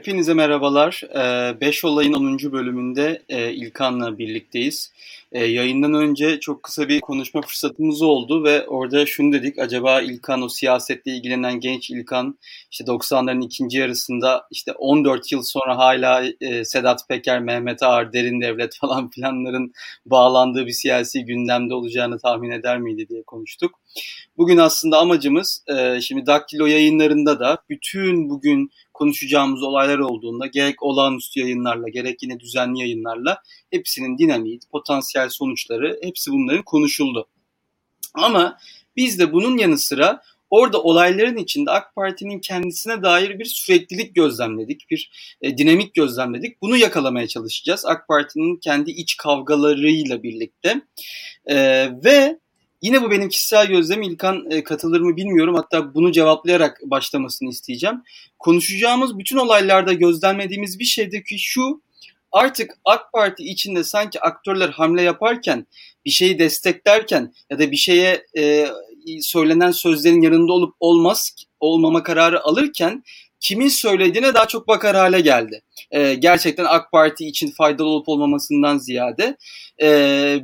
Hepinize 0.00 0.34
merhabalar. 0.34 1.02
5 1.60 1.84
ee, 1.84 1.86
olayın 1.86 2.12
10. 2.12 2.52
bölümünde 2.52 3.22
e, 3.28 3.52
İlkan'la 3.52 4.18
birlikteyiz. 4.18 4.92
Ee, 5.32 5.44
yayından 5.44 5.94
önce 5.94 6.40
çok 6.40 6.62
kısa 6.62 6.88
bir 6.88 7.00
konuşma 7.00 7.42
fırsatımız 7.42 8.02
oldu 8.02 8.44
ve 8.44 8.66
orada 8.66 9.06
şunu 9.06 9.32
dedik. 9.32 9.58
Acaba 9.58 10.00
İlkan 10.00 10.42
o 10.42 10.48
siyasetle 10.48 11.12
ilgilenen 11.12 11.60
genç 11.60 11.90
İlkan 11.90 12.38
işte 12.70 12.84
90'ların 12.84 13.44
ikinci 13.44 13.78
yarısında 13.78 14.46
işte 14.50 14.72
14 14.72 15.32
yıl 15.32 15.42
sonra 15.42 15.78
hala 15.78 16.24
e, 16.40 16.64
Sedat 16.64 17.08
Peker, 17.08 17.40
Mehmet 17.40 17.82
Ağar, 17.82 18.12
Derin 18.12 18.40
Devlet 18.40 18.76
falan 18.80 19.10
filanların 19.10 19.72
bağlandığı 20.06 20.66
bir 20.66 20.72
siyasi 20.72 21.24
gündemde 21.24 21.74
olacağını 21.74 22.18
tahmin 22.18 22.50
eder 22.50 22.78
miydi 22.78 23.08
diye 23.08 23.22
konuştuk. 23.22 23.80
Bugün 24.36 24.56
aslında 24.56 24.98
amacımız 24.98 25.64
e, 25.68 26.00
şimdi 26.00 26.26
Daktilo 26.26 26.66
yayınlarında 26.66 27.40
da 27.40 27.58
bütün 27.70 28.30
bugün 28.30 28.70
konuşacağımız 29.00 29.62
olaylar 29.62 29.98
olduğunda 29.98 30.46
gerek 30.46 30.82
olağanüstü 30.82 31.40
yayınlarla 31.40 31.88
gerek 31.88 32.22
yine 32.22 32.40
düzenli 32.40 32.80
yayınlarla 32.80 33.42
hepsinin 33.70 34.18
dinamiği, 34.18 34.60
potansiyel 34.72 35.28
sonuçları 35.28 35.98
hepsi 36.02 36.30
bunların 36.30 36.62
konuşuldu. 36.62 37.28
Ama 38.14 38.58
biz 38.96 39.18
de 39.18 39.32
bunun 39.32 39.58
yanı 39.58 39.78
sıra 39.78 40.22
orada 40.50 40.82
olayların 40.82 41.36
içinde 41.36 41.70
AK 41.70 41.94
Parti'nin 41.94 42.40
kendisine 42.40 43.02
dair 43.02 43.38
bir 43.38 43.44
süreklilik 43.44 44.14
gözlemledik, 44.14 44.90
bir 44.90 45.10
e, 45.42 45.58
dinamik 45.58 45.94
gözlemledik. 45.94 46.62
Bunu 46.62 46.76
yakalamaya 46.76 47.28
çalışacağız 47.28 47.86
AK 47.86 48.08
Parti'nin 48.08 48.56
kendi 48.56 48.90
iç 48.90 49.16
kavgalarıyla 49.16 50.22
birlikte. 50.22 50.82
E, 51.46 51.56
ve 52.04 52.38
Yine 52.82 53.02
bu 53.02 53.10
benim 53.10 53.28
kişisel 53.28 53.66
gözlemim. 53.66 54.10
İlkan 54.10 54.50
e, 54.50 54.64
katılır 54.64 55.00
mı 55.00 55.16
bilmiyorum. 55.16 55.54
Hatta 55.54 55.94
bunu 55.94 56.12
cevaplayarak 56.12 56.80
başlamasını 56.84 57.48
isteyeceğim. 57.48 58.02
Konuşacağımız 58.38 59.18
bütün 59.18 59.36
olaylarda 59.36 59.92
gözlemlediğimiz 59.92 60.78
bir 60.78 60.84
şey 60.84 61.12
de 61.12 61.22
ki 61.22 61.38
şu 61.38 61.82
artık 62.32 62.70
AK 62.84 63.12
Parti 63.12 63.44
içinde 63.44 63.84
sanki 63.84 64.20
aktörler 64.20 64.68
hamle 64.68 65.02
yaparken 65.02 65.66
bir 66.04 66.10
şeyi 66.10 66.38
desteklerken 66.38 67.32
ya 67.50 67.58
da 67.58 67.70
bir 67.70 67.76
şeye 67.76 68.26
e, 68.38 68.66
söylenen 69.20 69.70
sözlerin 69.70 70.22
yanında 70.22 70.52
olup 70.52 70.74
olmaz 70.80 71.34
olmama 71.60 72.02
kararı 72.02 72.44
alırken 72.44 73.02
kimin 73.40 73.68
söylediğine 73.68 74.34
daha 74.34 74.48
çok 74.48 74.68
bakar 74.68 74.96
hale 74.96 75.20
geldi. 75.20 75.62
E, 75.90 76.14
gerçekten 76.14 76.64
AK 76.64 76.92
Parti 76.92 77.26
için 77.26 77.50
faydalı 77.50 77.88
olup 77.88 78.08
olmamasından 78.08 78.78
ziyade 78.78 79.36
e, 79.82 79.86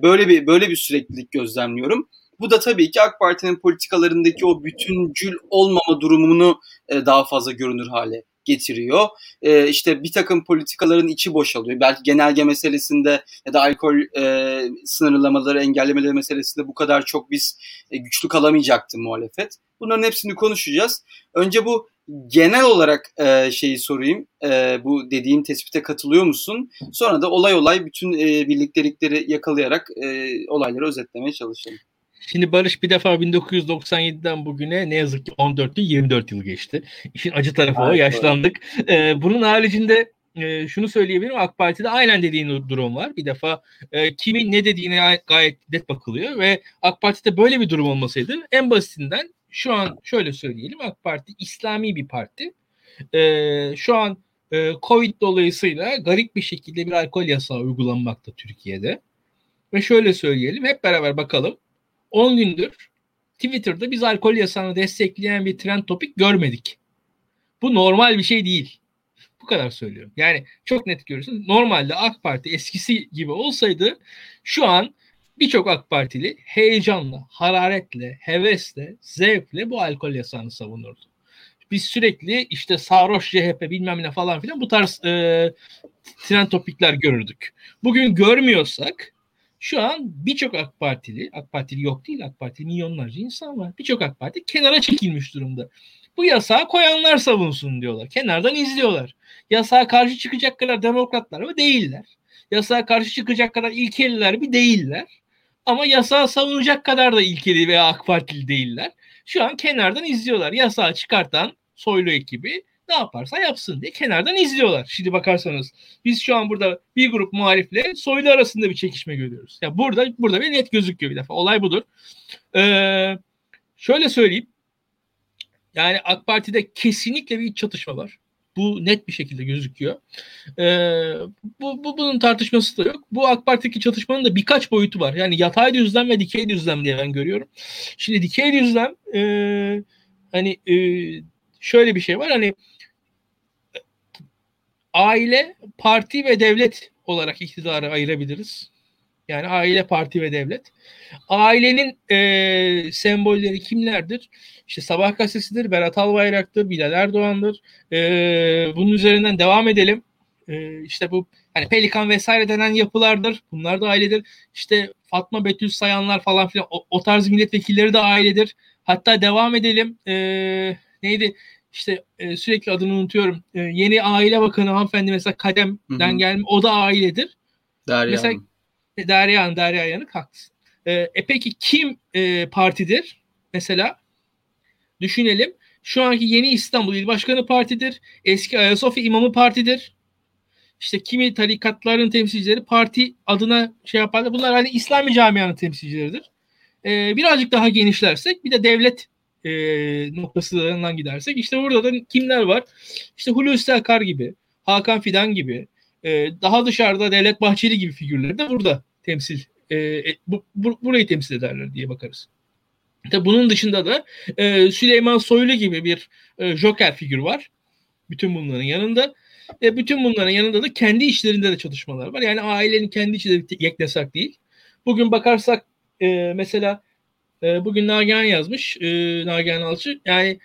böyle 0.02 0.28
bir 0.28 0.46
böyle 0.46 0.70
bir 0.70 0.76
süreklilik 0.76 1.30
gözlemliyorum. 1.30 2.08
Bu 2.40 2.50
da 2.50 2.60
tabii 2.60 2.90
ki 2.90 3.00
AK 3.00 3.18
Parti'nin 3.20 3.56
politikalarındaki 3.56 4.46
o 4.46 4.64
bütüncül 4.64 5.32
olmama 5.50 6.00
durumunu 6.00 6.60
e, 6.88 7.06
daha 7.06 7.24
fazla 7.24 7.52
görünür 7.52 7.88
hale 7.88 8.24
getiriyor. 8.46 9.08
E, 9.42 9.68
işte 9.68 10.02
bir 10.02 10.12
takım 10.12 10.44
politikaların 10.44 11.08
içi 11.08 11.34
boşalıyor. 11.34 11.80
Belki 11.80 12.02
genelge 12.02 12.44
meselesinde 12.44 13.24
ya 13.46 13.52
da 13.52 13.60
alkol 13.62 13.96
e, 14.18 14.62
sınırlamaları, 14.84 15.60
engellemeleri 15.60 16.12
meselesinde 16.12 16.66
bu 16.66 16.74
kadar 16.74 17.04
çok 17.04 17.30
biz 17.30 17.58
e, 17.90 17.96
güçlü 17.96 18.28
kalamayacaktı 18.28 18.98
muhalefet. 18.98 19.56
Bunların 19.80 20.02
hepsini 20.02 20.34
konuşacağız. 20.34 21.04
Önce 21.34 21.64
bu 21.64 21.88
genel 22.26 22.64
olarak 22.64 23.10
e, 23.18 23.50
şeyi 23.50 23.78
sorayım. 23.78 24.26
E, 24.44 24.78
bu 24.84 25.10
dediğim 25.10 25.42
tespite 25.42 25.82
katılıyor 25.82 26.24
musun? 26.24 26.70
Sonra 26.92 27.22
da 27.22 27.30
olay 27.30 27.54
olay 27.54 27.86
bütün 27.86 28.12
e, 28.12 28.48
birliktelikleri 28.48 29.32
yakalayarak 29.32 29.88
e, 30.04 30.28
olayları 30.48 30.88
özetlemeye 30.88 31.32
çalışalım. 31.32 31.78
Şimdi 32.26 32.52
Barış 32.52 32.82
bir 32.82 32.90
defa 32.90 33.14
1997'den 33.14 34.44
bugüne 34.44 34.90
ne 34.90 34.94
yazık 34.94 35.26
ki 35.26 35.32
14 35.38 35.78
yıl 35.78 35.84
24 35.84 36.32
yıl 36.32 36.42
geçti. 36.42 36.82
İşin 37.14 37.32
acı 37.32 37.54
tarafı 37.54 37.82
o 37.82 37.92
yaşlandık. 37.92 38.60
Ee, 38.88 39.22
bunun 39.22 39.42
haricinde 39.42 40.12
e, 40.36 40.68
şunu 40.68 40.88
söyleyebilirim 40.88 41.36
AK 41.36 41.58
Parti'de 41.58 41.88
aynen 41.88 42.22
dediğin 42.22 42.68
durum 42.68 42.96
var. 42.96 43.16
Bir 43.16 43.24
defa 43.24 43.62
e, 43.92 44.14
kimin 44.14 44.52
ne 44.52 44.64
dediğine 44.64 45.20
gayet 45.26 45.72
net 45.72 45.88
bakılıyor 45.88 46.38
ve 46.38 46.62
AK 46.82 47.00
Parti'de 47.00 47.36
böyle 47.36 47.60
bir 47.60 47.68
durum 47.68 47.88
olmasaydı 47.88 48.34
en 48.52 48.70
basitinden 48.70 49.34
şu 49.50 49.72
an 49.72 49.98
şöyle 50.02 50.32
söyleyelim 50.32 50.80
AK 50.80 51.04
Parti 51.04 51.32
İslami 51.38 51.96
bir 51.96 52.08
parti. 52.08 52.52
E, 53.14 53.76
şu 53.76 53.96
an 53.96 54.18
e, 54.52 54.72
Covid 54.82 55.14
dolayısıyla 55.20 55.96
garip 55.96 56.36
bir 56.36 56.42
şekilde 56.42 56.86
bir 56.86 56.92
alkol 56.92 57.24
yasağı 57.24 57.58
uygulanmakta 57.58 58.32
Türkiye'de. 58.32 59.00
Ve 59.74 59.82
şöyle 59.82 60.14
söyleyelim 60.14 60.64
hep 60.64 60.84
beraber 60.84 61.16
bakalım 61.16 61.56
10 62.10 62.36
gündür 62.36 62.90
Twitter'da 63.38 63.90
biz 63.90 64.02
alkol 64.02 64.34
yasağını 64.34 64.76
destekleyen 64.76 65.46
bir 65.46 65.58
trend 65.58 65.84
topik 65.84 66.16
görmedik. 66.16 66.78
Bu 67.62 67.74
normal 67.74 68.18
bir 68.18 68.22
şey 68.22 68.44
değil. 68.44 68.78
Bu 69.42 69.46
kadar 69.46 69.70
söylüyorum. 69.70 70.12
Yani 70.16 70.44
çok 70.64 70.86
net 70.86 71.06
görüyorsunuz. 71.06 71.48
Normalde 71.48 71.94
AK 71.94 72.22
Parti 72.22 72.50
eskisi 72.50 73.08
gibi 73.12 73.32
olsaydı 73.32 73.98
şu 74.44 74.66
an 74.66 74.94
birçok 75.38 75.68
AK 75.68 75.90
Partili 75.90 76.36
heyecanla, 76.44 77.26
hararetle, 77.28 78.18
hevesle, 78.20 78.96
zevkle 79.00 79.70
bu 79.70 79.82
alkol 79.82 80.14
yasağını 80.14 80.50
savunurdu. 80.50 81.00
Biz 81.70 81.84
sürekli 81.84 82.46
işte 82.50 82.78
sarhoş 82.78 83.30
CHP 83.30 83.60
bilmem 83.60 84.02
ne 84.02 84.10
falan 84.10 84.40
filan 84.40 84.60
bu 84.60 84.68
tarz 84.68 85.04
e, 85.04 85.52
trend 86.18 86.48
topikler 86.48 86.94
görürdük. 86.94 87.54
Bugün 87.84 88.14
görmüyorsak 88.14 89.14
şu 89.60 89.82
an 89.82 89.98
birçok 90.00 90.54
AK 90.54 90.80
Partili, 90.80 91.30
AK 91.32 91.52
Partili 91.52 91.82
yok 91.82 92.06
değil 92.06 92.24
AK 92.24 92.40
Partili 92.40 92.66
milyonlarca 92.66 93.20
insan 93.20 93.58
var. 93.58 93.72
Birçok 93.78 94.02
AK 94.02 94.20
Parti 94.20 94.44
kenara 94.44 94.80
çekilmiş 94.80 95.34
durumda. 95.34 95.68
Bu 96.16 96.24
yasağı 96.24 96.68
koyanlar 96.68 97.16
savunsun 97.16 97.82
diyorlar. 97.82 98.08
Kenardan 98.08 98.54
izliyorlar. 98.54 99.14
Yasağa 99.50 99.86
karşı 99.86 100.16
çıkacak 100.16 100.58
kadar 100.58 100.82
demokratlar 100.82 101.40
mı? 101.40 101.56
Değiller. 101.56 102.04
Yasağa 102.50 102.86
karşı 102.86 103.10
çıkacak 103.10 103.54
kadar 103.54 103.70
ilkeliler 103.70 104.36
mi? 104.36 104.52
Değiller. 104.52 105.06
Ama 105.66 105.86
yasağı 105.86 106.28
savunacak 106.28 106.84
kadar 106.84 107.16
da 107.16 107.22
ilkeli 107.22 107.68
veya 107.68 107.86
AK 107.86 108.06
Partili 108.06 108.48
değiller. 108.48 108.92
Şu 109.26 109.44
an 109.44 109.56
kenardan 109.56 110.04
izliyorlar. 110.04 110.52
Yasağı 110.52 110.94
çıkartan 110.94 111.52
soylu 111.74 112.10
ekibi 112.10 112.62
ne 112.88 112.94
yaparsa 112.94 113.38
yapsın 113.38 113.80
diye 113.80 113.92
kenardan 113.92 114.36
izliyorlar. 114.36 114.86
Şimdi 114.90 115.12
bakarsanız 115.12 115.72
biz 116.04 116.22
şu 116.22 116.36
an 116.36 116.50
burada 116.50 116.80
bir 116.96 117.10
grup 117.10 117.32
muhalifle 117.32 117.94
soylu 117.94 118.30
arasında 118.30 118.70
bir 118.70 118.74
çekişme 118.74 119.16
görüyoruz. 119.16 119.58
Ya 119.62 119.68
yani 119.68 119.78
burada 119.78 120.06
burada 120.18 120.40
bir 120.40 120.52
net 120.52 120.72
gözüküyor 120.72 121.10
bir 121.10 121.16
defa. 121.16 121.34
Olay 121.34 121.62
budur. 121.62 121.82
Ee, 122.56 123.18
şöyle 123.76 124.08
söyleyeyim. 124.08 124.46
Yani 125.74 126.00
AK 126.04 126.26
Parti'de 126.26 126.72
kesinlikle 126.72 127.38
bir 127.38 127.54
çatışma 127.54 127.96
var. 127.96 128.18
Bu 128.56 128.84
net 128.84 129.08
bir 129.08 129.12
şekilde 129.12 129.44
gözüküyor. 129.44 129.96
Ee, 130.58 131.14
bu, 131.60 131.84
bu 131.84 131.98
bunun 131.98 132.18
tartışması 132.18 132.76
da 132.76 132.88
yok. 132.88 133.04
Bu 133.12 133.28
AK 133.28 133.46
Parti'deki 133.46 133.80
çatışmanın 133.80 134.24
da 134.24 134.36
birkaç 134.36 134.70
boyutu 134.70 135.00
var. 135.00 135.14
Yani 135.14 135.40
yatay 135.40 135.74
düzlem 135.74 136.08
ve 136.08 136.20
dikey 136.20 136.48
düzlem 136.48 136.84
diye 136.84 136.98
ben 136.98 137.12
görüyorum. 137.12 137.48
Şimdi 137.96 138.22
dikey 138.22 138.52
düzlem 138.52 138.94
e, 139.14 139.20
hani 140.32 140.56
e, 140.66 140.76
şöyle 141.60 141.94
bir 141.94 142.00
şey 142.00 142.18
var. 142.18 142.30
Hani 142.30 142.54
aile, 144.96 145.56
parti 145.78 146.24
ve 146.24 146.40
devlet 146.40 146.90
olarak 147.06 147.42
iktidarı 147.42 147.90
ayırabiliriz. 147.90 148.70
Yani 149.28 149.46
aile, 149.46 149.86
parti 149.86 150.22
ve 150.22 150.32
devlet. 150.32 150.72
Ailenin 151.28 151.98
e, 152.10 152.92
sembolleri 152.92 153.60
kimlerdir? 153.60 154.30
İşte 154.68 154.80
Sabah 154.80 155.16
gazetesidir, 155.16 155.70
Berat 155.70 155.98
Albayrak'tır, 155.98 156.70
Bilal 156.70 156.92
Erdoğan'dır. 156.92 157.60
E, 157.92 157.98
bunun 158.76 158.92
üzerinden 158.92 159.38
devam 159.38 159.68
edelim. 159.68 160.02
E, 160.48 160.82
işte 160.82 161.10
bu 161.10 161.26
hani 161.54 161.68
Pelikan 161.68 162.10
vesaire 162.10 162.48
denen 162.48 162.70
yapılardır. 162.70 163.42
Bunlar 163.52 163.80
da 163.80 163.88
ailedir. 163.88 164.26
İşte 164.54 164.92
Fatma 165.02 165.44
Betül 165.44 165.68
Sayanlar 165.68 166.22
falan 166.22 166.48
filan 166.48 166.66
o, 166.70 166.86
o 166.90 167.02
tarz 167.02 167.28
milletvekilleri 167.28 167.92
de 167.92 167.98
ailedir. 167.98 168.56
Hatta 168.84 169.22
devam 169.22 169.54
edelim. 169.54 169.98
E, 170.08 170.14
neydi? 171.02 171.34
İşte 171.76 172.04
e, 172.18 172.36
sürekli 172.36 172.72
adını 172.72 172.94
unutuyorum. 172.94 173.44
E, 173.54 173.60
yeni 173.60 174.02
aile 174.02 174.40
bakanı 174.40 174.70
hanımefendi 174.70 175.10
mesela 175.10 175.36
Kadem'den 175.36 176.18
gelme 176.18 176.42
o 176.46 176.62
da 176.62 176.72
ailedir. 176.72 177.36
Derya 177.88 178.10
mesela 178.10 178.34
Hanım. 178.34 178.48
E, 178.96 179.08
Derya 179.08 179.42
Hanım, 179.42 179.56
Derya 179.56 179.86
Yanık 179.86 180.14
haklısın. 180.14 180.54
E, 180.86 180.92
e 180.92 181.26
peki 181.26 181.52
kim 181.60 181.98
e, 182.14 182.48
partidir? 182.50 183.22
Mesela 183.54 184.00
düşünelim. 185.00 185.54
Şu 185.82 186.02
anki 186.02 186.24
yeni 186.24 186.48
İstanbul 186.48 186.94
İl 186.94 187.06
Başkanı 187.06 187.46
partidir. 187.46 188.00
Eski 188.24 188.58
Ayasofya 188.58 189.04
İmamı 189.04 189.32
partidir. 189.32 189.94
İşte 190.80 191.02
kimi 191.02 191.34
tarikatların 191.34 192.10
temsilcileri 192.10 192.64
parti 192.64 193.14
adına 193.26 193.72
şey 193.84 194.00
yaparlar. 194.00 194.32
Bunlar 194.32 194.54
hani 194.54 194.68
İslami 194.68 195.14
camianın 195.14 195.54
temsilcileridir. 195.54 196.30
Ee, 196.84 197.16
birazcık 197.16 197.52
daha 197.52 197.68
genişlersek 197.68 198.44
bir 198.44 198.50
de 198.50 198.64
devlet 198.64 199.08
e, 199.46 199.50
noktasından 200.16 200.96
gidersek 200.96 201.38
işte 201.38 201.58
burada 201.58 201.84
da 201.84 202.04
kimler 202.08 202.42
var? 202.42 202.64
İşte 203.16 203.30
Hulusi 203.30 203.74
Akar 203.74 204.00
gibi, 204.00 204.34
Hakan 204.64 205.00
Fidan 205.00 205.34
gibi, 205.34 205.66
e, 206.04 206.28
daha 206.42 206.66
dışarıda 206.66 207.12
Devlet 207.12 207.40
Bahçeli 207.40 207.78
gibi 207.78 207.92
figürleri 207.92 208.38
de 208.38 208.50
burada 208.50 208.84
temsil 209.02 209.40
e, 209.70 209.76
e, 209.76 210.16
bu, 210.26 210.44
bu, 210.54 210.78
burayı 210.82 211.06
temsil 211.06 211.34
ederler 211.34 211.74
diye 211.74 211.88
bakarız. 211.88 212.28
Tabi 213.10 213.24
bunun 213.24 213.50
dışında 213.50 213.86
da 213.86 214.04
e, 214.36 214.70
Süleyman 214.70 215.18
Soylu 215.18 215.52
gibi 215.52 215.84
bir 215.84 216.08
e, 216.38 216.56
Joker 216.56 216.96
figür 216.96 217.18
var. 217.18 217.50
Bütün 218.10 218.34
bunların 218.34 218.62
yanında. 218.62 219.14
Ve 219.62 219.76
bütün 219.76 220.04
bunların 220.04 220.30
yanında 220.30 220.62
da 220.62 220.72
kendi 220.72 221.04
işlerinde 221.04 221.52
de 221.52 221.58
çalışmalar 221.58 222.06
var. 222.06 222.22
Yani 222.22 222.40
ailenin 222.40 222.88
kendi 222.88 223.16
içinde 223.16 223.56
yeknesak 223.60 224.14
değil. 224.14 224.36
Bugün 224.86 225.10
bakarsak 225.10 225.66
e, 226.00 226.32
mesela 226.36 226.82
e, 227.46 227.64
bugün 227.64 227.86
Nagihan 227.86 228.22
yazmış. 228.22 228.76
E, 228.80 228.86
Nagihan 229.26 229.62
Alçı. 229.62 230.00
Yani 230.04 230.38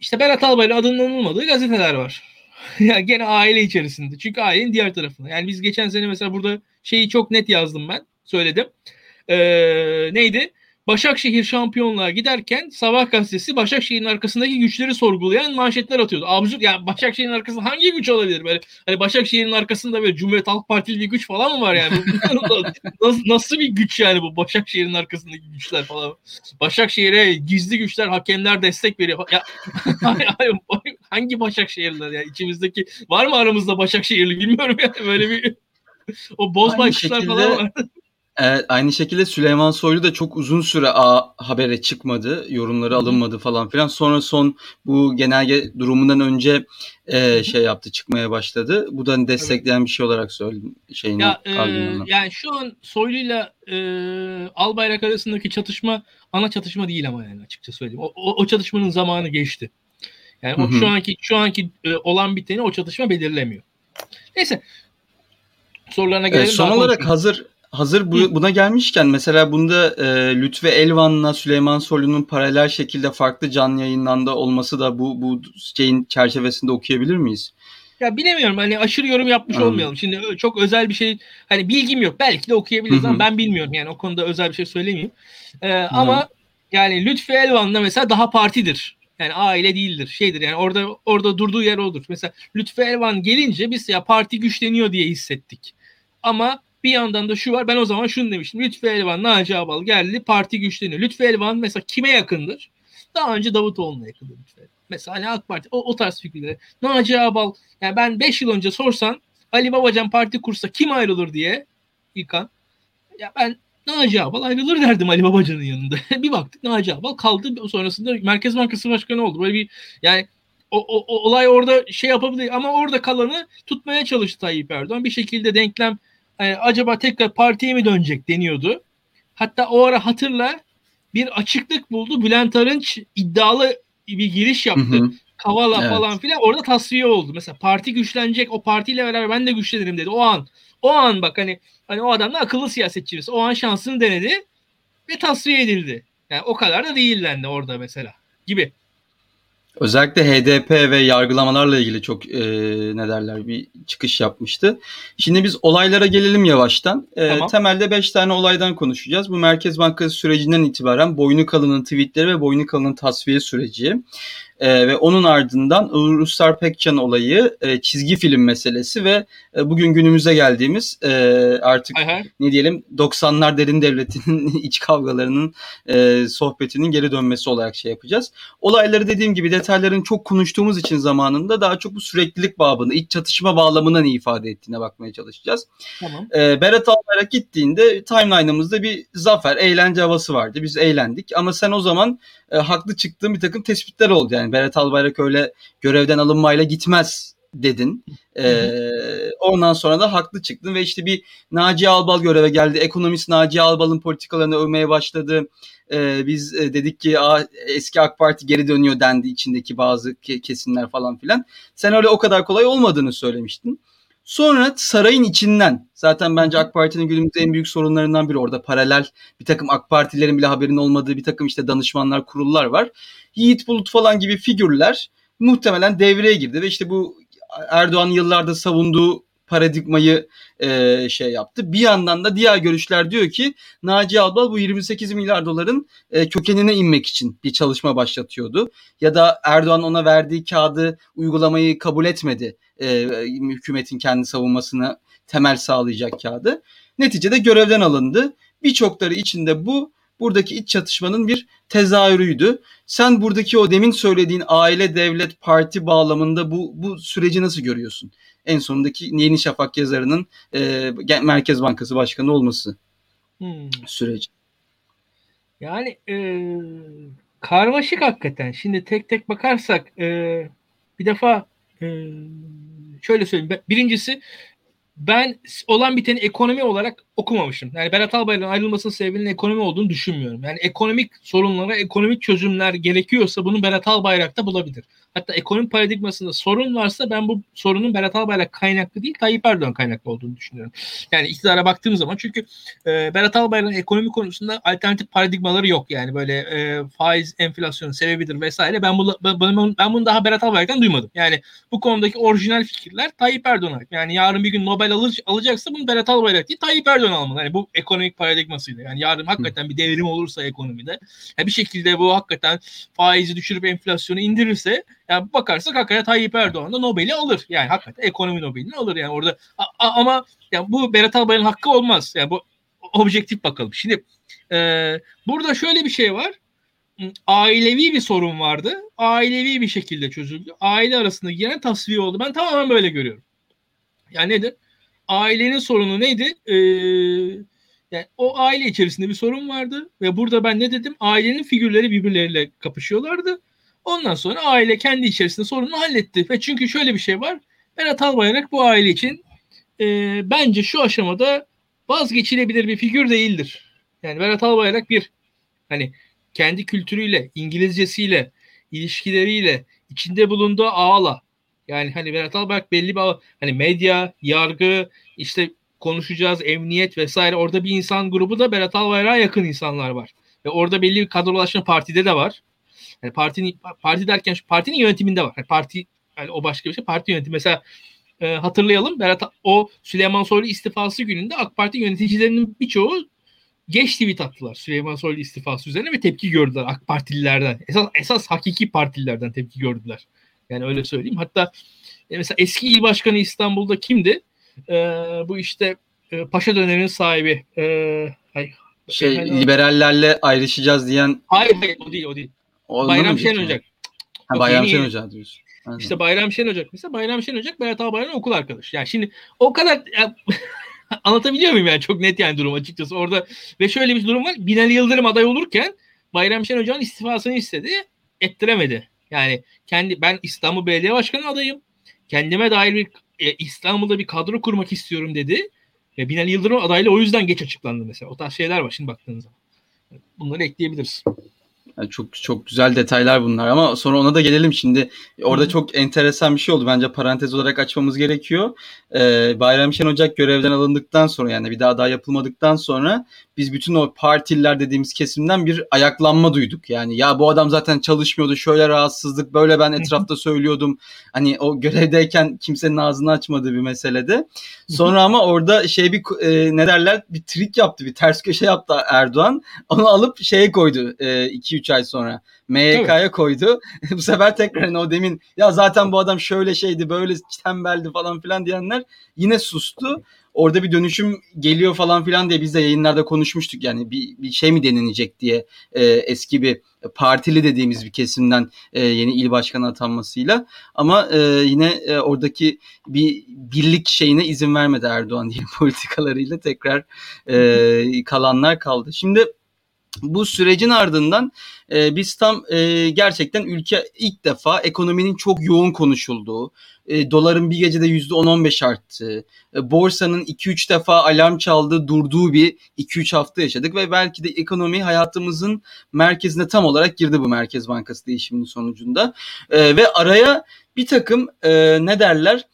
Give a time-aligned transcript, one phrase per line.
[0.00, 2.22] işte Berat Albayrak adının anılmadığı gazeteler var.
[2.80, 4.18] ya gene aile içerisinde.
[4.18, 5.28] Çünkü ailenin diğer tarafında.
[5.28, 8.06] Yani biz geçen sene mesela burada şeyi çok net yazdım ben.
[8.24, 8.66] Söyledim.
[9.28, 9.36] E,
[10.12, 10.52] neydi?
[10.86, 16.26] Başakşehir şampiyonluğa giderken Sabah gazetesi Başakşehir'in arkasındaki güçleri sorgulayan manşetler atıyordu.
[16.28, 18.60] Absürt yani Başakşehir'in arkasında hangi güç olabilir böyle?
[18.86, 21.92] Hani Başakşehir'in arkasında böyle Cumhuriyet Halk Partili bir güç falan mı var yani?
[23.02, 26.16] nasıl, nasıl bir güç yani bu Başakşehir'in arkasındaki güçler falan?
[26.60, 29.26] Başakşehir'e gizli güçler, hakemler destek veriyor.
[29.32, 29.42] Ya,
[31.10, 32.22] hangi Başakşehirler ya?
[32.22, 35.54] içimizdeki var mı aramızda Başakşehirli bilmiyorum yani böyle bir
[36.38, 37.72] o bozma güçler falan var.
[38.36, 43.68] Evet, aynı şekilde Süleyman Soylu da çok uzun süre A habere çıkmadı, yorumları alınmadı falan
[43.68, 43.88] filan.
[43.88, 46.66] Sonra son bu genelge durumundan önce
[47.06, 48.88] e, şey yaptı, çıkmaya başladı.
[48.90, 49.86] Bu da destekleyen evet.
[49.86, 51.22] bir şey olarak söyledim şeyini.
[51.22, 51.52] Ya, e,
[52.06, 53.76] yani şu an Soylu'yla e,
[54.54, 56.02] Albayrak arasındaki çatışma
[56.32, 58.00] ana çatışma değil ama yani açıkça söyleyeyim.
[58.00, 59.70] O, o, o çatışmanın zamanı geçti.
[60.42, 63.62] Yani o, şu anki şu anki e, olan biteni o çatışma belirlemiyor.
[64.36, 64.62] Neyse.
[65.90, 66.48] Sorularına gelelim.
[66.48, 67.10] E, son olarak konuşalım.
[67.10, 73.50] hazır Hazır bu, buna gelmişken mesela bunda e, Lütfü Elvan'la Süleyman Soylu'nun paralel şekilde farklı
[73.50, 75.42] canlı yayınlanda olması da bu bu
[75.76, 77.52] şeyin çerçevesinde okuyabilir miyiz?
[78.00, 79.64] Ya bilemiyorum hani aşırı yorum yapmış hmm.
[79.64, 79.96] olmayalım.
[79.96, 81.18] Şimdi çok özel bir şey
[81.48, 82.20] hani bilgim yok.
[82.20, 85.10] Belki de okuyabiliriz ama ben bilmiyorum yani o konuda özel bir şey söylemeyeyim.
[85.62, 85.98] Ee, hmm.
[85.98, 86.28] Ama
[86.72, 88.96] yani Lütfü Elvan'la mesela daha partidir.
[89.18, 90.06] Yani aile değildir.
[90.06, 92.04] Şeydir yani orada orada durduğu yer odur.
[92.08, 95.74] Mesela Lütfü Elvan gelince biz ya parti güçleniyor diye hissettik.
[96.22, 97.68] Ama bir yandan da şu var.
[97.68, 98.60] Ben o zaman şunu demiştim.
[98.60, 100.20] Lütfü Elvan, Naci Abal geldi.
[100.20, 101.00] Parti güçleniyor.
[101.00, 102.70] Lütfü Elvan mesela kime yakındır?
[103.14, 104.70] Daha önce Davutoğlu'na yakındır Lütfü Elvan.
[104.88, 106.58] Mesela hani AK Parti o, o tarz fikirleri.
[106.82, 109.20] Naci Abal yani ben 5 yıl önce sorsan
[109.52, 111.66] Ali Babacan parti kursa kim ayrılır diye
[112.14, 112.50] İlkan.
[113.18, 113.56] Ya ben
[113.86, 115.96] Naci Abal ayrılır derdim Ali Babacan'ın yanında.
[116.22, 117.68] bir baktık Naci Abal kaldı.
[117.68, 119.40] Sonrasında Merkez Bankası Başkanı oldu.
[119.40, 119.70] Böyle bir
[120.02, 120.28] yani
[120.70, 125.04] o, o, o olay orada şey yapabilir ama orada kalanı tutmaya çalıştı Tayyip Erdoğan.
[125.04, 125.98] Bir şekilde denklem
[126.38, 128.82] e, acaba tekrar partiye mi dönecek deniyordu.
[129.34, 130.60] Hatta o ara hatırla
[131.14, 132.22] bir açıklık buldu.
[132.22, 133.76] Bülent Arınç iddialı
[134.08, 134.82] bir giriş yaptı.
[134.82, 135.10] Hı hı.
[135.36, 135.90] Kavala evet.
[135.90, 137.32] falan filan orada tasfiye oldu.
[137.34, 140.10] Mesela parti güçlenecek o partiyle beraber ben de güçlenirim dedi.
[140.10, 140.46] O an
[140.82, 143.20] o an bak hani hani o adam da akıllı siyasetçi.
[143.30, 144.44] O an şansını denedi
[145.10, 146.04] ve tasfiye edildi.
[146.30, 148.14] Yani o kadar da değillendi orada mesela
[148.46, 148.72] gibi.
[149.80, 152.40] Özellikle HDP ve yargılamalarla ilgili çok e,
[152.96, 154.78] ne derler bir çıkış yapmıştı.
[155.18, 157.08] Şimdi biz olaylara gelelim yavaştan.
[157.16, 157.48] E, tamam.
[157.48, 159.30] Temelde 5 tane olaydan konuşacağız.
[159.30, 163.96] Bu Merkez Bankası sürecinden itibaren boynu kalının tweetleri ve boynu kalının tasfiye süreci.
[164.60, 170.34] E, ve onun ardından Ruslar Pekcan olayı, e, çizgi film meselesi ve e, bugün günümüze
[170.34, 171.10] geldiğimiz e,
[171.62, 172.22] artık Aha.
[172.40, 175.54] ne diyelim 90'lar derin devletinin iç kavgalarının
[175.86, 178.32] e, sohbetinin geri dönmesi olarak şey yapacağız.
[178.60, 183.56] Olayları dediğim gibi detayların çok konuştuğumuz için zamanında daha çok bu süreklilik babını, iç çatışma
[183.56, 185.66] bağlamına ne ifade ettiğine bakmaya çalışacağız.
[186.00, 186.28] Tamam.
[186.36, 190.62] E, Berat Albayrak gittiğinde timeline'ımızda bir zafer, eğlence havası vardı.
[190.62, 192.18] Biz eğlendik ama sen o zaman
[192.54, 194.34] e, haklı çıktığın bir takım tespitler oldu.
[194.34, 198.04] Yani Berat Albayrak öyle görevden alınmayla gitmez dedin.
[198.38, 202.78] Ee, ondan sonra da haklı çıktın ve işte bir Naci Albal göreve geldi.
[202.78, 205.48] Ekonomist Naci Albal'ın politikalarını övmeye başladı.
[205.92, 210.90] Ee, biz e, dedik ki Aa, eski AK Parti geri dönüyor dendi içindeki bazı kesimler
[210.90, 211.44] falan filan.
[211.74, 213.80] Sen öyle o kadar kolay olmadığını söylemiştin.
[214.24, 219.06] Sonra sarayın içinden zaten bence AK Parti'nin günümüzde en büyük sorunlarından biri orada paralel
[219.40, 222.90] bir takım AK Partilerin bile haberinin olmadığı bir takım işte danışmanlar kurullar var.
[223.34, 227.16] Yiğit Bulut falan gibi figürler muhtemelen devreye girdi ve işte bu
[227.70, 230.28] Erdoğan yıllarda savunduğu paradigmayı
[230.60, 231.72] e, şey yaptı.
[231.72, 236.74] Bir yandan da diğer görüşler diyor ki Naci Albal bu 28 milyar doların e, kökenine
[236.74, 238.70] inmek için bir çalışma başlatıyordu.
[239.00, 242.56] Ya da Erdoğan ona verdiği kağıdı uygulamayı kabul etmedi.
[242.80, 243.08] E,
[243.50, 246.62] hükümetin kendi savunmasına temel sağlayacak kağıdı.
[246.98, 248.34] Neticede görevden alındı.
[248.62, 252.62] Birçokları içinde bu buradaki iç çatışmanın bir tezahürüydü.
[252.86, 258.12] Sen buradaki o demin söylediğin aile, devlet, parti bağlamında bu, bu süreci nasıl görüyorsun?
[258.46, 260.90] En sonundaki Yeni Şafak yazarının e,
[261.22, 262.76] Merkez Bankası Başkanı olması
[263.38, 263.70] hmm.
[263.86, 264.30] süreci.
[265.60, 266.16] Yani e,
[267.40, 268.52] karmaşık hakikaten.
[268.52, 270.08] Şimdi tek tek bakarsak e,
[270.98, 271.46] bir defa
[271.82, 271.86] e,
[273.02, 273.62] şöyle söyleyeyim.
[273.68, 274.20] Birincisi
[274.96, 277.70] ben olan biteni ekonomi olarak okumamışım.
[277.74, 280.44] Yani Berat Albayrak'ın ayrılmasının sebebinin ekonomi olduğunu düşünmüyorum.
[280.44, 284.84] Yani ekonomik sorunlara ekonomik çözümler gerekiyorsa bunu Berat Albayrak da bulabilir.
[285.14, 290.10] Hatta ekonomi paradigmasında sorun varsa ben bu sorunun Berat Albayrak kaynaklı değil Tayyip Erdoğan kaynaklı
[290.10, 290.72] olduğunu düşünüyorum.
[291.12, 292.44] Yani iktidara baktığım zaman çünkü
[292.86, 295.90] e, Berat Albayrak'ın ekonomi konusunda alternatif paradigmaları yok.
[295.90, 298.82] Yani böyle e, faiz enflasyonun sebebidir vesaire.
[298.82, 299.40] Ben bunu, ben,
[299.78, 301.10] ben bunu daha Berat Albayrak'tan duymadım.
[301.14, 301.40] Yani
[301.72, 303.80] bu konudaki orijinal fikirler Tayyip Erdoğan'a.
[303.90, 307.38] Yani yarın bir gün Nobel alır, alacaksa bunu Berat Albayrak değil Tayyip Erdoğan almalı.
[307.38, 308.82] Yani bu ekonomik paradigmasıyla.
[308.82, 310.98] Yani yarın hakikaten bir devrim olursa ekonomide
[311.38, 312.60] yani bir şekilde bu hakikaten
[312.92, 317.46] faizi düşürüp enflasyonu indirirse yani bakarsak hakikaten Tayyip Erdoğan da Nobel'i alır.
[317.48, 319.36] Yani hakikaten ekonomi Nobel'ini alır yani orada.
[319.58, 322.14] A, a, ama yani bu Berat Albayrak'ın hakkı olmaz.
[322.16, 322.42] Yani bu
[322.92, 323.74] objektif bakalım.
[323.74, 324.04] Şimdi
[324.52, 324.58] e,
[325.26, 326.32] burada şöyle bir şey var.
[327.26, 328.82] Ailevi bir sorun vardı.
[328.98, 330.50] Ailevi bir şekilde çözüldü.
[330.60, 332.18] Aile arasında giren tasfiye oldu.
[332.20, 333.22] Ben tamamen böyle görüyorum.
[334.10, 334.54] Yani nedir?
[335.08, 336.34] Ailenin sorunu neydi?
[336.46, 336.54] Ee,
[337.90, 340.96] yani o aile içerisinde bir sorun vardı ve burada ben ne dedim?
[341.00, 343.40] Ailenin figürleri birbirleriyle kapışıyorlardı.
[343.84, 346.26] Ondan sonra aile kendi içerisinde sorunu halletti.
[346.30, 347.38] Ve çünkü şöyle bir şey var.
[347.78, 349.24] Berat Albayrak bu aile için
[349.80, 349.86] e,
[350.30, 351.46] bence şu aşamada
[351.88, 353.64] vazgeçilebilir bir figür değildir.
[354.02, 355.10] Yani Berat Albayrak bir
[355.68, 355.92] hani
[356.34, 358.32] kendi kültürüyle, İngilizcesiyle,
[358.72, 361.22] ilişkileriyle, içinde bulunduğu ağla
[361.68, 363.00] yani hani Berat Albayrak belli bir
[363.40, 369.44] hani medya, yargı, işte konuşacağız, emniyet vesaire orada bir insan grubu da Berat Albayrak'a yakın
[369.44, 370.10] insanlar var.
[370.44, 372.42] Ve orada belli bir kadrolaşma partide de var.
[373.02, 375.32] Yani partinin parti derken partinin yönetiminde var.
[375.36, 375.86] Yani parti
[376.18, 376.84] yani o başka bir şey.
[376.84, 377.62] Parti yönetimi mesela
[378.20, 379.00] e, hatırlayalım.
[379.00, 383.08] Berat o Süleyman Soylu istifası gününde AK Parti yöneticilerinin birçoğu
[383.68, 387.60] geç tweet attılar Süleyman Soylu istifası üzerine ve tepki gördüler AK Partililerden.
[387.68, 390.06] Esas esas hakiki partililerden tepki gördüler.
[390.50, 391.16] Yani öyle söyleyeyim.
[391.16, 391.52] Hatta
[392.10, 394.20] e, mesela eski il başkanı İstanbul'da kimdi?
[394.68, 394.74] E,
[395.28, 395.76] bu işte
[396.12, 397.44] e, Paşa döneminin sahibi.
[397.58, 397.64] E,
[398.34, 398.50] hay,
[398.88, 401.22] şey hay, liberallerle ayrışacağız diyen.
[401.26, 402.30] Hayır hayır o değil o değil.
[402.68, 403.64] O Bayram Şen Ocak.
[404.26, 405.42] Ha, Bayram Şen Ocak diyorsun.
[405.66, 405.78] Aynen.
[405.78, 408.76] İşte Bayram Şen Ocak mesela Bayram Şen Ocak Berat Albayrak'ın okul arkadaşı.
[408.76, 410.14] Yani şimdi o kadar ya,
[411.04, 413.26] anlatabiliyor muyum yani çok net yani durum açıkçası orada
[413.60, 414.34] ve şöyle bir durum var.
[414.38, 415.74] Binali Yıldırım aday olurken
[416.14, 417.70] Bayram Şen Ocak'ın istifasını istedi
[418.20, 418.88] ettiremedi.
[419.14, 421.60] Yani kendi ben İstanbul Belediye Başkanı adayım.
[422.08, 422.86] Kendime dair bir
[423.18, 425.48] e, İstanbul'da bir kadro kurmak istiyorum dedi.
[425.98, 428.10] Ve Binali Yıldırım adaylı o yüzden geç açıklandı mesela.
[428.10, 429.38] O tarz şeyler var şimdi baktığınız zaman.
[430.18, 431.04] Bunları ekleyebiliriz.
[431.78, 434.90] Yani çok çok güzel detaylar bunlar ama sonra ona da gelelim şimdi.
[435.22, 436.66] Orada çok enteresan bir şey oldu.
[436.66, 438.50] Bence parantez olarak açmamız gerekiyor.
[438.94, 443.74] Ee, Bayram Şen Ocak görevden alındıktan sonra yani bir daha daha yapılmadıktan sonra biz bütün
[443.74, 446.70] o partililer dediğimiz kesimden bir ayaklanma duyduk.
[446.70, 448.36] Yani ya bu adam zaten çalışmıyordu.
[448.36, 450.78] Şöyle rahatsızlık böyle ben etrafta söylüyordum.
[451.12, 454.28] Hani o görevdeyken kimsenin ağzını açmadığı bir meselede.
[454.68, 457.84] Sonra ama orada şey bir e, ne derler bir trik yaptı.
[457.84, 459.42] Bir ters köşe yaptı Erdoğan.
[459.68, 462.22] Onu alıp şeye koydu 2-3 e, ay sonra.
[462.48, 463.60] MYK'ya koydu.
[463.90, 468.20] bu sefer tekrar hani o demin ya zaten bu adam şöyle şeydi böyle tembeldi falan
[468.20, 468.82] filan diyenler
[469.16, 470.02] yine sustu
[470.34, 474.52] orada bir dönüşüm geliyor falan filan diye biz de yayınlarda konuşmuştuk yani bir, bir şey
[474.52, 476.60] mi denenecek diye e, eski bir
[476.94, 483.24] partili dediğimiz bir kesimden e, yeni il başkanı atanmasıyla ama e, yine e, oradaki bir
[483.28, 486.84] birlik şeyine izin vermedi Erdoğan diye politikalarıyla tekrar
[487.26, 488.92] e, kalanlar kaldı.
[488.92, 489.26] Şimdi
[490.02, 491.32] bu sürecin ardından
[491.72, 496.52] e, biz tam e, gerçekten ülke ilk defa ekonominin çok yoğun konuşulduğu,
[496.86, 499.24] e, doların bir gecede %10-15 arttığı,
[499.56, 504.82] e, borsanın 2-3 defa alarm çaldığı, durduğu bir 2-3 hafta yaşadık ve belki de ekonomi
[504.82, 509.14] hayatımızın merkezine tam olarak girdi bu Merkez Bankası değişiminin sonucunda.
[509.50, 510.44] E, ve araya
[510.76, 512.44] bir takım e, ne derler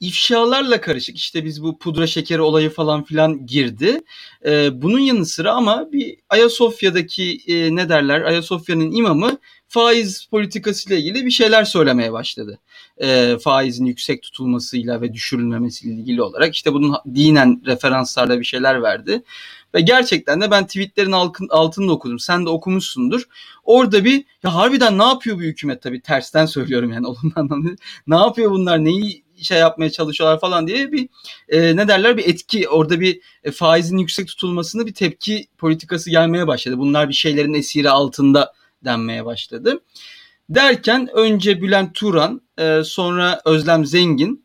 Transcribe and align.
ifşalarla 0.00 0.80
karışık 0.80 1.16
işte 1.16 1.44
biz 1.44 1.62
bu 1.62 1.78
pudra 1.78 2.06
şekeri 2.06 2.40
olayı 2.40 2.70
falan 2.70 3.04
filan 3.04 3.46
girdi. 3.46 4.00
E, 4.46 4.82
bunun 4.82 4.98
yanı 4.98 5.26
sıra 5.26 5.52
ama 5.52 5.92
bir 5.92 6.16
Ayasofya'daki 6.28 7.40
e, 7.46 7.76
ne 7.76 7.88
derler 7.88 8.20
Ayasofya'nın 8.20 8.90
imamı 8.92 9.38
faiz 9.68 10.26
politikası 10.30 10.88
ile 10.88 10.98
ilgili 10.98 11.26
bir 11.26 11.30
şeyler 11.30 11.64
söylemeye 11.64 12.12
başladı. 12.12 12.58
E, 12.98 13.36
faizin 13.40 13.84
yüksek 13.84 14.22
tutulmasıyla 14.22 15.00
ve 15.00 15.14
düşürülmemesiyle 15.14 15.94
ilgili 15.94 16.22
olarak 16.22 16.54
işte 16.54 16.72
bunun 16.72 16.96
dinen 17.14 17.62
referanslarla 17.66 18.40
bir 18.40 18.44
şeyler 18.44 18.82
verdi. 18.82 19.22
Ve 19.74 19.80
gerçekten 19.80 20.40
de 20.40 20.50
ben 20.50 20.66
tweetlerin 20.66 21.12
altın, 21.12 21.48
altını 21.50 21.92
okudum. 21.92 22.18
Sen 22.18 22.46
de 22.46 22.50
okumuşsundur. 22.50 23.22
Orada 23.64 24.04
bir 24.04 24.24
ya 24.42 24.54
harbiden 24.54 24.98
ne 24.98 25.04
yapıyor 25.04 25.36
bu 25.36 25.42
hükümet 25.42 25.82
tabii 25.82 26.00
tersten 26.00 26.46
söylüyorum 26.56 26.92
yani 26.92 27.06
olumdan 27.06 27.76
ne 28.06 28.16
yapıyor 28.16 28.50
bunlar 28.50 28.84
neyi 28.84 29.27
şey 29.42 29.58
yapmaya 29.58 29.90
çalışıyorlar 29.90 30.40
falan 30.40 30.66
diye 30.66 30.92
bir 30.92 31.08
e, 31.48 31.76
ne 31.76 31.88
derler 31.88 32.16
bir 32.16 32.28
etki 32.28 32.68
orada 32.68 33.00
bir 33.00 33.20
e, 33.44 33.50
faizin 33.50 33.98
yüksek 33.98 34.28
tutulmasını 34.28 34.86
bir 34.86 34.94
tepki 34.94 35.46
politikası 35.58 36.10
gelmeye 36.10 36.46
başladı. 36.46 36.78
Bunlar 36.78 37.08
bir 37.08 37.14
şeylerin 37.14 37.54
esiri 37.54 37.90
altında 37.90 38.52
denmeye 38.84 39.24
başladı. 39.24 39.80
Derken 40.50 41.08
önce 41.12 41.62
Bülent 41.62 41.94
Turan 41.94 42.40
e, 42.58 42.82
sonra 42.84 43.40
Özlem 43.44 43.86
Zengin 43.86 44.44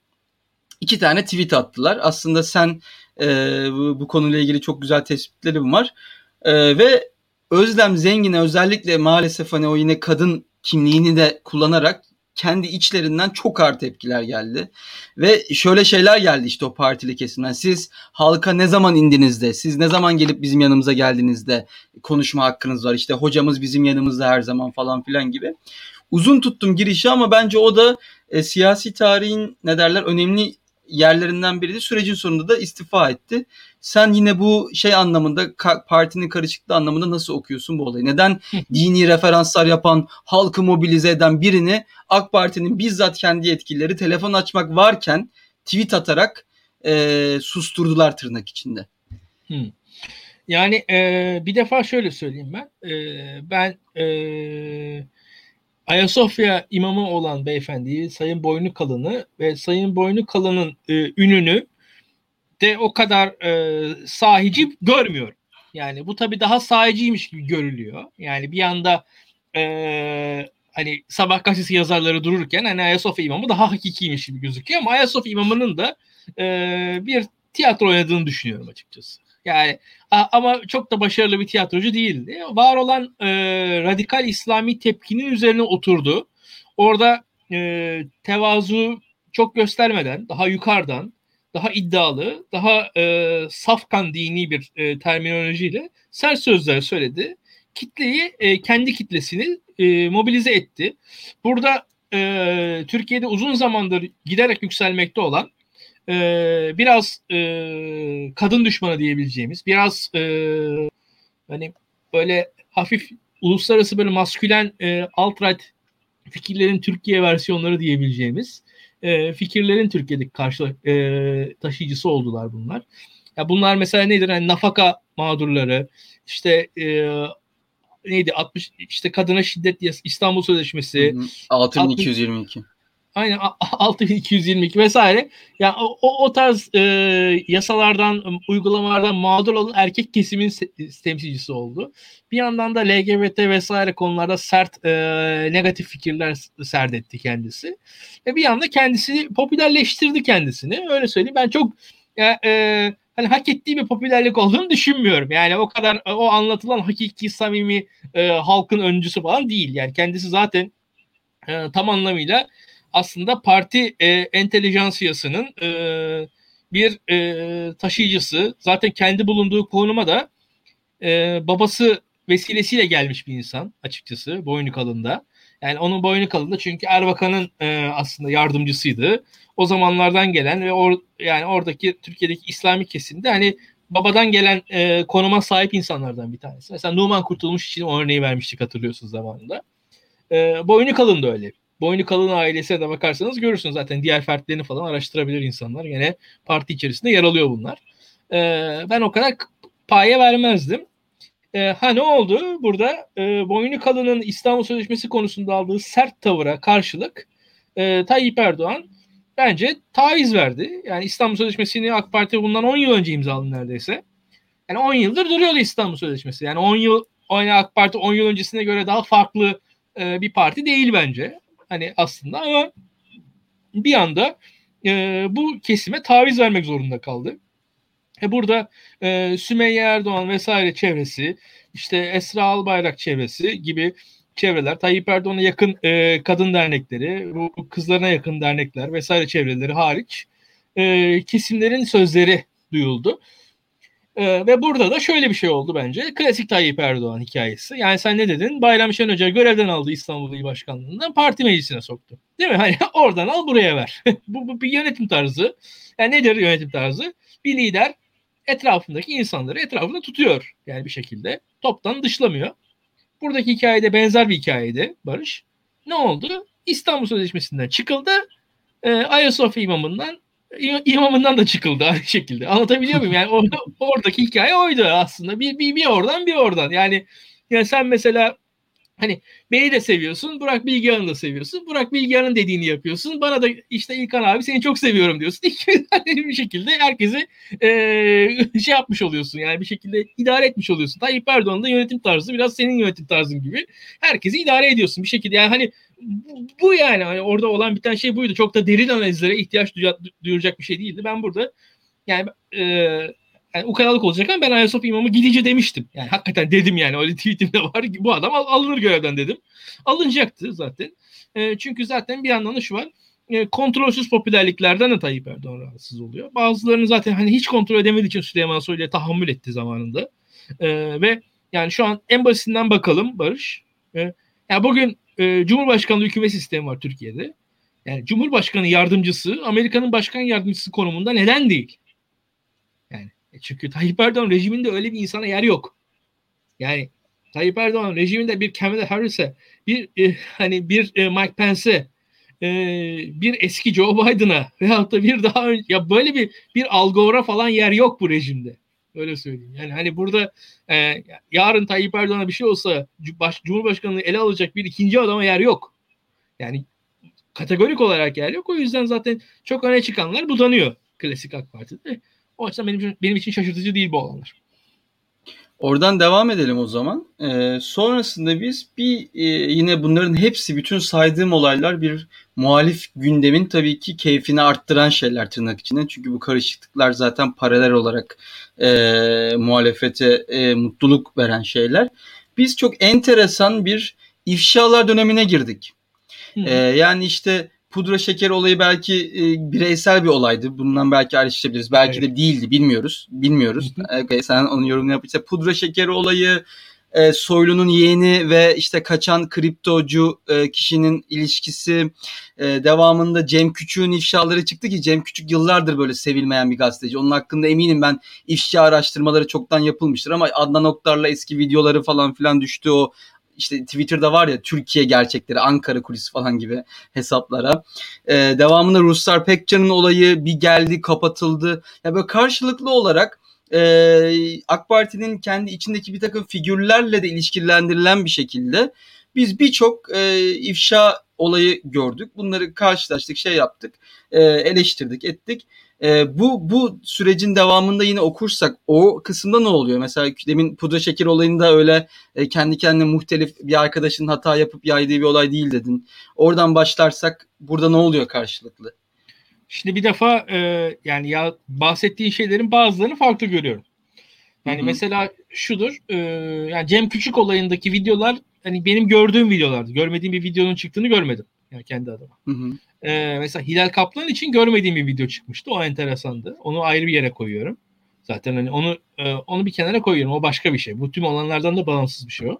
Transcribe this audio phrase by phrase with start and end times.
[0.81, 1.99] iki tane tweet attılar.
[2.01, 2.81] Aslında sen
[3.21, 3.27] e,
[3.71, 5.93] bu, bu konuyla ilgili çok güzel tespitlerim var.
[6.41, 7.13] E, ve
[7.51, 13.79] Özlem Zengin'e özellikle maalesef hani o yine kadın kimliğini de kullanarak kendi içlerinden çok ağır
[13.79, 14.71] tepkiler geldi.
[15.17, 17.53] Ve şöyle şeyler geldi işte o partili kesimden.
[17.53, 21.67] Siz halka ne zaman indinizde, siz ne zaman gelip bizim yanımıza geldiğinizde
[22.03, 22.93] konuşma hakkınız var.
[22.93, 25.55] İşte hocamız bizim yanımızda her zaman falan filan gibi.
[26.11, 27.97] Uzun tuttum girişi ama bence o da
[28.29, 30.55] e, siyasi tarihin ne derler önemli
[30.87, 31.81] yerlerinden biriydi.
[31.81, 33.45] Sürecin sonunda da istifa etti.
[33.83, 35.55] Sen yine bu şey anlamında
[35.87, 38.05] partinin karışıklığı anlamında nasıl okuyorsun bu olayı?
[38.05, 38.39] Neden
[38.73, 45.29] dini referanslar yapan, halkı mobilize eden birini AK Parti'nin bizzat kendi yetkilileri telefon açmak varken
[45.65, 46.45] tweet atarak
[46.85, 48.85] e, susturdular tırnak içinde?
[49.47, 49.71] Hmm.
[50.47, 52.89] Yani e, bir defa şöyle söyleyeyim ben.
[52.89, 52.93] E,
[53.49, 54.05] ben e,
[55.87, 61.72] Ayasofya imamı olan beyefendiyi Sayın Boynu Kalın'ı ve Sayın Boynu Kalın'ın e, ününü
[62.63, 65.35] de o kadar e, sahici görmüyorum.
[65.73, 68.03] Yani bu tabii daha sahiciymiş gibi görülüyor.
[68.17, 69.05] Yani bir anda
[69.55, 75.31] e, hani sabah gazetesi yazarları dururken hani Ayasofya imamı daha hakikiymiş gibi gözüküyor ama Ayasofya
[75.31, 75.95] imamının da
[76.39, 79.21] e, bir tiyatro oynadığını düşünüyorum açıkçası.
[79.45, 79.79] Yani
[80.11, 82.39] ama çok da başarılı bir tiyatrocu değildi.
[82.49, 83.27] Var olan e,
[83.83, 86.27] radikal İslami tepkinin üzerine oturdu.
[86.77, 89.01] Orada e, tevazu
[89.31, 91.13] çok göstermeden, daha yukarıdan,
[91.53, 97.35] daha iddialı, daha e, safkan dini bir e, terminolojiyle sert sözler söyledi.
[97.75, 100.93] Kitleyi, e, kendi kitlesini e, mobilize etti.
[101.43, 105.51] Burada e, Türkiye'de uzun zamandır giderek yükselmekte olan
[106.09, 106.13] e,
[106.77, 107.37] biraz e,
[108.35, 110.21] kadın düşmanı diyebileceğimiz, biraz e,
[111.47, 111.73] hani
[112.13, 113.09] böyle hafif
[113.41, 115.61] uluslararası böyle maskülen e, alt-right
[116.29, 118.63] fikirlerin Türkiye versiyonları diyebileceğimiz
[119.03, 122.81] e, fikirlerin Türkiye'deki karşı e, taşıyıcısı oldular bunlar.
[123.37, 124.29] Ya bunlar mesela nedir?
[124.29, 125.87] Yani nafaka mağdurları,
[126.27, 127.13] işte e,
[128.05, 131.15] neydi 60 işte kadına şiddet İstanbul Sözleşmesi
[131.49, 132.63] 6222
[133.15, 135.29] Aynen 6222 vesaire.
[135.59, 136.79] Yani o, o tarz e,
[137.47, 140.53] yasalardan, uygulamalardan mağdur olan erkek kesimin
[141.03, 141.91] temsilcisi oldu.
[142.31, 144.91] Bir yandan da LGBT vesaire konularda sert e,
[145.51, 147.77] negatif fikirler serdetti kendisi.
[148.27, 150.79] Ve bir yanda kendisini popülerleştirdi kendisini.
[150.89, 151.35] Öyle söyleyeyim.
[151.35, 151.73] Ben çok
[152.17, 155.31] ya, e, hani hak ettiği bir popülerlik olduğunu düşünmüyorum.
[155.31, 159.75] Yani o kadar o anlatılan hakiki samimi e, halkın öncüsü falan değil.
[159.75, 160.71] Yani kendisi zaten
[161.47, 162.47] e, tam anlamıyla
[162.93, 165.67] aslında parti e, entelijansiyasının e,
[166.73, 168.55] bir e, taşıyıcısı.
[168.59, 170.29] Zaten kendi bulunduğu konuma da
[171.01, 175.25] e, babası vesilesiyle gelmiş bir insan açıkçası boynu kalında.
[175.61, 179.23] Yani onun boynu kalında çünkü Erbakan'ın e, aslında yardımcısıydı.
[179.57, 183.57] O zamanlardan gelen ve or, yani oradaki Türkiye'deki İslami kesimde hani
[183.89, 186.73] babadan gelen e, konuma sahip insanlardan bir tanesi.
[186.73, 189.61] Mesela Numan Kurtulmuş için o örneği vermiştik hatırlıyorsunuz zamanında.
[190.31, 191.51] E, boynu kalın da öyle
[191.83, 195.85] boynu kalın ailesine de bakarsanız görürsünüz zaten diğer fertlerini falan araştırabilir insanlar.
[195.85, 196.15] Yine
[196.45, 197.79] parti içerisinde yer alıyor bunlar.
[198.33, 199.33] Ee, ben o kadar
[199.87, 200.85] paye vermezdim.
[201.53, 202.63] Ee, ha ne oldu?
[202.63, 207.27] Burada e, boynu kalının İstanbul Sözleşmesi konusunda aldığı sert tavıra karşılık
[207.75, 208.85] e, Tayyip Erdoğan
[209.37, 210.81] bence taviz verdi.
[210.85, 214.03] Yani İstanbul Sözleşmesi'ni AK Parti bundan 10 yıl önce imzaladı neredeyse.
[214.69, 216.45] Yani 10 yıldır duruyordu İstanbul Sözleşmesi.
[216.45, 219.59] Yani 10 yıl AK Parti 10 yıl öncesine göre daha farklı
[219.99, 221.42] e, bir parti değil bence.
[221.69, 222.71] Hani aslında ama
[223.73, 224.37] bir anda
[224.85, 227.37] e, bu kesime taviz vermek zorunda kaldı.
[228.21, 228.69] E burada
[229.01, 231.37] e, Sümeyye Erdoğan vesaire çevresi,
[231.73, 233.93] işte Esra Albayrak çevresi gibi
[234.35, 240.25] çevreler, Tayyip Erdoğan'a yakın e, kadın dernekleri, bu kızlarına yakın dernekler vesaire çevreleri hariç
[240.75, 243.19] e, kesimlerin sözleri duyuldu.
[244.15, 246.13] Ee, ve burada da şöyle bir şey oldu bence.
[246.15, 247.75] Klasik Tayyip Erdoğan hikayesi.
[247.77, 248.61] Yani sen ne dedin?
[248.61, 252.19] Bayram Şenhoca görevden aldı İstanbul İl Başkanlığı'ndan parti meclisine soktu.
[252.39, 252.57] Değil mi?
[252.57, 254.03] Hani oradan al buraya ver.
[254.27, 255.55] bu, bu bir yönetim tarzı.
[255.99, 257.13] Yani nedir yönetim tarzı?
[257.45, 257.93] Bir lider
[258.47, 260.53] etrafındaki insanları etrafında tutuyor.
[260.67, 261.39] Yani bir şekilde.
[261.61, 262.51] Toptan dışlamıyor.
[263.21, 265.43] Buradaki hikayede benzer bir hikayeydi Barış.
[265.85, 266.45] Ne oldu?
[266.65, 268.11] İstanbul Sözleşmesi'nden çıkıldı.
[268.83, 270.19] E, Ayasofya imamından
[270.85, 272.47] imamından da çıkıldı aynı şekilde.
[272.47, 273.13] Anlatabiliyor muyum?
[273.13, 273.43] Yani or,
[273.79, 275.39] oradaki hikaye oydu aslında.
[275.39, 276.71] Bir, bir, bir oradan bir oradan.
[276.71, 277.05] Yani,
[277.49, 278.37] yani sen mesela
[278.97, 280.39] hani beni de seviyorsun.
[280.39, 281.65] Burak Bilgehan'ı da seviyorsun.
[281.65, 283.21] Burak Bilgehan'ın dediğini yapıyorsun.
[283.21, 285.41] Bana da işte İlkan abi seni çok seviyorum diyorsun.
[286.05, 287.27] Bir şekilde herkesi
[287.61, 289.39] e, şey yapmış oluyorsun.
[289.39, 290.99] Yani bir şekilde idare etmiş oluyorsun.
[290.99, 293.65] Tayyip Erdoğan'ın da yönetim tarzı biraz senin yönetim tarzın gibi.
[294.01, 295.35] Herkesi idare ediyorsun bir şekilde.
[295.35, 295.71] Yani hani
[296.61, 298.33] bu yani hani orada olan biten şey buydu.
[298.33, 299.73] Çok da derin analizlere ihtiyaç
[300.23, 301.01] duyacak bir şey değildi.
[301.03, 301.51] Ben burada
[302.07, 302.63] yani e,
[303.55, 305.89] yani ukalalık olacak ama ben Ayasofya imamı gidici demiştim.
[305.93, 307.85] Yani hakikaten dedim yani öyle tweetimde var.
[307.99, 309.37] Bu adam al, alınır görevden dedim.
[309.85, 310.95] Alınacaktı zaten.
[311.35, 312.89] E, çünkü zaten bir yandan da şu var.
[313.29, 316.35] E, kontrolsüz popülerliklerden de Tayyip Erdoğan rahatsız oluyor.
[316.35, 320.09] Bazılarını zaten hani hiç kontrol edemediği için Süleyman Soylu'ya tahammül etti zamanında.
[320.59, 320.67] E,
[321.01, 321.21] ve
[321.53, 323.63] yani şu an en basitinden bakalım Barış.
[323.95, 324.13] E,
[324.49, 327.33] yani bugün e, Cumhurbaşkanlığı hükümet sistemi var Türkiye'de.
[327.85, 331.77] Yani Cumhurbaşkanı yardımcısı Amerika'nın başkan yardımcısı konumunda neden değil?
[332.91, 335.75] Yani e çünkü Tayyip Erdoğan rejiminde öyle bir insana yer yok.
[336.59, 336.89] Yani
[337.33, 339.35] Tayyip Erdoğan rejiminde bir Kamala Harris'e,
[339.67, 341.87] bir e, hani bir e, Mike Pence'e,
[342.41, 342.47] e,
[343.21, 347.23] bir eski Joe Biden'a veyahut da bir daha önce ya böyle bir bir Al Gore'a
[347.23, 348.57] falan yer yok bu rejimde.
[348.95, 349.55] Öyle söyleyeyim.
[349.55, 350.33] Yani hani burada
[350.69, 355.39] e, yarın Tayyip Erdoğan'a bir şey olsa baş, Cumhurbaşkanlığı ele alacak bir ikinci adama yer
[355.39, 355.73] yok.
[356.39, 356.65] Yani
[357.33, 358.49] kategorik olarak yer yok.
[358.49, 362.01] O yüzden zaten çok öne çıkanlar budanıyor klasik AK Parti'de.
[362.37, 364.42] O yüzden benim, benim için şaşırtıcı değil bu olanlar.
[365.63, 367.07] Oradan devam edelim o zaman.
[367.19, 373.79] Ee, sonrasında biz bir e, yine bunların hepsi bütün saydığım olaylar bir muhalif gündemin tabii
[373.79, 375.87] ki keyfini arttıran şeyler tırnak içinde.
[375.87, 378.17] Çünkü bu karışıklıklar zaten paralel olarak
[378.57, 378.69] e,
[379.37, 381.89] muhalefete e, mutluluk veren şeyler.
[382.37, 383.95] Biz çok enteresan bir
[384.25, 385.73] ifşalar dönemine girdik.
[386.35, 390.57] Ee, yani işte pudra şeker olayı belki e, bireysel bir olaydı.
[390.57, 391.71] Bundan belki ayrışabiliriz.
[391.71, 392.11] Belki evet.
[392.11, 392.51] de değildi.
[392.51, 393.07] Bilmiyoruz.
[393.11, 393.73] Bilmiyoruz.
[394.03, 395.05] okay, sen onun yorumunu yap.
[395.05, 396.43] İşte pudra şekeri olayı,
[396.93, 401.91] e, Soylu'nun yeğeni ve işte kaçan kriptocu e, kişinin ilişkisi
[402.37, 406.97] e, devamında Cem Küçük'ün ifşaları çıktı ki Cem Küçük yıllardır böyle sevilmeyen bir gazeteci.
[406.97, 412.41] Onun hakkında eminim ben ifşa araştırmaları çoktan yapılmıştır ama Adnan Oktar'la eski videoları falan filan
[412.41, 412.91] düştü o
[413.37, 417.63] işte Twitter'da var ya Türkiye gerçekleri, Ankara kulisi falan gibi hesaplara.
[418.07, 421.63] Ee, devamında Ruslar Pekcan'ın olayı bir geldi kapatıldı.
[421.83, 423.19] Ya böyle karşılıklı olarak
[423.53, 423.61] e,
[424.47, 428.73] AK Parti'nin kendi içindeki bir takım figürlerle de ilişkilendirilen bir şekilde
[429.15, 432.11] biz birçok e, ifşa olayı gördük.
[432.15, 433.75] Bunları karşılaştık, şey yaptık,
[434.11, 435.47] e, eleştirdik, ettik.
[435.83, 439.79] E, bu bu sürecin devamında yine okursak o kısımda ne oluyor?
[439.79, 444.93] Mesela demin pudra şeker olayında öyle e, kendi kendine muhtelif bir arkadaşın hata yapıp yaydığı
[444.93, 445.87] bir olay değil dedin.
[446.15, 448.75] Oradan başlarsak burada ne oluyor karşılıklı?
[449.47, 453.63] Şimdi bir defa e, yani ya bahsettiğin şeylerin bazılarını farklı görüyorum.
[454.45, 454.65] Yani Hı-hı.
[454.65, 455.77] mesela şudur.
[455.89, 455.97] E,
[456.49, 459.71] yani Cem Küçük olayındaki videolar hani benim gördüğüm videolardı.
[459.71, 461.25] Görmediğim bir videonun çıktığını görmedim.
[461.53, 462.17] Yani kendi adıma.
[462.27, 462.53] Hı hı.
[462.83, 465.51] Ee, mesela Hilal Kaplan için görmediğim bir video çıkmıştı.
[465.51, 466.37] O enteresandı.
[466.43, 467.57] Onu ayrı bir yere koyuyorum.
[468.03, 470.13] Zaten hani onu e, onu bir kenara koyuyorum.
[470.13, 470.79] O başka bir şey.
[470.79, 472.39] Bu tüm olanlardan da bağımsız bir şey o.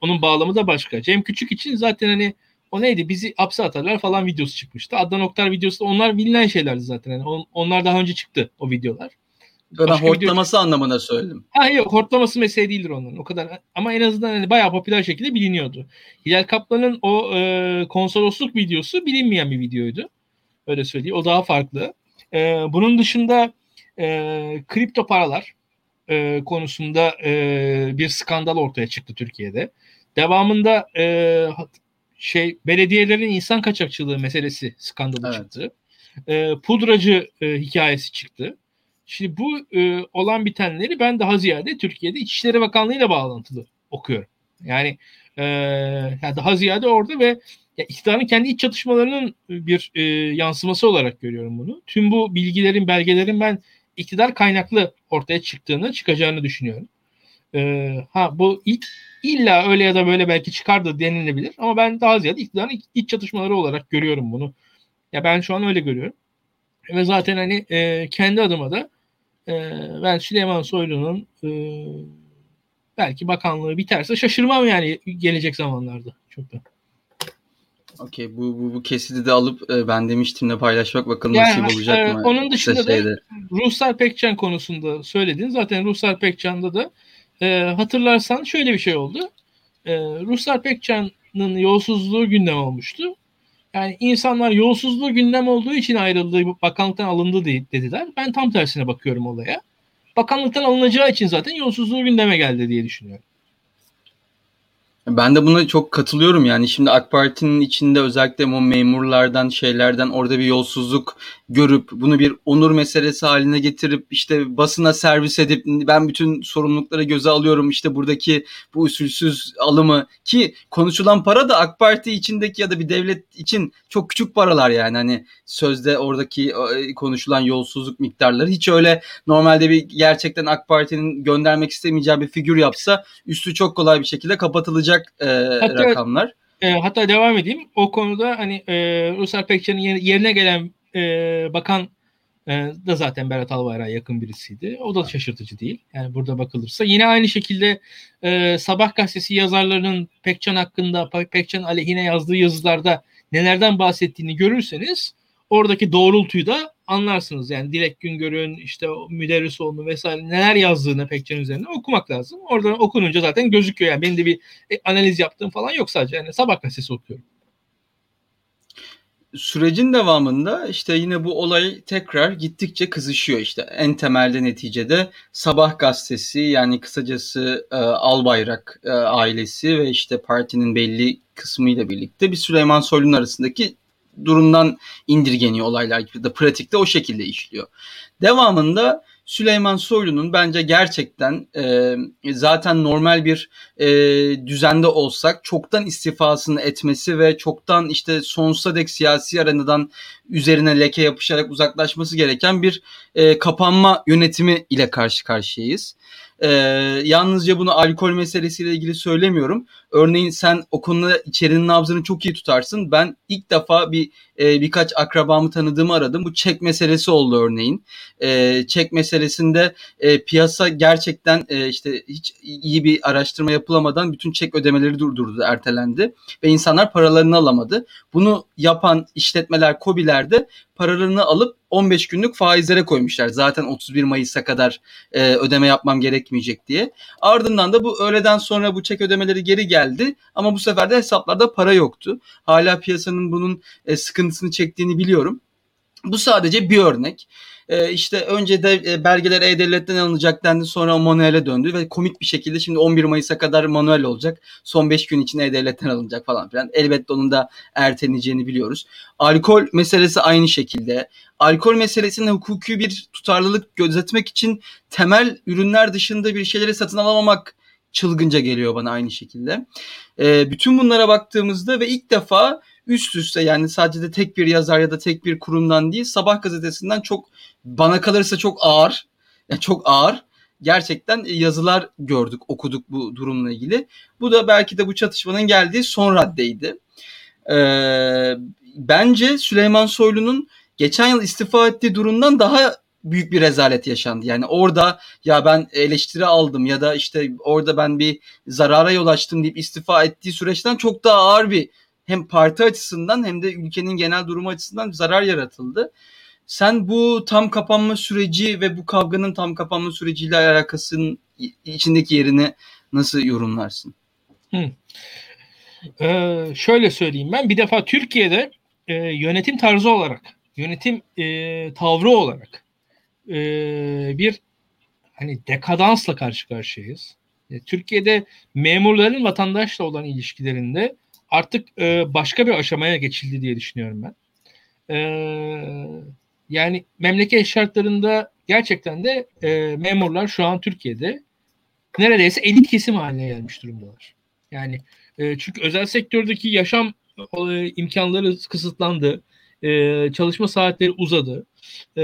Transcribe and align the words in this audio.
Onun 0.00 0.22
bağlamı 0.22 0.54
da 0.54 0.66
başka. 0.66 1.02
Cem 1.02 1.22
Küçük 1.22 1.52
için 1.52 1.76
zaten 1.76 2.08
hani 2.08 2.34
o 2.70 2.80
neydi? 2.80 3.08
Bizi 3.08 3.34
hapse 3.36 3.62
atarlar 3.62 3.98
falan 3.98 4.26
videosu 4.26 4.56
çıkmıştı. 4.56 4.96
Adnan 4.96 5.20
Oktar 5.20 5.50
videosu 5.50 5.80
da 5.80 5.84
onlar 5.84 6.18
bilinen 6.18 6.46
şeylerdi 6.46 6.80
zaten. 6.80 7.10
Yani 7.10 7.24
on, 7.24 7.46
onlar 7.52 7.84
daha 7.84 8.00
önce 8.00 8.14
çıktı 8.14 8.50
o 8.58 8.70
videolar. 8.70 9.10
Ben 9.78 9.86
hortlaması 9.86 10.56
video... 10.56 10.62
anlamına 10.62 10.98
söyledim. 10.98 11.44
Ha 11.50 11.70
yok 11.70 11.92
hortlaması 11.92 12.38
mesele 12.38 12.68
değildir 12.68 12.90
onların. 12.90 13.18
O 13.18 13.24
kadar 13.24 13.60
ama 13.74 13.92
en 13.92 14.00
azından 14.00 14.30
hani 14.30 14.50
bayağı 14.50 14.70
popüler 14.70 15.02
şekilde 15.02 15.34
biliniyordu. 15.34 15.86
Hilal 16.26 16.44
Kaplan'ın 16.44 16.98
o 17.02 17.30
e, 17.34 17.86
konsolosluk 17.88 18.56
videosu 18.56 19.06
bilinmeyen 19.06 19.50
bir 19.50 19.60
videoydu. 19.60 20.08
Öyle 20.66 20.84
söyleyeyim. 20.84 21.16
O 21.16 21.24
daha 21.24 21.42
farklı. 21.42 21.94
E, 22.34 22.38
bunun 22.68 22.98
dışında 22.98 23.52
e, 23.98 24.64
kripto 24.68 25.06
paralar 25.06 25.54
e, 26.08 26.42
konusunda 26.44 27.16
e, 27.24 27.90
bir 27.94 28.08
skandal 28.08 28.56
ortaya 28.56 28.86
çıktı 28.86 29.14
Türkiye'de. 29.14 29.70
Devamında 30.16 30.86
e, 30.96 31.46
şey 32.18 32.58
belediyelerin 32.66 33.30
insan 33.30 33.62
kaçakçılığı 33.62 34.18
meselesi 34.18 34.74
skandalı 34.78 35.28
evet. 35.28 35.36
çıktı. 35.36 35.72
E, 36.28 36.54
pudracı 36.62 37.28
e, 37.40 37.46
hikayesi 37.46 38.12
çıktı. 38.12 38.56
Şimdi 39.12 39.36
bu 39.36 39.58
e, 39.72 40.04
olan 40.12 40.44
bitenleri 40.44 40.98
ben 40.98 41.18
daha 41.18 41.38
ziyade 41.38 41.78
Türkiye'de 41.78 42.18
İçişleri 42.18 42.60
Bakanlığı 42.60 42.94
ile 42.94 43.10
bağlantılı 43.10 43.66
okuyorum. 43.90 44.28
Yani, 44.64 44.98
e, 45.36 45.44
yani 46.22 46.36
daha 46.36 46.56
ziyade 46.56 46.88
orada 46.88 47.18
ve 47.18 47.40
ya 47.78 47.84
iktidarın 47.88 48.26
kendi 48.26 48.48
iç 48.48 48.60
çatışmalarının 48.60 49.34
bir 49.48 49.90
e, 49.94 50.02
yansıması 50.34 50.88
olarak 50.88 51.20
görüyorum 51.20 51.58
bunu. 51.58 51.82
Tüm 51.86 52.10
bu 52.10 52.34
bilgilerin, 52.34 52.88
belgelerin 52.88 53.40
ben 53.40 53.58
iktidar 53.96 54.34
kaynaklı 54.34 54.94
ortaya 55.10 55.42
çıktığını, 55.42 55.92
çıkacağını 55.92 56.42
düşünüyorum. 56.42 56.88
E, 57.54 57.90
ha 58.10 58.38
bu 58.38 58.62
ilk 58.64 58.86
illa 59.22 59.68
öyle 59.70 59.84
ya 59.84 59.94
da 59.94 60.06
böyle 60.06 60.28
belki 60.28 60.52
çıkar 60.52 60.84
da 60.84 60.98
denilebilir 61.00 61.54
ama 61.58 61.76
ben 61.76 62.00
daha 62.00 62.18
ziyade 62.18 62.40
iktidarın 62.40 62.82
iç 62.94 63.08
çatışmaları 63.08 63.56
olarak 63.56 63.90
görüyorum 63.90 64.32
bunu. 64.32 64.54
Ya 65.12 65.24
ben 65.24 65.40
şu 65.40 65.54
an 65.54 65.64
öyle 65.64 65.80
görüyorum. 65.80 66.14
Ve 66.94 67.04
zaten 67.04 67.36
hani 67.36 67.66
e, 67.70 68.08
kendi 68.10 68.42
adıma 68.42 68.70
da 68.70 68.90
e, 69.50 69.88
ben 70.02 70.18
Süleyman 70.18 70.62
Soylu'nun 70.62 71.26
e, 71.44 71.50
belki 72.98 73.28
bakanlığı 73.28 73.76
biterse 73.76 74.16
şaşırmam 74.16 74.68
yani 74.68 74.98
gelecek 75.18 75.56
zamanlarda 75.56 76.14
çok 76.30 76.52
da. 76.52 76.60
Okey 77.98 78.36
bu, 78.36 78.58
bu, 78.58 78.74
bu 78.74 78.82
kesidi 78.82 79.26
de 79.26 79.32
alıp 79.32 79.70
e, 79.70 79.88
ben 79.88 80.08
demiştim 80.08 80.50
de 80.50 80.58
paylaşmak 80.58 81.08
bakalım 81.08 81.34
yani, 81.34 81.62
nasip 81.62 81.76
olacak 81.76 81.98
e, 81.98 82.12
mı? 82.12 82.22
Onun 82.24 82.50
dışında 82.50 82.86
da 82.86 82.92
şeyde. 82.92 83.16
Ruhsar 83.52 83.96
Pekcan 83.96 84.36
konusunda 84.36 85.02
söyledin. 85.02 85.48
Zaten 85.48 85.84
Ruhsar 85.84 86.18
Pekcan'da 86.18 86.74
da 86.74 86.90
e, 87.42 87.74
hatırlarsan 87.76 88.44
şöyle 88.44 88.72
bir 88.72 88.78
şey 88.78 88.96
oldu. 88.96 89.18
E, 89.86 89.96
Ruhsar 89.98 90.62
Pekcan'ın 90.62 91.58
yolsuzluğu 91.58 92.28
gündem 92.30 92.56
olmuştu. 92.56 93.14
Yani 93.74 93.96
insanlar 94.00 94.50
yolsuzluğu 94.50 95.14
gündem 95.14 95.48
olduğu 95.48 95.72
için 95.72 95.94
ayrıldığı 95.94 96.46
bakanlıktan 96.62 97.04
alındı 97.04 97.44
dediler. 97.44 98.08
Ben 98.16 98.32
tam 98.32 98.50
tersine 98.50 98.86
bakıyorum 98.86 99.26
olaya. 99.26 99.60
Bakanlıktan 100.16 100.64
alınacağı 100.64 101.10
için 101.10 101.26
zaten 101.26 101.54
yolsuzluğu 101.54 102.04
gündeme 102.04 102.36
geldi 102.36 102.68
diye 102.68 102.84
düşünüyorum. 102.84 103.24
Ben 105.06 105.36
de 105.36 105.46
buna 105.46 105.66
çok 105.66 105.92
katılıyorum 105.92 106.44
yani 106.44 106.68
şimdi 106.68 106.90
AK 106.90 107.10
Parti'nin 107.10 107.60
içinde 107.60 108.00
özellikle 108.00 108.44
o 108.44 108.60
memurlardan 108.60 109.48
şeylerden 109.48 110.08
orada 110.08 110.38
bir 110.38 110.44
yolsuzluk 110.44 111.16
görüp 111.50 111.88
bunu 111.92 112.18
bir 112.18 112.34
onur 112.44 112.70
meselesi 112.70 113.26
haline 113.26 113.58
getirip 113.58 114.06
işte 114.10 114.56
basına 114.56 114.92
servis 114.92 115.38
edip 115.38 115.62
ben 115.66 116.08
bütün 116.08 116.42
sorumlulukları 116.42 117.02
göze 117.02 117.30
alıyorum 117.30 117.70
işte 117.70 117.94
buradaki 117.94 118.44
bu 118.74 118.82
usulsüz 118.82 119.54
alımı 119.58 120.06
ki 120.24 120.54
konuşulan 120.70 121.24
para 121.24 121.48
da 121.48 121.58
AK 121.58 121.78
Parti 121.78 122.12
içindeki 122.12 122.62
ya 122.62 122.70
da 122.70 122.80
bir 122.80 122.88
devlet 122.88 123.36
için 123.36 123.72
çok 123.88 124.10
küçük 124.10 124.34
paralar 124.34 124.70
yani 124.70 124.96
hani 124.96 125.26
sözde 125.46 125.98
oradaki 125.98 126.52
e, 126.76 126.94
konuşulan 126.94 127.40
yolsuzluk 127.40 128.00
miktarları 128.00 128.48
hiç 128.48 128.68
öyle 128.68 129.02
normalde 129.26 129.70
bir 129.70 129.88
gerçekten 129.88 130.46
AK 130.46 130.68
Parti'nin 130.68 131.24
göndermek 131.24 131.70
istemeyeceği 131.70 132.20
bir 132.20 132.28
figür 132.28 132.56
yapsa 132.56 133.04
üstü 133.26 133.54
çok 133.54 133.76
kolay 133.76 134.00
bir 134.00 134.04
şekilde 134.04 134.38
kapatılacak 134.38 135.12
e, 135.20 135.26
hatta, 135.60 135.84
rakamlar. 135.84 136.32
E, 136.60 136.70
hatta 136.70 137.08
devam 137.08 137.38
edeyim. 137.38 137.68
O 137.74 137.90
konuda 137.90 138.38
hani 138.38 138.62
e, 138.68 138.74
Ruslar 139.18 139.46
Pekcan'ın 139.46 139.78
yerine 139.78 140.32
gelen 140.32 140.70
e, 140.94 141.00
bakan 141.52 141.88
e, 142.48 142.52
da 142.86 142.96
zaten 142.96 143.30
Berat 143.30 143.52
Albayrak'a 143.52 143.90
yakın 143.90 144.20
birisiydi. 144.20 144.78
O 144.80 144.94
da 144.94 145.04
şaşırtıcı 145.04 145.58
değil. 145.58 145.78
Yani 145.94 146.14
burada 146.14 146.38
bakılırsa. 146.38 146.84
Yine 146.84 147.06
aynı 147.06 147.28
şekilde 147.28 147.80
e, 148.22 148.58
Sabah 148.58 148.94
gazetesi 148.94 149.34
yazarlarının 149.34 150.08
Pekcan 150.22 150.56
hakkında, 150.56 151.10
Pekcan 151.30 151.62
aleyhine 151.62 152.04
yazdığı 152.04 152.36
yazılarda 152.36 153.02
nelerden 153.32 153.78
bahsettiğini 153.78 154.36
görürseniz 154.36 155.14
oradaki 155.50 155.92
doğrultuyu 155.92 156.46
da 156.46 156.74
anlarsınız. 156.86 157.50
Yani 157.50 157.72
Dilek 157.72 158.00
Güngör'ün 158.00 158.56
işte 158.56 158.86
Müderrisoğlu'nun 159.10 159.86
vesaire 159.86 160.28
neler 160.28 160.54
yazdığını 160.54 161.08
Pekcan 161.08 161.38
üzerine 161.38 161.68
okumak 161.68 162.10
lazım. 162.10 162.40
Oradan 162.48 162.82
okununca 162.82 163.20
zaten 163.20 163.50
gözüküyor. 163.50 163.92
Yani 163.92 164.02
benim 164.02 164.16
de 164.16 164.26
bir 164.26 164.40
e, 164.70 164.80
analiz 164.84 165.18
yaptığım 165.18 165.50
falan 165.50 165.70
yok 165.70 165.90
sadece. 165.90 166.16
Yani 166.16 166.32
Sabah 166.32 166.62
gazetesi 166.62 166.92
okuyorum 166.92 167.24
sürecin 169.34 169.92
devamında 169.92 170.66
işte 170.66 170.94
yine 170.94 171.24
bu 171.24 171.42
olay 171.42 171.80
tekrar 171.80 172.32
gittikçe 172.32 172.90
kızışıyor 172.90 173.40
işte. 173.40 173.62
En 173.62 173.94
temelde 173.94 174.44
neticede 174.44 175.10
Sabah 175.32 175.78
gazetesi 175.78 176.40
yani 176.40 176.80
kısacası 176.80 177.66
e, 177.70 177.76
Albayrak 177.76 178.80
e, 178.84 178.90
ailesi 178.90 179.78
ve 179.78 179.90
işte 179.90 180.22
partinin 180.22 180.74
belli 180.74 181.20
kısmıyla 181.34 181.88
birlikte 181.88 182.30
bir 182.30 182.36
Süleyman 182.36 182.80
Soylu'nun 182.80 183.12
arasındaki 183.12 183.76
durumdan 184.24 184.78
indirgeniyor 185.06 185.66
olaylar 185.66 186.00
gibi 186.00 186.24
de 186.24 186.32
pratikte 186.32 186.76
o 186.76 186.86
şekilde 186.86 187.24
işliyor. 187.24 187.66
Devamında 188.22 189.04
Süleyman 189.30 189.76
Soylu'nun 189.76 190.32
bence 190.32 190.62
gerçekten 190.62 191.48
e, 191.56 191.94
zaten 192.32 192.84
normal 192.84 193.24
bir 193.24 193.50
e, 193.76 193.86
düzende 194.46 194.86
olsak 194.86 195.44
çoktan 195.44 195.86
istifasını 195.86 196.60
etmesi 196.60 197.18
ve 197.18 197.38
çoktan 197.38 197.88
işte 197.88 198.20
sonsuza 198.22 198.74
dek 198.74 198.90
siyasi 198.90 199.42
arenadan 199.42 199.90
üzerine 200.30 200.80
leke 200.80 201.02
yapışarak 201.02 201.50
uzaklaşması 201.50 202.16
gereken 202.16 202.62
bir 202.62 202.82
e, 203.14 203.38
kapanma 203.38 204.02
yönetimi 204.06 204.66
ile 204.70 204.90
karşı 204.90 205.24
karşıyayız. 205.24 205.96
E, 206.38 206.48
yalnızca 207.04 207.58
bunu 207.58 207.72
alkol 207.72 208.10
meselesiyle 208.10 208.72
ilgili 208.72 208.94
söylemiyorum. 208.94 209.66
Örneğin 209.92 210.30
sen 210.30 210.62
o 210.70 210.80
konuda 210.80 211.18
içerinin 211.18 211.66
nabzını 211.66 212.02
çok 212.02 212.24
iyi 212.24 212.34
tutarsın. 212.34 212.90
Ben 212.90 213.16
ilk 213.28 213.50
defa 213.50 213.92
bir 213.92 214.10
e, 214.38 214.60
birkaç 214.60 214.92
akrabamı 214.96 215.50
tanıdığımı 215.50 215.94
aradım. 215.94 216.24
Bu 216.24 216.34
çek 216.34 216.62
meselesi 216.62 217.10
oldu 217.10 217.42
örneğin. 217.42 217.84
E, 218.20 218.62
çek 218.66 218.92
meselesinde 218.92 219.74
e, 220.00 220.24
piyasa 220.24 220.68
gerçekten 220.68 221.44
e, 221.48 221.68
işte 221.68 222.02
hiç 222.08 222.32
iyi 222.42 222.84
bir 222.84 223.10
araştırma 223.10 223.52
yapılamadan 223.52 224.12
bütün 224.12 224.32
çek 224.32 224.54
ödemeleri 224.54 224.98
durdurdu, 224.98 225.42
ertelendi 225.42 226.14
ve 226.42 226.48
insanlar 226.48 226.92
paralarını 226.92 227.36
alamadı. 227.36 227.86
Bunu 228.14 228.44
yapan 228.56 229.06
işletmeler, 229.14 229.78
kobiler 229.78 230.30
de 230.30 230.48
paralarını 230.76 231.24
alıp 231.24 231.56
15 231.70 232.06
günlük 232.06 232.36
faizlere 232.36 232.84
koymuşlar. 232.84 233.28
Zaten 233.28 233.64
31 233.64 234.04
Mayıs'a 234.04 234.44
kadar 234.44 234.80
e, 235.12 235.34
ödeme 235.34 235.66
yapmam 235.66 236.00
gerekmeyecek 236.00 236.66
diye. 236.66 236.92
Ardından 237.20 237.72
da 237.72 237.84
bu 237.84 238.02
öğleden 238.02 238.38
sonra 238.38 238.74
bu 238.74 238.82
çek 238.82 239.00
ödemeleri 239.00 239.44
geri 239.44 239.66
geldi 239.66 239.79
ama 240.34 240.54
bu 240.54 240.58
sefer 240.58 240.90
de 240.90 240.96
hesaplarda 240.96 241.52
para 241.52 241.72
yoktu. 241.72 242.20
Hala 242.42 242.80
piyasanın 242.80 243.32
bunun 243.32 243.62
e, 243.86 243.96
sıkıntısını 243.96 244.50
çektiğini 244.50 244.98
biliyorum. 244.98 245.40
Bu 246.04 246.18
sadece 246.18 246.70
bir 246.70 246.78
örnek. 246.78 247.28
Ee, 247.70 247.92
işte 247.92 248.20
önce 248.20 248.62
de 248.62 248.82
e, 248.86 249.04
belgeler 249.04 249.42
E-Devlet'ten 249.42 249.96
alınacak 249.96 250.44
dendi 250.44 250.66
sonra 250.66 250.98
manuele 250.98 251.46
döndü 251.46 251.74
ve 251.74 251.88
komik 251.88 252.20
bir 252.20 252.26
şekilde 252.26 252.60
şimdi 252.60 252.78
11 252.78 253.04
Mayıs'a 253.04 253.38
kadar 253.38 253.64
manuel 253.64 254.02
olacak. 254.02 254.40
Son 254.64 254.90
5 254.90 255.06
gün 255.06 255.20
içinde 255.20 255.46
E-Devlet'ten 255.46 255.88
alınacak 255.88 256.26
falan 256.26 256.48
filan. 256.48 256.70
Elbette 256.72 257.12
onun 257.12 257.30
da 257.30 257.48
erteleneceğini 257.74 258.46
biliyoruz. 258.46 258.86
Alkol 259.18 259.66
meselesi 259.72 260.20
aynı 260.20 260.48
şekilde. 260.48 261.08
Alkol 261.38 261.74
meselesinde 261.74 262.30
hukuki 262.30 262.78
bir 262.78 263.08
tutarlılık 263.12 263.76
gözetmek 263.76 264.28
için 264.28 264.62
temel 264.90 265.38
ürünler 265.46 265.92
dışında 265.92 266.34
bir 266.34 266.44
şeyleri 266.44 266.74
satın 266.74 266.96
alamamak 266.96 267.54
çılgınca 267.92 268.40
geliyor 268.40 268.74
bana 268.74 268.90
aynı 268.90 269.10
şekilde. 269.10 269.66
E, 270.18 270.50
bütün 270.50 270.78
bunlara 270.78 271.08
baktığımızda 271.08 271.80
ve 271.80 271.88
ilk 271.88 272.10
defa 272.10 272.60
üst 272.86 273.16
üste 273.16 273.40
yani 273.40 273.68
sadece 273.68 274.02
de 274.02 274.10
tek 274.10 274.36
bir 274.36 274.46
yazar 274.46 274.80
ya 274.80 274.90
da 274.90 274.98
tek 274.98 275.24
bir 275.24 275.38
kurumdan 275.38 275.92
değil 275.92 276.04
Sabah 276.04 276.42
gazetesinden 276.42 277.00
çok 277.00 277.28
bana 277.64 278.00
kalırsa 278.00 278.36
çok 278.36 278.58
ağır 278.60 279.06
yani 279.48 279.60
çok 279.60 279.82
ağır 279.84 280.24
gerçekten 280.62 281.24
yazılar 281.26 281.88
gördük 281.98 282.42
okuduk 282.48 282.90
bu 282.90 283.16
durumla 283.16 283.52
ilgili. 283.52 283.88
Bu 284.20 284.32
da 284.32 284.48
belki 284.48 284.78
de 284.78 284.86
bu 284.86 284.94
çatışmanın 284.94 285.42
geldiği 285.42 285.84
son 285.84 286.14
raddeydi. 286.14 286.78
Ee, 287.50 288.34
bence 288.76 289.38
Süleyman 289.38 289.86
Soylu'nun 289.86 290.48
geçen 290.76 291.08
yıl 291.08 291.22
istifa 291.22 291.68
ettiği 291.68 291.94
durumdan 291.94 292.38
daha 292.38 292.76
büyük 293.04 293.32
bir 293.32 293.40
rezalet 293.40 293.86
yaşandı. 293.86 294.26
Yani 294.26 294.46
orada 294.46 295.00
ya 295.24 295.44
ben 295.44 295.68
eleştiri 295.72 296.26
aldım 296.26 296.66
ya 296.66 296.80
da 296.80 296.94
işte 296.94 297.30
orada 297.38 297.76
ben 297.76 297.98
bir 297.98 298.18
zarara 298.46 298.90
yol 298.90 299.06
açtım 299.06 299.42
deyip 299.42 299.58
istifa 299.58 300.04
ettiği 300.04 300.32
süreçten 300.32 300.76
çok 300.76 301.04
daha 301.04 301.16
ağır 301.16 301.50
bir 301.50 301.70
hem 302.06 302.26
parti 302.26 302.64
açısından 302.64 303.26
hem 303.26 303.42
de 303.42 303.52
ülkenin 303.52 303.96
genel 303.96 304.26
durumu 304.26 304.48
açısından 304.48 304.90
zarar 304.90 305.22
yaratıldı. 305.22 305.92
Sen 306.46 306.88
bu 306.88 307.24
tam 307.24 307.50
kapanma 307.50 307.96
süreci 307.96 308.60
ve 308.60 308.76
bu 308.76 308.86
kavganın 308.86 309.34
tam 309.34 309.54
kapanma 309.54 309.92
süreciyle 309.92 310.36
alakasının 310.36 311.18
içindeki 311.64 312.14
yerini 312.14 312.54
nasıl 312.92 313.20
yorumlarsın? 313.20 313.94
Hı. 314.50 314.70
Ee, 316.00 316.52
şöyle 316.54 316.90
söyleyeyim 316.90 317.32
ben 317.32 317.48
bir 317.48 317.56
defa 317.56 317.84
Türkiye'de 317.84 318.50
e, 318.88 318.94
yönetim 318.94 319.58
tarzı 319.58 319.90
olarak 319.90 320.20
yönetim 320.56 321.02
e, 321.16 321.74
tavrı 321.74 322.08
olarak 322.08 322.64
e, 323.30 324.18
bir 324.18 324.40
hani 325.12 325.46
dekadansla 325.46 326.14
karşı 326.14 326.48
karşıyayız. 326.48 327.16
E, 327.50 327.60
Türkiye'de 327.60 328.24
memurların 328.54 329.24
vatandaşla 329.24 329.84
olan 329.84 330.04
ilişkilerinde 330.04 330.96
artık 331.30 331.68
e, 331.80 332.14
başka 332.14 332.46
bir 332.46 332.52
aşamaya 332.52 332.96
geçildi 332.96 333.42
diye 333.42 333.56
düşünüyorum 333.56 334.02
ben. 334.02 334.14
E, 334.94 334.98
yani 336.48 336.84
memleket 336.98 337.46
şartlarında 337.46 338.32
gerçekten 338.46 339.04
de 339.04 339.28
e, 339.42 339.76
memurlar 339.76 340.28
şu 340.28 340.44
an 340.44 340.60
Türkiye'de 340.60 341.22
neredeyse 341.98 342.40
elit 342.40 342.70
kesim 342.70 342.94
haline 342.94 343.28
gelmiş 343.28 343.62
durumdalar. 343.62 344.14
Yani 344.50 344.80
e, 345.18 345.38
çünkü 345.38 345.62
özel 345.62 345.86
sektördeki 345.86 346.48
yaşam 346.48 346.94
e, 347.18 347.68
imkanları 347.68 348.36
kısıtlandı. 348.48 349.22
E, 349.62 350.12
çalışma 350.12 350.48
saatleri 350.48 350.90
uzadı. 350.90 351.46
E, 351.96 352.02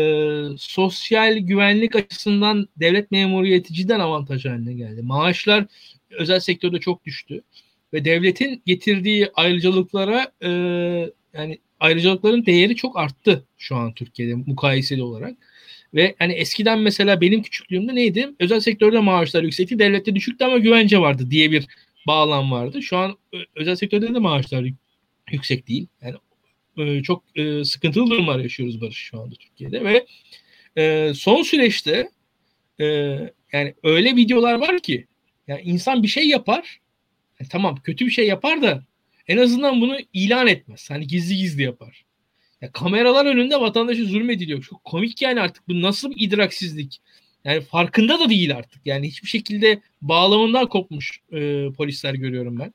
sosyal 0.59 1.37
güvenlik 1.39 1.97
açısından 1.97 2.69
devlet 2.77 3.11
memuriyeti 3.11 3.75
cidden 3.75 4.01
avantaj 4.01 4.45
haline 4.45 4.75
geldi. 4.75 5.03
Maaşlar 5.03 5.67
özel 6.11 6.41
sektörde 6.41 6.81
çok 6.81 7.05
düştü 7.05 7.43
ve 7.93 8.05
devletin 8.05 8.63
getirdiği 8.67 9.31
ayrıcalıklara 9.35 10.33
e, 10.43 10.51
yani 11.35 11.59
ayrıcalıkların 11.81 12.47
değeri 12.47 12.77
çok 12.77 12.99
arttı 12.99 13.45
şu 13.59 13.77
an 13.77 13.93
Türkiye'de 13.93 14.35
mukayeseli 14.35 15.03
olarak. 15.03 15.35
Ve 15.95 16.15
hani 16.19 16.33
eskiden 16.33 16.79
mesela 16.79 17.21
benim 17.21 17.43
küçüklüğümde 17.43 17.95
neydi? 17.95 18.31
Özel 18.41 18.61
sektörde 18.61 18.99
maaşlar 18.99 19.43
yüksekti, 19.43 19.79
devlette 19.79 20.15
düşüktü 20.15 20.45
ama 20.45 20.59
güvence 20.59 20.99
vardı 20.99 21.31
diye 21.31 21.51
bir 21.51 21.67
bağlam 22.07 22.51
vardı. 22.51 22.83
Şu 22.83 22.97
an 22.97 23.19
özel 23.55 23.77
sektörde 23.77 24.15
de 24.15 24.19
maaşlar 24.19 24.67
yüksek 25.31 25.69
değil. 25.69 25.87
Yani 26.03 26.15
e, 26.79 27.03
çok 27.03 27.25
e, 27.35 27.65
sıkıntılı 27.65 28.11
durumlar 28.11 28.39
yaşıyoruz 28.39 28.81
Barış 28.81 28.97
şu 28.97 29.21
anda 29.21 29.35
Türkiye'de 29.35 29.85
ve 29.85 30.07
e, 30.77 31.13
son 31.15 31.43
süreçte 31.43 32.11
e, 32.81 32.87
yani 33.53 33.75
öyle 33.83 34.17
videolar 34.17 34.55
var 34.55 34.79
ki 34.79 35.07
yani 35.49 35.61
insan 35.63 36.03
bir 36.03 36.09
şey 36.09 36.29
yapar 36.29 36.81
yani 37.41 37.49
tamam 37.49 37.77
kötü 37.85 38.07
bir 38.07 38.11
şey 38.11 38.27
yapar 38.27 38.63
da 38.63 38.85
en 39.29 39.37
azından 39.37 39.81
bunu 39.81 39.97
ilan 40.13 40.47
etmez. 40.47 40.91
Hani 40.91 41.07
gizli 41.07 41.37
gizli 41.37 41.63
yapar. 41.63 42.05
Ya 42.61 42.73
kameralar 42.73 43.27
önünde 43.27 43.61
vatandaşı 43.61 44.05
zulmediliyor. 44.05 44.63
Çok 44.63 44.85
komik 44.85 45.23
yani 45.23 45.41
artık 45.41 45.69
bu 45.69 45.83
nasıl 45.83 46.11
bir 46.11 46.21
idraksizlik. 46.21 47.01
Yani 47.45 47.61
farkında 47.61 48.21
da 48.21 48.31
değil 48.31 48.57
artık. 48.57 48.87
Yani 48.87 49.09
hiçbir 49.09 49.29
şekilde 49.29 49.81
bağlamından 50.03 50.69
kopmuş 50.69 51.21
e, 51.33 51.67
polisler 51.77 52.15
görüyorum 52.15 52.59
ben. 52.59 52.75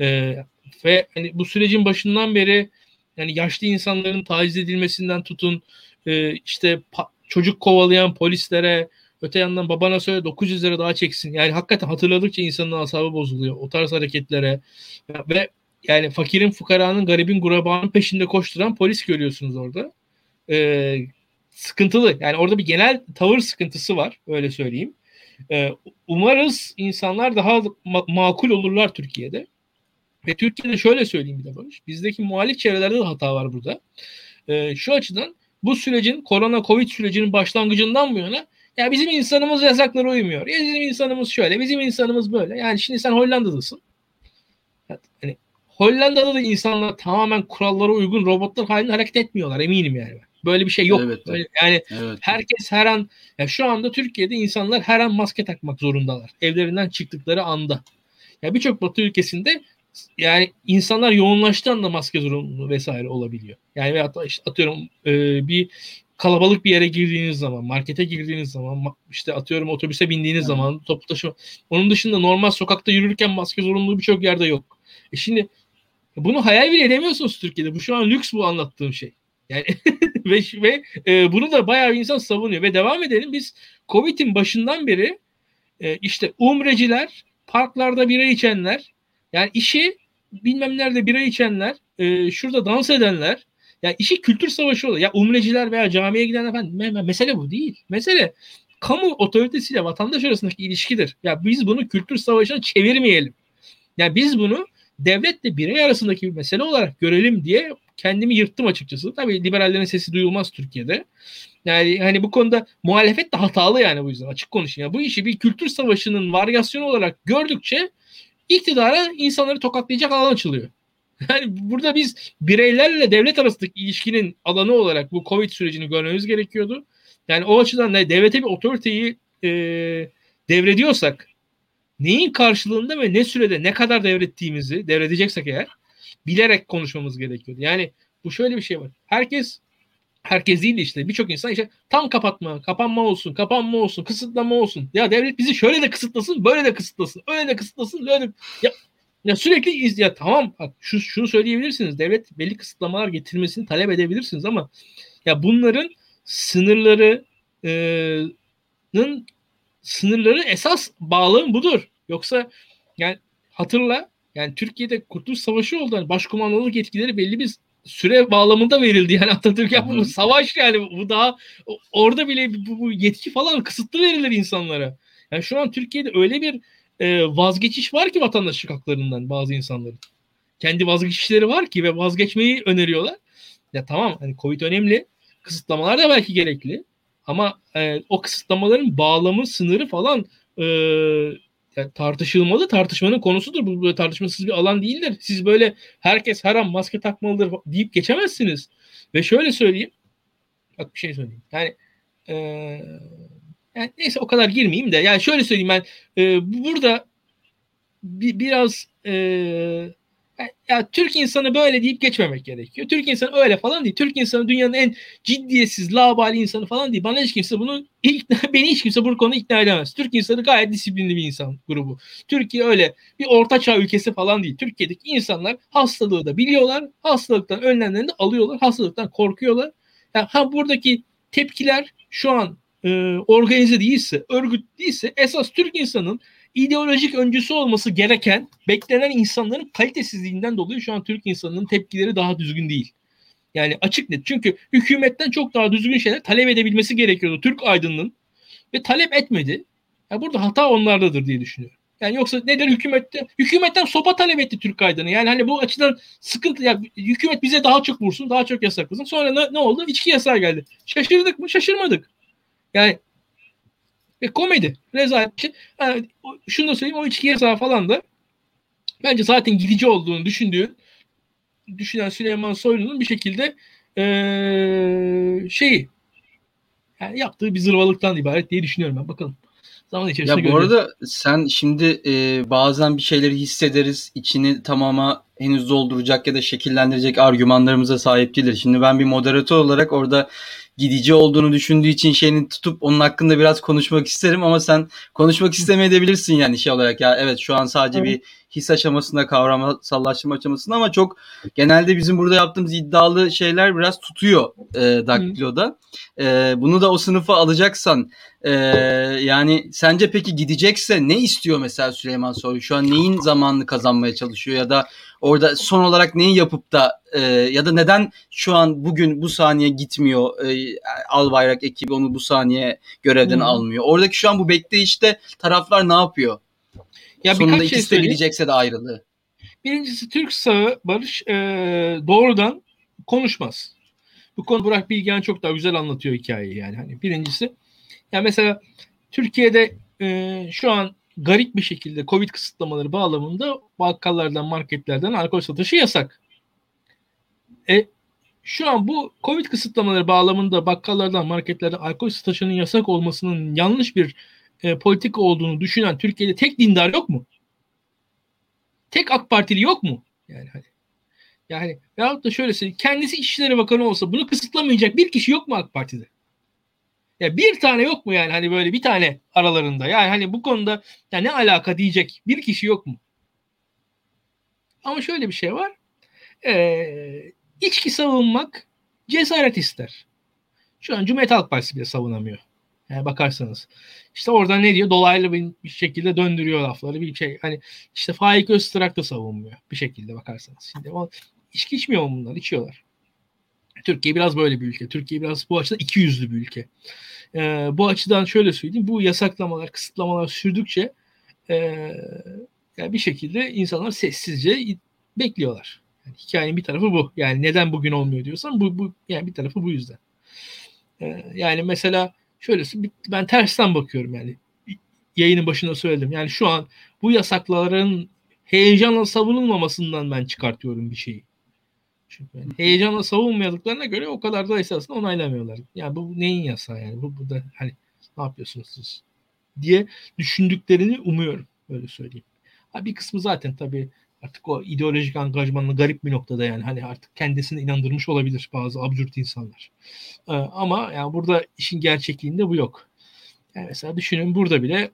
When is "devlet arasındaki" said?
123.10-123.80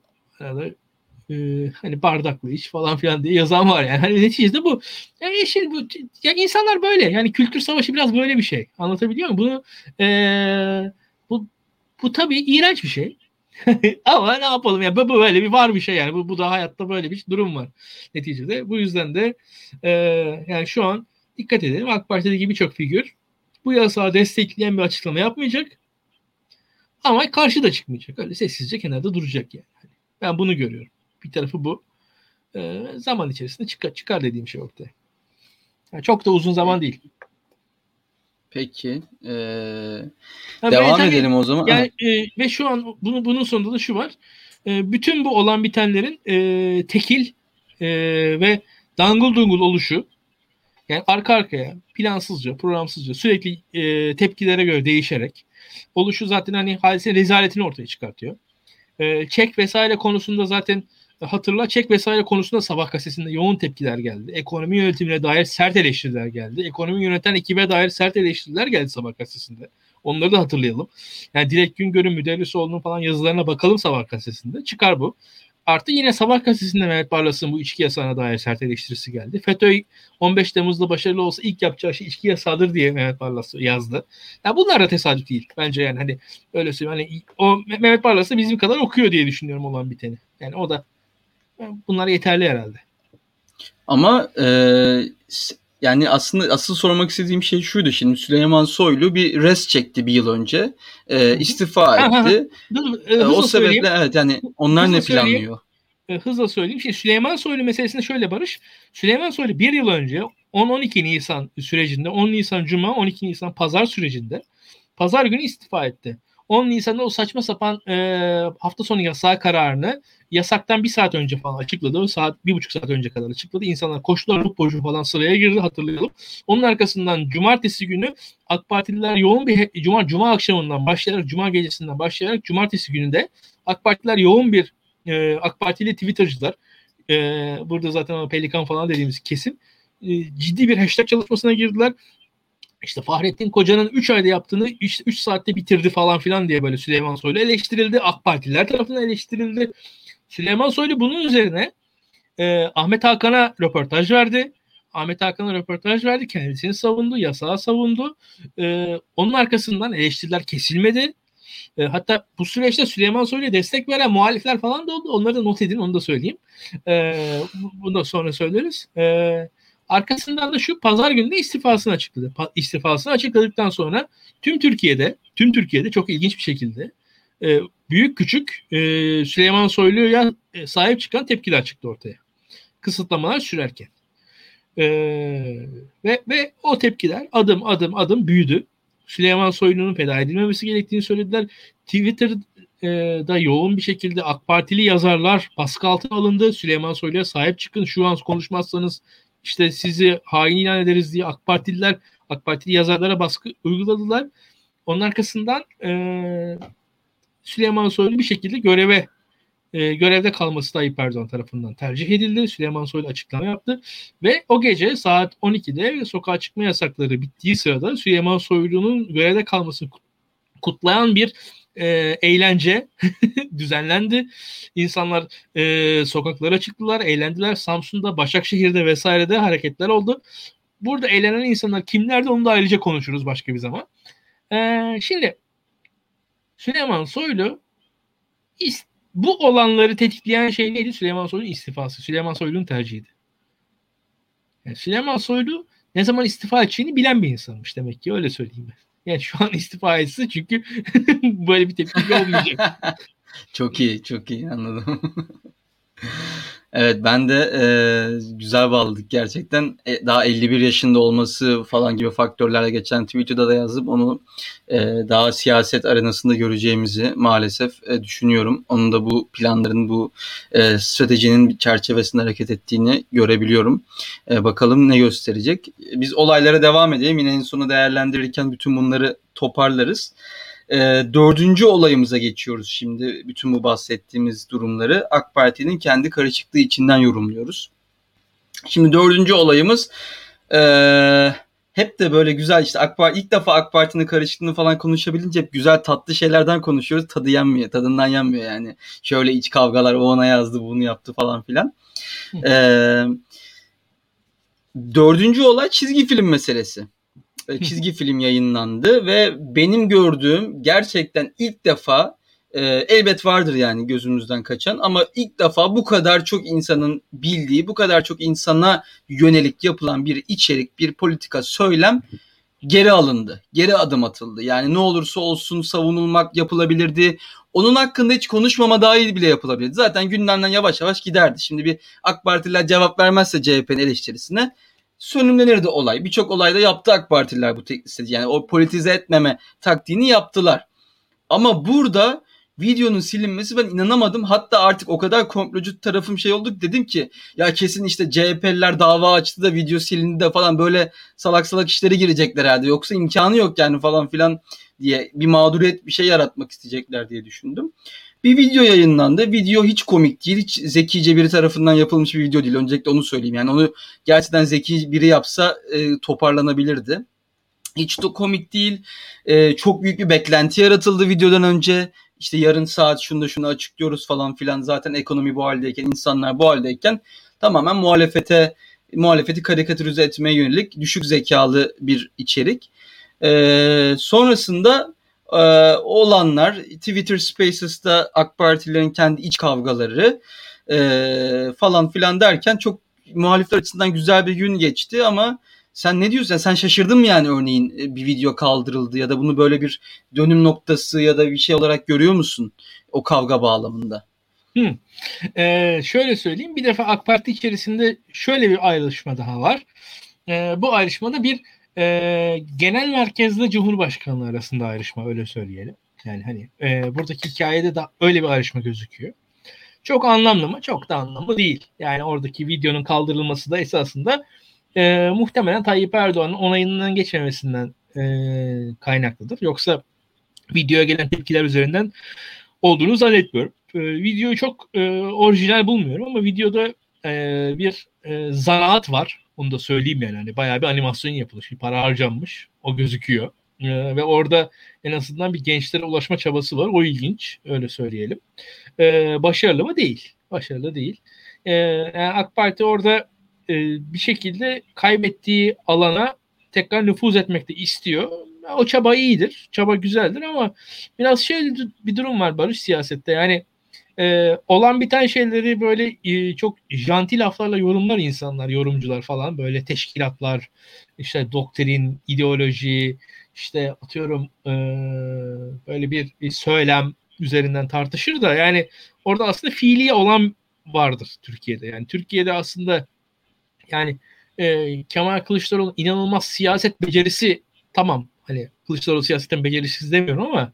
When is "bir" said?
8.37-8.41, 12.83-12.89, 15.43-15.51, 15.75-15.79, 17.11-17.25, 24.77-24.81, 31.23-31.31, 99.15-99.41, 100.05-100.13, 109.59-109.73, 120.83-120.89, 122.45-122.53, 129.47-129.81, 134.53-134.73, 140.67-140.77, 176.37-176.41, 193.77-193.81, 208.19-208.23, 221.15-221.33, 233.53-233.59, 247.23-247.29, 251.69-251.75, 320.05-320.23, 320.79-320.93, 331.65-331.77, 355.13-355.25, 355.85-355.91, 358.23-358.37, 362.15-362.19, 369.99-370.09, 381.81-382.11, 394.25-394.33, 397.95-398.05, 399.61-399.81, 401.31-401.37, 406.55-406.63, 408.49-408.69, 411.23-411.41, 418.23-418.27, 437.57-437.87, 440.61-440.67, 441.51-441.57, 445.33-445.43, 453.93-453.97, 461.85-461.95, 475.91-476.09, 476.21-476.31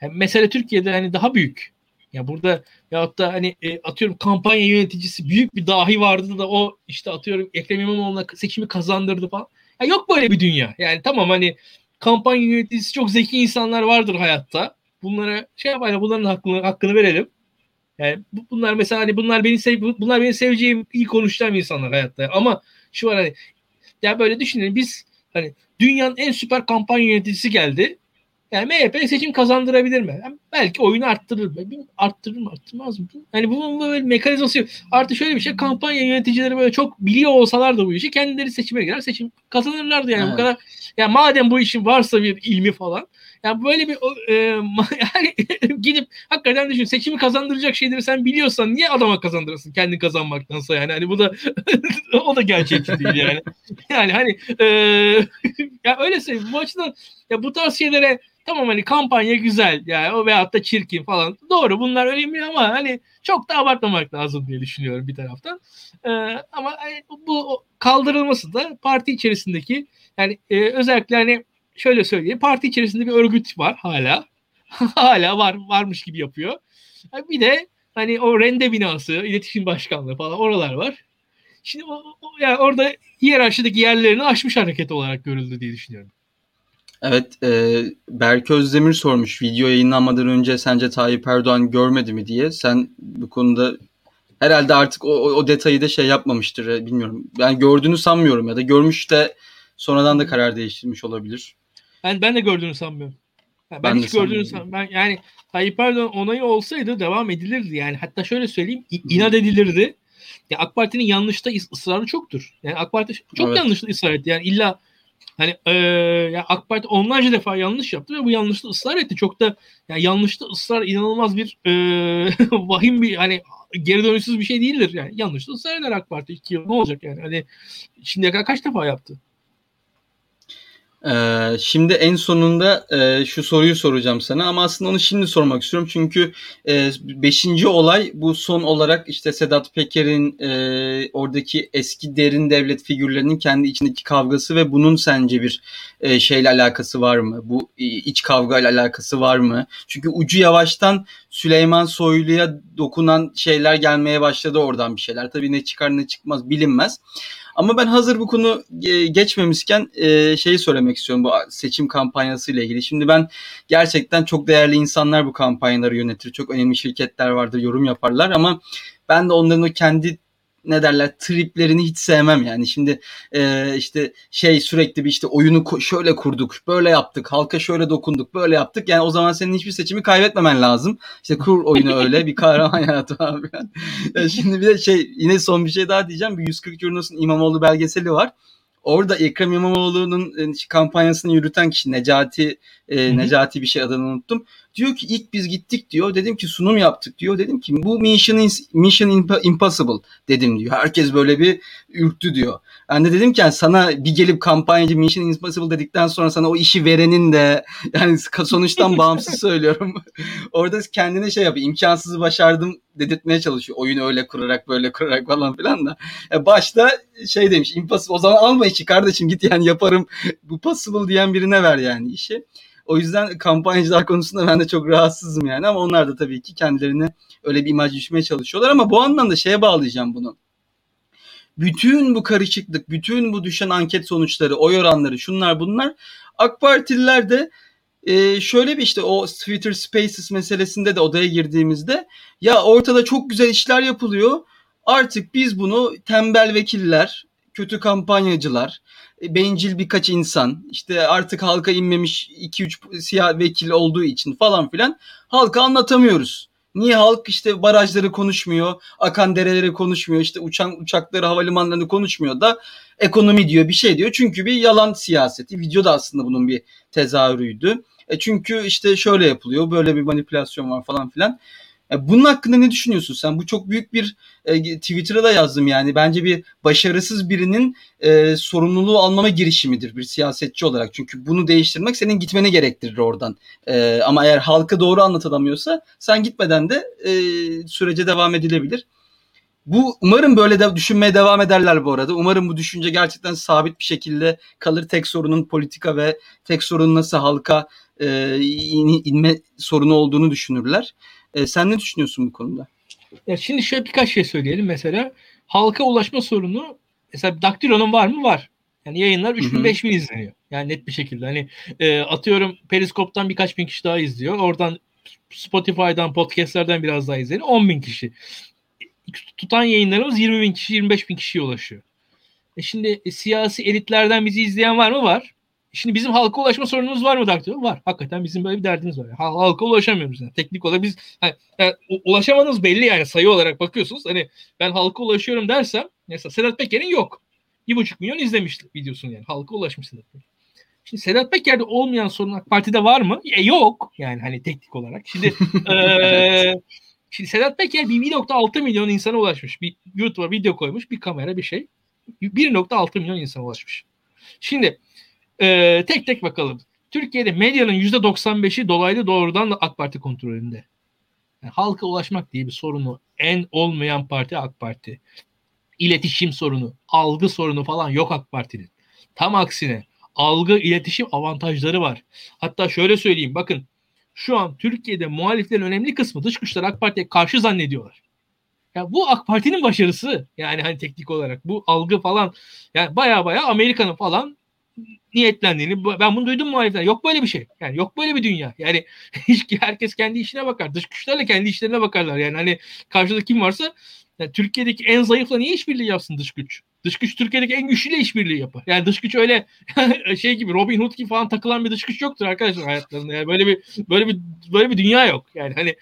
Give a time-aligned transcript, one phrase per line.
[0.00, 1.73] yani mesele Türkiye'de hani daha büyük.
[2.14, 6.78] Ya burada ya da hani e, atıyorum kampanya yöneticisi büyük bir dahi vardı da o
[6.88, 9.46] işte atıyorum Ekrem İmamoğlu'na seçimi kazandırdı falan.
[9.80, 10.74] Ya yok böyle bir dünya.
[10.78, 11.56] Yani tamam hani
[11.98, 14.76] kampanya yöneticisi çok zeki insanlar vardır hayatta.
[15.02, 17.30] Bunlara şey yapalım bunların hakkını, hakkını verelim.
[17.98, 18.18] Yani
[18.50, 22.28] bunlar mesela hani bunlar beni sev bunlar beni seveceğim iyi konuşacağım insanlar hayatta.
[22.32, 22.62] Ama
[22.92, 23.34] şu var hani
[24.02, 27.98] ya böyle düşünün biz hani dünyanın en süper kampanya yöneticisi geldi.
[28.52, 30.20] Yani MHP seçim kazandırabilir mi?
[30.24, 31.86] Yani belki oyunu arttırır mı?
[31.96, 32.50] Arttırır mı?
[32.50, 33.06] Arttırmaz mı?
[33.32, 34.68] Hani bunun böyle mekanizması yok.
[34.90, 38.84] Artı şöyle bir şey kampanya yöneticileri böyle çok biliyor olsalar da bu işi kendileri seçime
[38.84, 40.32] girer seçim kazanırlardı yani evet.
[40.32, 40.56] bu kadar.
[40.96, 43.06] Yani madem bu işin varsa bir ilmi falan
[43.44, 43.96] yani böyle bir
[44.28, 44.34] e,
[45.14, 45.34] yani
[45.80, 51.08] gidip hakikaten düşün seçimi kazandıracak şeyleri sen biliyorsan niye adama kazandırırsın kendini kazanmaktansa yani hani
[51.08, 51.32] bu da
[52.24, 53.42] o da gerçekçi değil yani.
[53.90, 54.64] Yani hani e,
[55.84, 56.94] ya öyle söyleyeyim bu açıdan
[57.30, 61.80] ya bu tarz şeylere tamam hani kampanya güzel yani o veyahut da çirkin falan doğru
[61.80, 65.60] bunlar önemli ama hani çok da abartmamak lazım diye düşünüyorum bir taraftan.
[66.04, 66.10] Ee,
[66.52, 69.86] ama hani, bu kaldırılması da parti içerisindeki
[70.18, 71.44] yani e, özellikle hani
[71.76, 74.24] şöyle söyleyeyim parti içerisinde bir örgüt var hala.
[74.94, 76.58] hala var varmış gibi yapıyor.
[77.30, 81.04] Bir de hani o rende binası, iletişim başkanlığı falan oralar var.
[81.62, 82.92] Şimdi o, o, yani orada
[83.22, 86.10] hiyerarşideki yerlerini aşmış hareket olarak görüldü diye düşünüyorum.
[87.06, 92.50] Evet, e, Berke Özdemir sormuş video yayınlanmadan önce sence Tayyip Erdoğan görmedi mi diye.
[92.50, 93.76] Sen bu konuda
[94.40, 97.24] herhalde artık o, o, detayı da şey yapmamıştır e, bilmiyorum.
[97.38, 99.34] Ben gördüğünü sanmıyorum ya da görmüş de
[99.76, 101.56] sonradan da karar değiştirmiş olabilir.
[102.04, 103.16] Ben ben de gördüğünü sanmıyorum.
[103.70, 104.72] ben, ben hiç gördüğünü sanmıyorum.
[104.72, 105.18] Ben yani
[105.52, 107.96] Tayyip Erdoğan onayı olsaydı devam edilirdi yani.
[107.96, 109.94] Hatta şöyle söyleyeyim inat edilirdi.
[110.50, 112.58] Ya AK Parti'nin yanlışta ısrarı çoktur.
[112.62, 113.58] Yani AK Parti çok evet.
[113.58, 114.30] yanlışta ısrar etti.
[114.30, 114.80] Yani illa
[115.36, 115.72] hani e,
[116.32, 119.16] ya AK Parti onlarca defa yanlış yaptı ve bu yanlışta ısrar etti.
[119.16, 119.56] Çok da
[119.88, 121.70] ya yanlışta ısrar inanılmaz bir e,
[122.50, 123.42] vahim bir hani
[123.82, 124.90] geri dönüşsüz bir şey değildir.
[124.94, 126.32] Yani yanlışta ısrar eder AK Parti.
[126.32, 127.20] iki yıl ne olacak yani?
[127.20, 127.44] Hani
[128.02, 129.18] şimdiye kadar kaç defa yaptı?
[131.06, 135.88] Ee, şimdi en sonunda e, şu soruyu soracağım sana ama aslında onu şimdi sormak istiyorum
[135.92, 136.32] çünkü
[136.68, 143.38] e, beşinci olay bu son olarak işte Sedat Peker'in e, oradaki eski derin devlet figürlerinin
[143.38, 145.62] kendi içindeki kavgası ve bunun sence bir
[146.00, 147.40] e, şeyle alakası var mı?
[147.44, 149.66] Bu iç kavga ile alakası var mı?
[149.86, 155.30] Çünkü ucu yavaştan Süleyman Soylu'ya dokunan şeyler gelmeye başladı oradan bir şeyler.
[155.30, 157.00] Tabii ne çıkar ne çıkmaz bilinmez.
[157.54, 158.64] Ama ben hazır bu konu
[159.10, 162.82] geçmemişken e, şeyi söylemek istiyorum bu seçim kampanyası ile ilgili.
[162.82, 163.28] Şimdi ben
[163.68, 166.32] gerçekten çok değerli insanlar bu kampanyaları yönetir.
[166.32, 168.60] Çok önemli şirketler vardır, yorum yaparlar ama
[169.08, 170.18] ben de onların o kendi
[170.64, 172.66] ne derler triplerini hiç sevmem yani.
[172.66, 173.00] Şimdi
[173.32, 178.54] e, işte şey sürekli bir işte oyunu şöyle kurduk, böyle yaptık, halka şöyle dokunduk, böyle
[178.54, 178.88] yaptık.
[178.88, 180.98] Yani o zaman senin hiçbir seçimi kaybetmemen lazım.
[181.22, 183.48] İşte kur oyunu öyle bir kahraman yaratma abi.
[184.14, 186.38] Yani şimdi bir de şey yine son bir şey daha diyeceğim.
[186.38, 188.32] Bir 140 Yurnus'un İmamoğlu belgeseli var.
[188.82, 192.58] Orada Ekrem İmamoğlu'nun e, kampanyasını yürüten kişi Necati
[192.88, 194.44] e, Necati bir şey adını unuttum.
[194.74, 196.14] Diyor ki ilk biz gittik diyor.
[196.14, 197.38] Dedim ki sunum yaptık diyor.
[197.38, 200.72] Dedim ki bu Mission, mission Impossible dedim diyor.
[200.72, 202.60] Herkes böyle bir ürktü diyor.
[202.88, 206.56] Ben de dedim ki yani sana bir gelip kampanyacı Mission Impossible dedikten sonra sana o
[206.56, 207.64] işi verenin de
[207.94, 209.94] yani sonuçtan bağımsız söylüyorum.
[210.52, 211.66] Orada kendine şey yapıyor.
[211.66, 213.78] imkansızı başardım dedirtmeye çalışıyor.
[213.78, 215.96] Oyunu öyle kurarak böyle kurarak falan filan da.
[216.32, 216.90] Yani başta
[217.28, 220.06] şey demiş impossible o zaman alma işi kardeşim git yani yaparım
[220.42, 222.44] bu possible diyen birine ver yani işi.
[222.84, 227.14] O yüzden kampanyacılar konusunda ben de çok rahatsızım yani ama onlar da tabii ki kendilerine
[227.42, 230.36] öyle bir imaj düşmeye çalışıyorlar ama bu anlamda şeye bağlayacağım bunu.
[231.58, 235.94] Bütün bu karışıklık, bütün bu düşen anket sonuçları, oy oranları, şunlar bunlar
[236.38, 237.50] AK Partililer de
[238.06, 242.06] e, şöyle bir işte o Twitter Spaces meselesinde de odaya girdiğimizde
[242.40, 244.40] ya ortada çok güzel işler yapılıyor.
[244.84, 247.24] Artık biz bunu tembel vekiller,
[247.54, 248.82] kötü kampanyacılar,
[249.22, 254.98] bencil birkaç insan, işte artık halka inmemiş 2-3 siyah vekil olduğu için falan filan
[255.28, 256.48] halka anlatamıyoruz.
[256.74, 262.58] Niye halk işte barajları konuşmuyor, akan dereleri konuşmuyor, işte uçan uçakları, havalimanlarını konuşmuyor da
[262.98, 264.10] ekonomi diyor, bir şey diyor.
[264.12, 265.60] Çünkü bir yalan siyaseti.
[265.60, 266.62] Video da aslında bunun bir
[266.92, 267.82] tezahürüydü.
[268.08, 271.38] E çünkü işte şöyle yapılıyor, böyle bir manipülasyon var falan filan.
[271.98, 273.38] Bunun hakkında ne düşünüyorsun sen?
[273.38, 275.94] Bu çok büyük bir e, Twitter'a da yazdım yani.
[275.94, 280.94] Bence bir başarısız birinin e, sorumluluğu almama girişimidir bir siyasetçi olarak.
[280.94, 283.36] Çünkü bunu değiştirmek senin gitmeni gerektirir oradan.
[283.66, 287.12] E, ama eğer halka doğru anlatılamıyorsa sen gitmeden de e,
[287.68, 288.86] sürece devam edilebilir.
[289.66, 292.14] Bu umarım böyle de düşünmeye devam ederler bu arada.
[292.14, 294.88] Umarım bu düşünce gerçekten sabit bir şekilde kalır.
[294.88, 297.66] Tek sorunun politika ve tek sorun nasıl halka
[298.00, 300.94] e, in, inme sorunu olduğunu düşünürler.
[301.34, 302.66] E, sen ne düşünüyorsun bu konuda?
[303.26, 304.66] Ya şimdi şöyle birkaç şey söyleyelim.
[304.66, 305.12] Mesela
[305.46, 306.78] halka ulaşma sorunu
[307.12, 308.22] mesela Daktilo'nun var mı?
[308.22, 308.50] Var.
[308.86, 310.32] Yani yayınlar 3000 5000 izleniyor.
[310.50, 311.24] Yani net bir şekilde.
[311.24, 311.48] Hani
[311.80, 314.38] e, atıyorum Periskop'tan birkaç bin kişi daha izliyor.
[314.38, 314.78] Oradan
[315.30, 317.48] Spotify'dan, podcastlerden biraz daha izleniyor.
[317.48, 318.12] 10 bin kişi.
[319.36, 321.82] Tutan yayınlarımız 20 bin kişi, 25 bin kişiye ulaşıyor.
[322.56, 325.02] E şimdi e, siyasi elitlerden bizi izleyen var mı?
[325.02, 325.33] Var.
[325.74, 327.62] Şimdi bizim halka ulaşma sorunumuz var mı Daktilo?
[327.62, 327.80] Var.
[327.84, 329.06] Hakikaten bizim böyle bir derdimiz var.
[329.16, 330.20] halka ulaşamıyoruz.
[330.20, 330.32] Yani.
[330.32, 334.06] Teknik olarak biz hani, yani, ulaşamanız belli yani sayı olarak bakıyorsunuz.
[334.06, 334.28] Hani
[334.60, 337.22] ben halka ulaşıyorum dersem mesela Sedat Peker'in yok.
[337.68, 339.24] Bir buçuk milyon izlemişti videosunu yani.
[339.24, 340.28] Halka ulaşmış Sedat Peker.
[340.84, 343.20] Şimdi Sedat Peker'de olmayan sorun AK Parti'de var mı?
[343.36, 343.92] E, yok.
[343.98, 345.02] Yani hani teknik olarak.
[345.08, 345.26] Şimdi
[345.72, 346.54] e,
[347.10, 349.60] şimdi Sedat Peker 1.6 milyon insana ulaşmış.
[349.60, 350.90] Bir YouTube'a video koymuş.
[350.90, 351.66] Bir kamera bir şey.
[352.22, 353.84] 1.6 milyon insana ulaşmış.
[354.40, 354.78] Şimdi
[355.42, 356.60] ee, tek tek bakalım.
[356.90, 360.64] Türkiye'de medyanın %95'i dolaylı doğrudan AK Parti kontrolünde.
[361.42, 365.00] Yani halka ulaşmak diye bir sorunu en olmayan parti AK Parti.
[365.78, 368.70] İletişim sorunu, algı sorunu falan yok AK Parti'nin.
[369.14, 372.04] Tam aksine algı, iletişim avantajları var.
[372.38, 373.66] Hatta şöyle söyleyeyim bakın
[374.14, 378.02] şu an Türkiye'de muhaliflerin önemli kısmı dış güçler AK Parti'ye karşı zannediyorlar.
[378.74, 380.28] Ya bu AK Parti'nin başarısı.
[380.38, 382.34] Yani hani teknik olarak bu algı falan
[382.74, 384.36] yani baya baya Amerika'nın falan
[385.14, 386.82] niyetlendiğini ben bunu duydum muhaliften.
[386.82, 387.46] Yok böyle bir şey.
[387.60, 388.54] Yani yok böyle bir dünya.
[388.58, 388.84] Yani
[389.28, 390.74] hiç herkes kendi işine bakar.
[390.74, 392.18] Dış güçlerle kendi işlerine bakarlar.
[392.18, 392.58] Yani hani
[392.88, 393.74] karşıda kim varsa
[394.18, 396.60] yani Türkiye'deki en zayıfla niye işbirliği yapsın dış güç?
[396.84, 398.62] Dış güç Türkiye'deki en güçlüyle işbirliği yapar.
[398.66, 399.46] Yani dış güç öyle
[400.20, 403.14] şey gibi Robin Hood gibi falan takılan bir dış güç yoktur arkadaşlar hayatlarında.
[403.14, 403.58] Yani böyle bir
[403.88, 404.18] böyle bir
[404.52, 405.26] böyle bir dünya yok.
[405.34, 405.74] Yani hani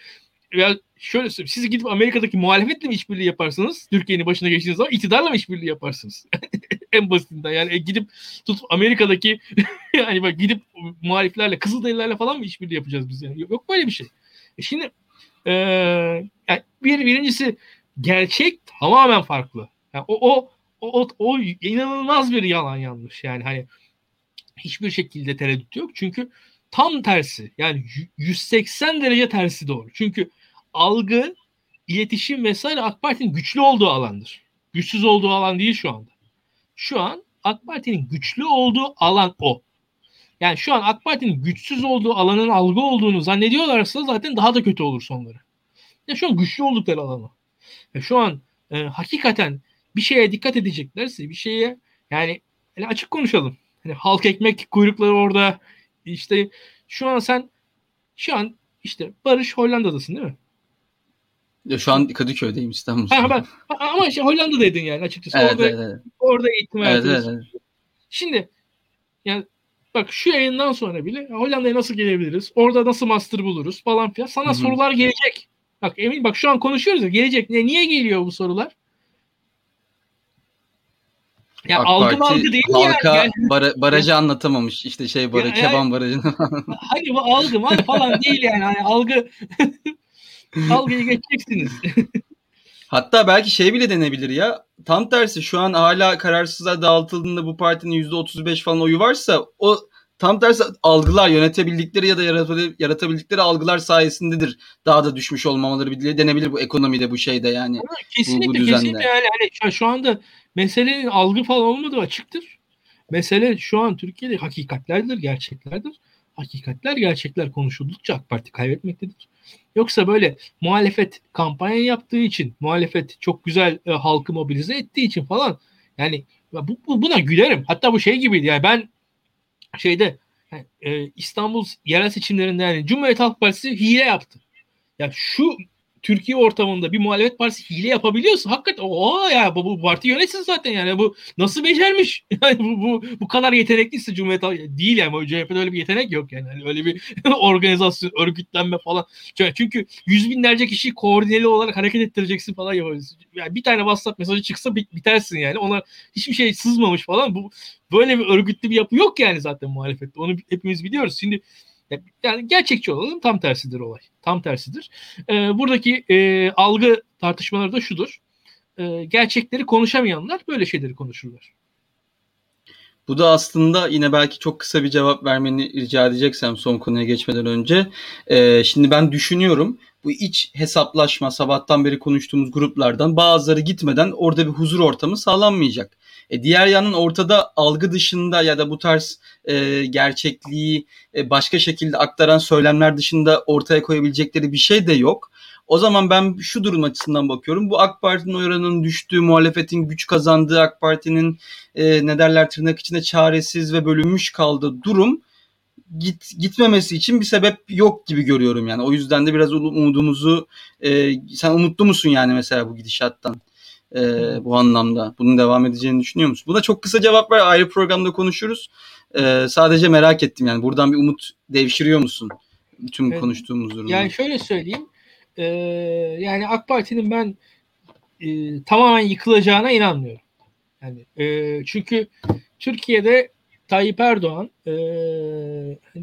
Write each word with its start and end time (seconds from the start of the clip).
ya 0.54 0.76
şöyle 0.98 1.30
siz 1.30 1.70
gidip 1.70 1.86
Amerika'daki 1.86 2.36
muhalefetle 2.36 2.88
mi 2.88 2.94
işbirliği 2.94 3.24
yaparsınız? 3.24 3.88
Türkiye'nin 3.92 4.26
başına 4.26 4.48
geçtiğiniz 4.48 4.76
zaman 4.76 4.92
iktidarla 4.92 5.30
mı 5.30 5.36
işbirliği 5.36 5.68
yaparsınız? 5.68 6.26
en 6.92 7.10
basitinden 7.10 7.50
yani 7.50 7.74
e, 7.74 7.78
gidip 7.78 8.10
tut 8.44 8.60
Amerika'daki 8.70 9.40
yani 9.94 10.22
bak 10.22 10.38
gidip 10.38 10.62
muhaliflerle 11.02 11.58
Kızılderililerle 11.58 12.16
falan 12.16 12.38
mı 12.38 12.44
işbirliği 12.44 12.74
yapacağız 12.74 13.08
biz 13.08 13.22
yani? 13.22 13.40
Yok 13.40 13.68
böyle 13.68 13.86
bir 13.86 13.92
şey. 13.92 14.06
E 14.58 14.62
şimdi 14.62 14.90
e, 15.46 15.52
yani 16.48 16.62
bir 16.82 17.06
birincisi 17.06 17.56
gerçek 18.00 18.58
tamamen 18.66 19.22
farklı. 19.22 19.68
Yani 19.94 20.04
o, 20.08 20.34
o 20.34 20.50
o, 20.82 21.00
o, 21.00 21.08
o 21.18 21.38
inanılmaz 21.38 22.32
bir 22.32 22.42
yalan 22.42 22.76
yanlış. 22.76 23.24
Yani 23.24 23.44
hani 23.44 23.66
hiçbir 24.58 24.90
şekilde 24.90 25.36
tereddüt 25.36 25.76
yok. 25.76 25.90
Çünkü 25.94 26.30
tam 26.70 27.02
tersi. 27.02 27.52
Yani 27.58 27.84
180 28.18 29.00
derece 29.02 29.28
tersi 29.28 29.68
doğru. 29.68 29.88
Çünkü 29.94 30.30
algı, 30.72 31.34
iletişim 31.86 32.44
vesaire 32.44 32.80
AK 32.80 33.02
Parti'nin 33.02 33.32
güçlü 33.32 33.60
olduğu 33.60 33.88
alandır. 33.88 34.42
Güçsüz 34.72 35.04
olduğu 35.04 35.30
alan 35.30 35.58
değil 35.58 35.74
şu 35.74 35.90
anda. 35.90 36.10
Şu 36.82 37.00
an 37.00 37.24
AK 37.44 37.66
Parti'nin 37.66 38.08
güçlü 38.08 38.44
olduğu 38.44 38.94
alan 38.96 39.34
o. 39.38 39.62
Yani 40.40 40.56
şu 40.58 40.74
an 40.74 40.82
AK 40.84 41.04
Parti'nin 41.04 41.42
güçsüz 41.42 41.84
olduğu 41.84 42.14
alanın 42.14 42.48
algı 42.48 42.80
olduğunu 42.80 43.20
zannediyorlarsa 43.20 44.02
zaten 44.04 44.36
daha 44.36 44.54
da 44.54 44.62
kötü 44.62 44.82
olur 44.82 45.02
sonları. 45.02 45.38
Ya 46.08 46.14
şu 46.14 46.28
an 46.28 46.36
güçlü 46.36 46.62
oldukları 46.62 47.00
alanı. 47.00 47.30
Ve 47.94 48.00
şu 48.00 48.18
an 48.18 48.40
e, 48.70 48.82
hakikaten 48.82 49.60
bir 49.96 50.00
şeye 50.00 50.32
dikkat 50.32 50.56
edeceklerse 50.56 51.28
bir 51.28 51.34
şeye 51.34 51.78
yani, 52.10 52.40
yani 52.76 52.86
açık 52.88 53.10
konuşalım. 53.10 53.56
Hani 53.82 53.92
halk 53.92 54.26
ekmek 54.26 54.70
kuyrukları 54.70 55.14
orada 55.14 55.58
işte 56.04 56.50
şu 56.88 57.08
an 57.08 57.18
sen 57.18 57.50
şu 58.16 58.36
an 58.36 58.56
işte 58.84 59.12
Barış 59.24 59.56
Hollanda'dasın 59.56 60.16
değil 60.16 60.26
mi? 60.26 60.36
Ya 61.66 61.78
şu 61.78 61.92
an 61.92 62.08
Kadıköy'deyim 62.08 62.70
İstanbul'da. 62.70 63.22
Ha, 63.22 63.30
ben, 63.30 63.46
ama 63.78 64.06
işte 64.06 64.22
Hollanda'daydın 64.22 64.80
yani 64.80 65.02
açıkçası. 65.04 65.38
Evet, 65.38 65.52
orada, 65.52 65.68
evet, 65.68 65.78
evet. 65.80 66.00
orada 66.18 66.48
eğitim 66.50 66.82
evet, 66.82 67.04
evet, 67.06 67.24
evet. 67.28 67.44
Şimdi 68.10 68.48
yani 69.24 69.44
bak 69.94 70.12
şu 70.12 70.30
yayından 70.30 70.72
sonra 70.72 71.04
bile 71.04 71.28
Hollanda'ya 71.30 71.74
nasıl 71.74 71.94
gelebiliriz? 71.94 72.52
Orada 72.54 72.84
nasıl 72.84 73.06
master 73.06 73.44
buluruz 73.44 73.82
falan 73.82 74.12
filan. 74.12 74.26
Sana 74.26 74.46
Hı-hı. 74.46 74.54
sorular 74.54 74.90
gelecek. 74.90 75.48
Bak 75.82 75.94
emin 75.96 76.24
bak 76.24 76.36
şu 76.36 76.50
an 76.50 76.60
konuşuyoruz 76.60 77.02
ya 77.02 77.08
gelecek. 77.08 77.50
Ne 77.50 77.66
niye 77.66 77.84
geliyor 77.84 78.26
bu 78.26 78.32
sorular? 78.32 78.72
Ya 81.68 81.78
AK 81.78 81.86
algı 81.86 82.18
Parti 82.18 82.34
algı 82.34 82.52
değil 82.52 82.64
halka 82.72 83.16
yani. 83.16 83.30
Bara, 83.36 83.72
barajı 83.76 84.14
anlatamamış. 84.14 84.86
İşte 84.86 85.08
şey 85.08 85.32
barajı, 85.32 85.60
ya, 85.60 85.68
Keban 85.68 85.90
barajını. 85.90 86.34
hani 86.66 87.08
bu 87.08 87.20
algı 87.20 87.62
falan 87.86 88.22
değil 88.22 88.42
yani. 88.42 88.64
Hani 88.64 88.80
algı 88.84 89.28
algıyı 90.70 91.04
geçeceksiniz. 91.04 91.72
Hatta 92.88 93.26
belki 93.26 93.50
şey 93.50 93.74
bile 93.74 93.90
denebilir 93.90 94.30
ya. 94.30 94.64
Tam 94.84 95.08
tersi 95.08 95.42
şu 95.42 95.58
an 95.58 95.72
hala 95.72 96.18
kararsızlar 96.18 96.82
dağıtıldığında 96.82 97.46
bu 97.46 97.56
partinin 97.56 98.02
%35 98.10 98.62
falan 98.62 98.80
oyu 98.80 98.98
varsa 98.98 99.46
o 99.58 99.78
tam 100.18 100.40
tersi 100.40 100.64
algılar 100.82 101.28
yönetebildikleri 101.28 102.06
ya 102.06 102.18
da 102.18 102.22
yaratabildikleri 102.78 103.40
algılar 103.40 103.78
sayesindedir. 103.78 104.58
Daha 104.86 105.04
da 105.04 105.16
düşmüş 105.16 105.46
olmamaları 105.46 105.90
bile 105.90 106.18
denebilir 106.18 106.52
bu 106.52 106.60
ekonomide 106.60 107.10
bu 107.10 107.18
şeyde 107.18 107.48
yani. 107.48 107.80
Ama 107.80 107.96
kesinlikle 108.16 108.48
bu, 108.48 108.62
bu 108.62 108.66
kesinlikle 108.66 109.04
yani 109.04 109.24
hani 109.60 109.72
şu 109.72 109.86
anda 109.86 110.20
meselenin 110.54 111.06
algı 111.06 111.42
falan 111.42 111.62
olmadığı 111.62 111.98
açıktır. 111.98 112.58
Mesele 113.10 113.58
şu 113.58 113.78
an 113.78 113.96
Türkiye'de 113.96 114.36
hakikatlerdir, 114.36 115.18
gerçeklerdir. 115.18 115.92
Hakikatler, 116.36 116.96
gerçekler 116.96 117.52
konuşuldukça 117.52 118.14
AK 118.14 118.28
Parti 118.28 118.52
kaybetmektedir. 118.52 119.28
Yoksa 119.76 120.06
böyle 120.06 120.36
muhalefet 120.60 121.20
kampanya 121.32 121.84
yaptığı 121.84 122.18
için, 122.18 122.54
muhalefet 122.60 123.16
çok 123.20 123.44
güzel 123.44 123.78
e, 123.86 123.92
halkı 123.92 124.32
mobilize 124.32 124.76
ettiği 124.76 125.06
için 125.06 125.24
falan 125.24 125.58
yani 125.98 126.24
bu, 126.52 126.78
bu, 126.86 127.02
buna 127.02 127.18
gülerim. 127.18 127.64
Hatta 127.66 127.92
bu 127.92 128.00
şey 128.00 128.16
gibiydi 128.16 128.46
yani 128.46 128.62
ben 128.62 128.88
şeyde 129.78 130.18
e, 130.80 131.06
İstanbul 131.16 131.64
yerel 131.84 132.10
seçimlerinde 132.10 132.62
yani 132.62 132.86
Cumhuriyet 132.86 133.20
Halk 133.20 133.40
Partisi 133.40 133.70
hile 133.70 134.04
yaptı. 134.04 134.40
Ya 134.98 135.10
şu 135.14 135.56
Türkiye 136.02 136.36
ortamında 136.36 136.92
bir 136.92 136.98
muhalefet 136.98 137.38
partisi 137.38 137.70
hile 137.70 137.88
yapabiliyorsa 137.88 138.50
hakikaten 138.50 138.82
o 138.86 139.28
ya 139.28 139.54
bu, 139.54 139.64
bu 139.64 139.80
parti 139.82 140.08
yönetsin 140.08 140.42
zaten 140.42 140.70
yani 140.70 140.98
bu 140.98 141.16
nasıl 141.38 141.64
becermiş? 141.64 142.24
Yani 142.42 142.58
bu, 142.58 142.82
bu, 142.82 143.04
bu 143.20 143.28
kadar 143.28 143.52
yetenekliyse 143.52 144.14
Cumhuriyet 144.14 144.42
değil 144.78 144.96
yani 144.96 145.28
CHP'de 145.28 145.58
öyle 145.58 145.72
bir 145.72 145.78
yetenek 145.78 146.12
yok 146.12 146.32
yani. 146.32 146.48
yani 146.48 146.62
öyle 146.68 146.84
bir 146.84 147.02
organizasyon, 147.40 148.12
örgütlenme 148.18 148.78
falan. 148.84 149.06
Çünkü 149.54 149.86
yüz 150.06 150.30
binlerce 150.30 150.66
kişiyi 150.66 150.94
koordineli 150.94 151.46
olarak 151.46 151.76
hareket 151.76 152.02
ettireceksin 152.02 152.54
falan 152.54 152.74
yapabilirsin. 152.74 153.18
Yani 153.34 153.54
bir 153.54 153.62
tane 153.62 153.78
WhatsApp 153.78 154.18
mesajı 154.18 154.42
çıksa 154.42 154.74
bitersin 154.74 155.38
yani. 155.38 155.58
Ona 155.58 155.82
hiçbir 156.16 156.34
şey 156.34 156.54
sızmamış 156.54 157.04
falan. 157.04 157.34
Bu 157.34 157.50
böyle 157.92 158.18
bir 158.18 158.26
örgütlü 158.26 158.70
bir 158.70 158.76
yapı 158.76 158.96
yok 158.96 159.20
yani 159.20 159.40
zaten 159.40 159.70
muhalefette. 159.70 160.20
Onu 160.20 160.36
hepimiz 160.50 160.84
biliyoruz. 160.84 161.18
Şimdi 161.20 161.40
yani 162.22 162.48
gerçekçi 162.48 162.92
olalım 162.92 163.20
tam 163.20 163.40
tersidir 163.40 163.80
olay. 163.80 164.00
Tam 164.22 164.42
tersidir. 164.42 164.90
E, 165.30 165.58
buradaki 165.58 166.04
e, 166.08 166.50
algı 166.50 167.02
tartışmaları 167.18 167.72
da 167.72 167.80
şudur. 167.80 168.20
E, 168.78 169.04
gerçekleri 169.04 169.66
konuşamayanlar 169.66 170.40
böyle 170.48 170.66
şeyleri 170.66 170.94
konuşurlar. 170.94 171.52
Bu 173.08 173.18
da 173.18 173.30
aslında 173.30 173.88
yine 173.88 174.12
belki 174.12 174.38
çok 174.38 174.60
kısa 174.60 174.82
bir 174.82 174.90
cevap 174.90 175.24
vermeni 175.24 175.72
rica 175.72 176.06
edeceksem 176.06 176.56
son 176.56 176.78
konuya 176.78 177.04
geçmeden 177.04 177.46
önce. 177.46 177.86
Ee, 178.26 178.64
şimdi 178.64 178.90
ben 178.90 179.12
düşünüyorum 179.12 179.78
bu 180.04 180.10
iç 180.10 180.50
hesaplaşma 180.54 181.30
sabahtan 181.30 181.84
beri 181.84 181.98
konuştuğumuz 181.98 182.50
gruplardan 182.52 183.16
bazıları 183.16 183.60
gitmeden 183.60 184.12
orada 184.16 184.46
bir 184.46 184.52
huzur 184.52 184.80
ortamı 184.80 185.16
sağlanmayacak. 185.16 185.96
E, 186.32 186.42
diğer 186.42 186.66
yanın 186.66 186.92
ortada 186.92 187.52
algı 187.56 187.92
dışında 187.92 188.42
ya 188.42 188.58
da 188.58 188.70
bu 188.70 188.78
tarz 188.78 189.18
e, 189.44 189.84
gerçekliği 189.86 190.86
e, 191.16 191.30
başka 191.30 191.58
şekilde 191.58 191.96
aktaran 191.98 192.38
söylemler 192.38 192.96
dışında 192.96 193.44
ortaya 193.46 193.82
koyabilecekleri 193.82 194.52
bir 194.52 194.56
şey 194.56 194.86
de 194.86 194.92
yok. 194.92 195.30
O 195.66 195.78
zaman 195.78 196.10
ben 196.10 196.36
şu 196.40 196.64
durum 196.64 196.84
açısından 196.84 197.28
bakıyorum. 197.28 197.70
Bu 197.70 197.80
AK 197.80 198.02
Parti'nin 198.02 198.34
oranının 198.34 198.84
düştüğü, 198.84 199.20
muhalefetin 199.20 199.82
güç 199.82 200.06
kazandığı, 200.06 200.60
AK 200.60 200.80
Parti'nin 200.80 201.38
e, 201.74 202.06
ne 202.06 202.18
derler 202.18 202.50
tırnak 202.50 202.80
içinde 202.80 203.02
çaresiz 203.02 203.72
ve 203.72 203.84
bölünmüş 203.84 204.32
kaldığı 204.32 204.82
durum 204.82 205.20
git 205.98 206.30
gitmemesi 206.38 206.96
için 206.96 207.20
bir 207.20 207.24
sebep 207.24 207.58
yok 207.68 208.06
gibi 208.06 208.22
görüyorum 208.22 208.68
yani. 208.68 208.82
O 208.82 208.92
yüzden 208.92 209.26
de 209.26 209.34
biraz 209.34 209.52
umudumuzu 209.52 210.46
e, 210.80 211.14
sen 211.28 211.50
umutlu 211.50 211.84
musun 211.84 212.10
yani 212.10 212.34
mesela 212.34 212.68
bu 212.68 212.76
gidişattan? 212.76 213.40
E, 213.94 214.00
bu 214.44 214.56
anlamda. 214.56 215.14
Bunun 215.18 215.38
devam 215.38 215.66
edeceğini 215.66 216.00
düşünüyor 216.00 216.30
musun? 216.30 216.44
Buna 216.46 216.60
çok 216.60 216.82
kısa 216.82 217.00
cevap 217.00 217.32
ver. 217.32 217.38
Ayrı 217.38 217.68
programda 217.68 218.12
konuşuruz. 218.12 218.70
E, 219.14 219.46
sadece 219.48 219.88
merak 219.88 220.22
ettim 220.22 220.46
yani. 220.46 220.62
Buradan 220.62 220.92
bir 220.92 220.96
umut 220.96 221.30
devşiriyor 221.48 222.00
musun? 222.00 222.28
Bütün 222.78 223.10
evet. 223.10 223.20
konuştuğumuz 223.20 223.74
durumda. 223.74 223.92
Yani 223.92 224.10
şöyle 224.10 224.38
söyleyeyim. 224.38 224.86
E, 225.36 225.44
yani 226.20 226.48
AK 226.48 226.68
Parti'nin 226.68 227.10
ben 227.10 227.36
e, 228.20 228.62
tamamen 228.62 229.06
yıkılacağına 229.06 229.70
inanmıyorum. 229.70 230.22
Yani 230.82 231.06
e, 231.16 231.64
çünkü 231.64 232.06
Türkiye'de 232.58 233.32
Tayyip 233.68 234.00
Erdoğan 234.00 234.50
e, 234.66 234.72